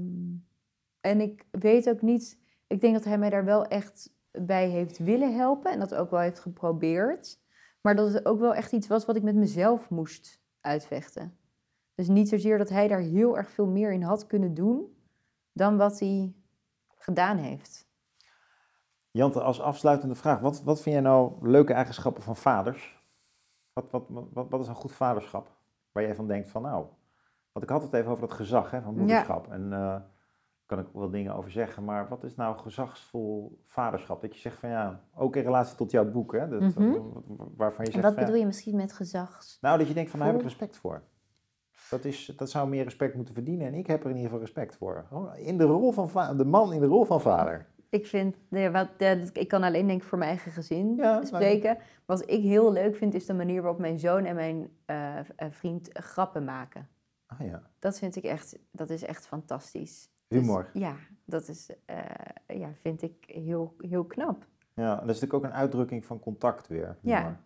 en 1.02 1.22
ik 1.22 1.46
weet 1.52 1.90
ook 1.90 2.02
niet. 2.02 2.42
Ik 2.68 2.82
denk 2.82 2.94
dat 2.94 3.04
hij 3.04 3.18
mij 3.18 3.30
daar 3.30 3.46
wel 3.46 3.66
echt 3.66 4.14
bij 4.32 4.70
heeft 4.70 4.98
willen 4.98 5.36
helpen. 5.36 5.72
En 5.72 5.80
dat 5.80 5.96
ook 5.96 6.10
wel 6.10 6.20
heeft 6.20 6.40
geprobeerd. 6.40 7.42
Maar 7.82 7.96
dat 7.96 8.14
het 8.14 8.26
ook 8.26 8.40
wel 8.40 8.56
echt 8.56 8.72
iets 8.72 8.88
was 8.88 9.06
wat 9.06 9.16
ik 9.16 9.24
met 9.24 9.36
mezelf 9.36 9.90
moest 9.90 10.42
uitvechten. 10.62 11.38
Dus 11.96 12.08
niet 12.08 12.30
zozeer 12.30 12.58
dat 12.58 12.70
hij 12.70 12.88
daar 12.88 13.00
heel 13.00 13.38
erg 13.38 13.50
veel 13.50 13.68
meer 13.68 13.92
in 13.92 14.02
had 14.02 14.28
kunnen 14.28 14.54
doen. 14.54 15.02
dan 15.52 15.78
wat 15.78 16.00
hij 16.00 16.34
gedaan 16.98 17.38
heeft. 17.38 17.88
Jante, 19.12 19.42
als 19.42 19.62
afsluitende 19.62 20.16
vraag. 20.16 20.40
Wat, 20.40 20.64
wat 20.64 20.82
vind 20.82 20.96
jij 20.96 21.04
nou 21.04 21.50
leuke 21.50 21.74
eigenschappen 21.74 22.24
van 22.24 22.36
vaders? 22.36 23.04
Wat, 23.74 23.92
wat, 23.92 24.04
wat, 24.10 24.50
wat 24.50 24.62
is 24.62 24.68
een 24.68 24.76
goed 24.76 24.92
vaderschap? 24.92 25.52
Waar 25.92 26.04
jij 26.04 26.16
van 26.16 26.28
denkt 26.28 26.50
van 26.50 26.62
nou... 26.62 26.86
Want 27.52 27.66
ik 27.66 27.72
had 27.72 27.82
het 27.82 27.94
even 27.94 28.12
over 28.12 28.28
dat 28.28 28.36
gezag 28.36 28.72
hè, 28.72 28.82
van 28.82 28.96
moederschap. 28.98 29.52
En 29.52 29.70
daar 29.70 30.13
kan 30.66 30.80
ik 30.80 30.86
wel 30.94 31.10
dingen 31.10 31.36
over 31.36 31.52
zeggen. 31.52 31.84
Maar 31.84 32.08
wat 32.08 32.24
is 32.24 32.36
nou 32.36 32.58
gezagsvol 32.58 33.60
vaderschap? 33.66 34.22
Dat 34.22 34.34
je 34.34 34.40
zegt 34.40 34.60
van 34.60 34.70
ja, 34.70 35.02
ook 35.16 35.36
in 35.36 35.44
relatie 35.44 35.76
tot 35.76 35.92
jouw 35.92 36.12
boek. 36.12 36.32
Hè, 36.34 36.48
dat, 36.48 36.62
Mhm. 36.62 36.98
Waarvan 37.58 37.86
je 37.86 37.92
En 37.92 37.92
zegt 37.92 38.04
wat 38.04 38.14
van, 38.14 38.14
ja, 38.14 38.20
bedoel 38.20 38.36
je 38.40 38.46
misschien 38.46 38.76
met 38.76 38.94
gezags? 38.94 39.58
Nou, 39.62 39.78
dat 39.78 39.88
je 39.88 39.94
denkt 39.94 40.10
van 40.10 40.20
daar 40.20 40.28
heb 40.28 40.38
ik 40.38 40.44
respect 40.44 40.78
voor. 40.78 41.04
Dat, 41.90 42.06
is, 42.06 42.34
dat 42.38 42.50
zou 42.50 42.70
meer 42.70 42.84
respect 42.84 43.16
moeten 43.16 43.34
verdienen. 43.34 43.68
En 43.68 43.74
ik 43.74 43.88
heb 43.88 44.00
er 44.04 44.10
in 44.10 44.16
ieder 44.16 44.24
geval 44.32 44.40
respect 44.46 44.76
voor. 44.76 45.06
In 45.36 45.58
de 45.58 45.64
rol 45.64 45.92
van 45.92 46.10
va- 46.10 46.34
de 46.34 46.46
man 46.46 46.74
in 46.74 46.80
de 46.82 46.88
rol 46.88 47.06
van 47.06 47.22
vader. 47.22 47.66
Ik 47.90 48.08
vind, 48.08 48.36
wat, 48.50 48.90
ja, 48.98 49.18
ik 49.34 49.48
kan 49.48 49.64
alleen 49.64 49.88
denk 49.88 50.02
ik 50.02 50.08
voor 50.08 50.18
mijn 50.18 50.30
eigen 50.30 50.52
gezin 50.52 50.96
Ja, 50.96 51.24
spreken. 51.26 51.78
Wat 52.06 52.30
ik 52.30 52.42
heel 52.44 52.72
leuk 52.72 52.96
vind, 52.96 53.14
is 53.14 53.26
de 53.26 53.34
manier 53.34 53.62
waarop 53.62 53.80
mijn 53.80 54.00
zoon 54.00 54.26
en 54.26 54.36
mijn 54.36 54.70
eh, 54.86 55.20
eh, 55.20 55.26
vriend 55.50 55.90
grappen 55.94 56.44
maken. 56.44 56.88
Ah 57.28 57.40
ja, 57.40 57.62
Dat 57.80 58.00
vind 58.00 58.16
ik 58.16 58.24
echt, 58.24 58.60
dat 58.72 58.90
is 58.90 59.04
echt 59.04 59.28
fantastisch. 59.28 60.10
Humor. 60.28 60.70
Dus, 60.74 60.82
ja, 60.82 60.96
dat 61.26 61.48
is, 61.48 61.70
eh, 61.86 61.98
ja, 62.48 62.70
vind 62.82 63.02
ik 63.02 63.16
heel, 63.28 63.76
heel 63.78 64.06
knap. 64.06 64.48
Ja, 64.74 64.90
dat 64.96 65.00
is 65.02 65.06
natuurlijk 65.06 65.34
ook 65.34 65.44
een 65.44 65.54
uitdrukking 65.58 66.06
van 66.06 66.20
contact 66.20 66.68
weer. 66.68 66.98
Ja. 67.02 67.18
humor. 67.20 67.38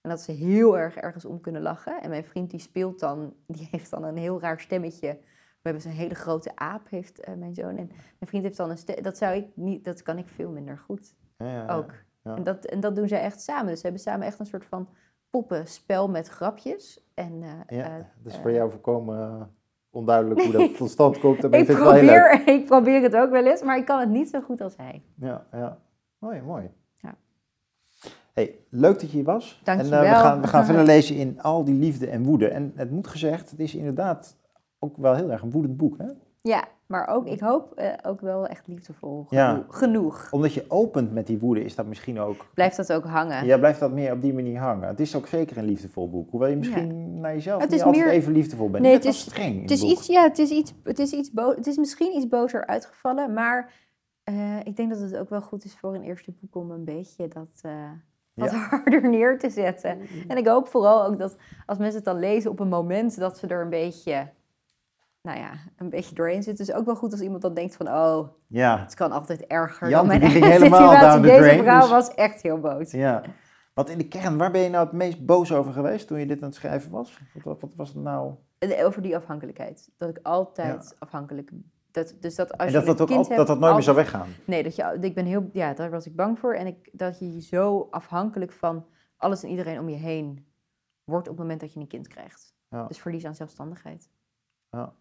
En 0.00 0.10
dat 0.10 0.20
ze 0.20 0.32
heel 0.32 0.78
erg 0.78 0.96
ergens 0.96 1.24
om 1.24 1.40
kunnen 1.40 1.62
lachen. 1.62 2.02
En 2.02 2.10
mijn 2.10 2.24
vriend 2.24 2.50
die 2.50 2.60
speelt 2.60 3.00
dan, 3.00 3.34
die 3.46 3.68
heeft 3.70 3.90
dan 3.90 4.04
een 4.04 4.16
heel 4.16 4.40
raar 4.40 4.60
stemmetje. 4.60 5.18
We 5.62 5.68
hebben 5.68 5.82
zo'n 5.82 5.92
hele 5.92 6.14
grote 6.14 6.56
aap, 6.56 6.88
heeft 6.88 7.20
eh, 7.20 7.34
mijn 7.34 7.54
zoon. 7.54 7.76
En 7.76 7.86
mijn 7.86 8.26
vriend 8.26 8.42
heeft 8.44 8.56
dan 8.56 8.70
een 8.70 8.78
stem, 8.78 9.02
dat 9.02 9.16
zou 9.16 9.34
ik 9.36 9.46
niet, 9.54 9.84
dat 9.84 10.02
kan 10.02 10.18
ik 10.18 10.28
veel 10.28 10.50
minder 10.50 10.78
goed 10.78 11.14
Ja, 11.36 11.46
ja, 11.46 11.68
ook. 11.76 11.92
ja. 12.22 12.36
En, 12.36 12.44
dat, 12.44 12.64
en 12.64 12.80
dat 12.80 12.96
doen 12.96 13.08
zij 13.08 13.20
echt 13.20 13.40
samen. 13.40 13.66
Dus 13.66 13.76
ze 13.76 13.82
hebben 13.82 14.02
samen 14.02 14.26
echt 14.26 14.38
een 14.38 14.46
soort 14.46 14.64
van 14.64 14.88
poppenspel 15.30 16.08
met 16.08 16.28
grapjes. 16.28 17.04
En, 17.14 17.42
eh, 17.42 17.78
Ja, 17.78 17.96
dat 18.22 18.32
is 18.32 18.38
voor 18.38 18.52
jou 18.52 18.70
voorkomen 18.70 19.50
onduidelijk 19.90 20.42
hoe 20.42 20.52
dat 20.52 20.74
tot 20.76 20.90
stand 20.90 21.18
komt. 21.18 21.44
Ik, 21.44 21.66
wel 21.66 21.76
probeer, 21.82 22.42
ik 22.56 22.64
probeer 22.66 23.02
het 23.02 23.16
ook 23.16 23.30
wel 23.30 23.46
eens, 23.46 23.62
maar 23.62 23.78
ik 23.78 23.84
kan 23.84 24.00
het 24.00 24.08
niet 24.08 24.28
zo 24.28 24.40
goed 24.40 24.60
als 24.60 24.76
hij. 24.76 25.02
Ja, 25.14 25.46
ja. 25.52 25.78
Mooi, 26.18 26.40
mooi. 26.42 26.70
Ja. 26.96 27.14
Hey, 28.32 28.58
leuk 28.68 28.92
dat 29.00 29.10
je 29.10 29.16
hier 29.16 29.24
was. 29.24 29.60
En 29.64 29.76
Dankjewel. 29.76 30.02
eh, 30.02 30.10
we, 30.10 30.16
gaan, 30.16 30.40
we 30.40 30.46
gaan 30.46 30.64
verder 30.70 30.84
lezen 30.84 31.16
in 31.16 31.42
al 31.42 31.64
die 31.64 31.74
liefde 31.74 32.06
en 32.06 32.22
woede. 32.24 32.48
En 32.48 32.72
het 32.74 32.90
moet 32.90 33.06
gezegd, 33.06 33.50
het 33.50 33.60
is 33.60 33.74
inderdaad 33.74 34.36
ook 34.78 34.96
wel 34.96 35.14
heel 35.14 35.30
erg 35.30 35.42
een 35.42 35.50
woedend 35.50 35.76
boek. 35.76 35.98
Hè? 35.98 36.06
Ja, 36.40 36.64
maar 36.90 37.06
ook, 37.08 37.26
ik 37.26 37.40
hoop 37.40 37.72
eh, 37.74 37.88
ook 38.02 38.20
wel 38.20 38.46
echt 38.46 38.66
liefdevol 38.66 39.26
Ja. 39.28 39.64
genoeg. 39.68 40.28
Omdat 40.30 40.52
je 40.54 40.64
opent 40.68 41.12
met 41.12 41.26
die 41.26 41.38
woede, 41.38 41.64
is 41.64 41.74
dat 41.74 41.86
misschien 41.86 42.20
ook... 42.20 42.46
Blijft 42.54 42.76
dat 42.76 42.92
ook 42.92 43.04
hangen. 43.04 43.46
Ja, 43.46 43.58
blijft 43.58 43.80
dat 43.80 43.92
meer 43.92 44.12
op 44.12 44.22
die 44.22 44.34
manier 44.34 44.58
hangen. 44.60 44.88
Het 44.88 45.00
is 45.00 45.16
ook 45.16 45.26
zeker 45.26 45.56
een 45.58 45.64
liefdevol 45.64 46.10
boek. 46.10 46.30
Hoewel 46.30 46.48
je 46.48 46.56
misschien 46.56 47.20
naar 47.20 47.32
jezelf 47.34 47.60
Het 47.60 47.70
niet 47.70 47.78
is 47.80 47.84
altijd 47.86 48.04
meer- 48.04 48.12
even 48.14 48.32
liefdevol 48.32 48.70
bent. 48.70 48.84
Nee, 48.84 48.92
het 48.92 49.04
is- 49.04 49.20
streng 49.20 49.54
in 49.54 49.60
Het 49.62 49.70
is, 49.70 49.80
boek. 49.80 49.90
iets, 49.90 50.06
ja, 50.06 50.22
het, 50.22 50.38
is 50.38 50.50
iets, 50.50 50.72
het, 50.84 50.98
is 50.98 51.12
iets 51.12 51.30
bo- 51.32 51.54
het 51.54 51.66
is 51.66 51.76
misschien 51.76 52.16
iets 52.16 52.28
bozer 52.28 52.66
uitgevallen, 52.66 53.32
maar 53.32 53.72
eh, 54.24 54.58
ik 54.64 54.76
denk 54.76 54.90
dat 54.90 55.00
het 55.00 55.16
ook 55.16 55.28
wel 55.30 55.40
goed 55.42 55.64
is 55.64 55.76
voor 55.76 55.94
een 55.94 56.02
eerste 56.02 56.32
boek 56.40 56.54
om 56.56 56.70
een 56.70 56.84
beetje 56.84 57.28
dat 57.28 57.48
eh, 57.62 57.72
wat 58.34 58.50
Ja. 58.50 58.56
harder 58.70 59.08
neer 59.10 59.38
te 59.38 59.50
zetten. 59.50 59.98
En 60.28 60.36
ik 60.36 60.46
hoop 60.46 60.68
vooral 60.68 61.04
ook 61.04 61.18
dat 61.18 61.36
als 61.66 61.78
mensen 61.78 61.96
het 61.96 62.04
dan 62.04 62.18
lezen 62.18 62.50
op 62.50 62.60
een 62.60 62.68
moment 62.68 63.18
dat 63.18 63.38
ze 63.38 63.46
er 63.46 63.62
een 63.62 63.70
beetje, 63.70 64.28
nou 65.22 65.38
ja, 65.38 65.52
een 65.76 65.90
beetje 65.90 66.14
doorheen 66.14 66.42
zitten. 66.42 66.66
Dus 66.66 66.74
ook 66.74 66.84
wel 66.84 66.96
goed 66.96 67.12
als 67.12 67.20
iemand 67.20 67.42
dan 67.42 67.54
denkt 67.54 67.76
van, 67.76 67.88
oh, 67.88 68.28
Ja, 68.46 68.78
het 68.78 68.94
kan 68.94 69.12
altijd 69.12 69.46
erger 69.46 69.88
Jan, 69.88 70.08
dan 70.08 70.18
mijn 70.18 70.30
helemaal 70.30 71.00
down 71.00 71.14
the 71.14 71.20
Deze 71.20 71.38
drain, 71.38 71.62
vrouw 71.62 71.80
dus- 71.80 71.90
was 71.90 72.14
echt 72.14 72.42
heel 72.42 72.60
boos. 72.60 72.90
ja. 72.90 73.22
Want 73.74 73.88
in 73.88 73.98
de 73.98 74.08
kern, 74.08 74.36
waar 74.36 74.50
ben 74.50 74.60
je 74.60 74.68
nou 74.68 74.84
het 74.84 74.94
meest 74.94 75.26
boos 75.26 75.52
over 75.52 75.72
geweest 75.72 76.06
toen 76.06 76.18
je 76.18 76.26
dit 76.26 76.38
aan 76.42 76.48
het 76.48 76.54
schrijven 76.54 76.90
was? 76.90 77.18
Wat, 77.34 77.42
wat, 77.42 77.60
wat 77.60 77.74
was 77.74 77.88
het 77.88 78.02
nou? 78.02 78.34
Eh, 78.58 78.86
Over 78.86 79.02
die 79.02 79.16
afhankelijkheid. 79.16 79.90
Dat 79.96 80.08
ik 80.08 80.18
altijd 80.22 80.96
afhankelijk 80.98 81.50
dat, 81.90 82.14
dus 82.20 82.34
dat 82.34 82.58
als 82.58 82.66
en 82.66 82.72
dat 82.72 82.82
je 82.82 82.88
dat, 82.88 83.00
ook 83.00 83.06
kind 83.06 83.20
al, 83.20 83.24
hebt, 83.24 83.36
dat 83.36 83.46
dat 83.46 83.58
nooit 83.58 83.74
meer 83.74 83.82
zou 83.82 83.96
weggaan. 83.96 84.28
Nee, 84.44 84.62
dat 84.62 84.76
je, 84.76 84.98
ik 85.00 85.14
ben 85.14 85.24
heel, 85.24 85.50
ja, 85.52 85.74
daar 85.74 85.90
was 85.90 86.06
ik 86.06 86.16
bang 86.16 86.38
voor. 86.38 86.54
En 86.54 86.66
ik, 86.66 86.90
dat 86.92 87.18
je 87.18 87.34
je 87.34 87.40
zo 87.40 87.88
afhankelijk 87.90 88.52
van 88.52 88.86
alles 89.16 89.42
en 89.42 89.48
iedereen 89.48 89.78
om 89.78 89.88
je 89.88 89.96
heen 89.96 90.46
wordt 91.04 91.28
op 91.28 91.32
het 91.34 91.42
moment 91.42 91.60
dat 91.60 91.72
je 91.72 91.80
een 91.80 91.86
kind 91.86 92.08
krijgt. 92.08 92.54
Ja. 92.68 92.86
Dus 92.86 92.98
verlies 92.98 93.24
aan 93.24 93.34
zelfstandigheid. 93.34 94.10
Ja. 94.70 94.94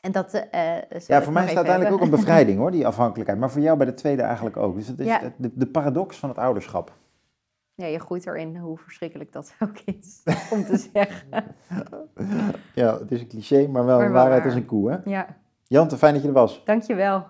En 0.00 0.12
dat, 0.12 0.32
eh, 0.34 0.76
eh, 0.76 0.82
Ja, 1.06 1.22
voor 1.22 1.32
mij 1.32 1.42
is 1.44 1.48
het 1.50 1.58
even 1.58 1.70
uiteindelijk 1.70 1.92
ook 1.94 2.00
een 2.00 2.10
bevrijding 2.10 2.58
hoor, 2.60 2.70
die 2.70 2.86
afhankelijkheid. 2.86 3.38
Maar 3.40 3.50
voor 3.50 3.60
jou 3.60 3.76
bij 3.76 3.86
de 3.86 3.94
tweede 3.94 4.22
eigenlijk 4.22 4.56
ook. 4.56 4.74
Dus 4.76 4.86
het 4.86 5.00
is 5.00 5.06
Ja. 5.06 5.20
de, 5.36 5.50
de 5.54 5.66
paradox 5.66 6.16
van 6.18 6.28
het 6.28 6.38
ouderschap. 6.38 6.92
Ja, 7.74 7.86
je 7.86 7.98
groeit 7.98 8.26
erin, 8.26 8.56
hoe 8.56 8.78
verschrikkelijk 8.78 9.32
dat 9.32 9.54
ook 9.58 9.78
is 9.84 10.22
om 10.52 10.64
te 10.64 10.88
zeggen. 10.92 11.28
Ja, 12.74 12.98
het 12.98 13.10
is 13.12 13.20
een 13.20 13.28
cliché, 13.28 13.66
maar 13.68 13.84
wel 13.84 13.96
Maar 13.96 14.06
een 14.06 14.12
waarheid 14.12 14.38
waar. 14.42 14.50
als 14.50 14.60
een 14.60 14.66
koe. 14.66 14.90
Hè? 14.90 14.96
Ja, 15.04 15.26
Jante, 15.66 15.96
fijn 15.96 16.12
dat 16.12 16.22
je 16.22 16.28
er 16.28 16.34
was. 16.34 16.62
dankjewel. 16.64 17.26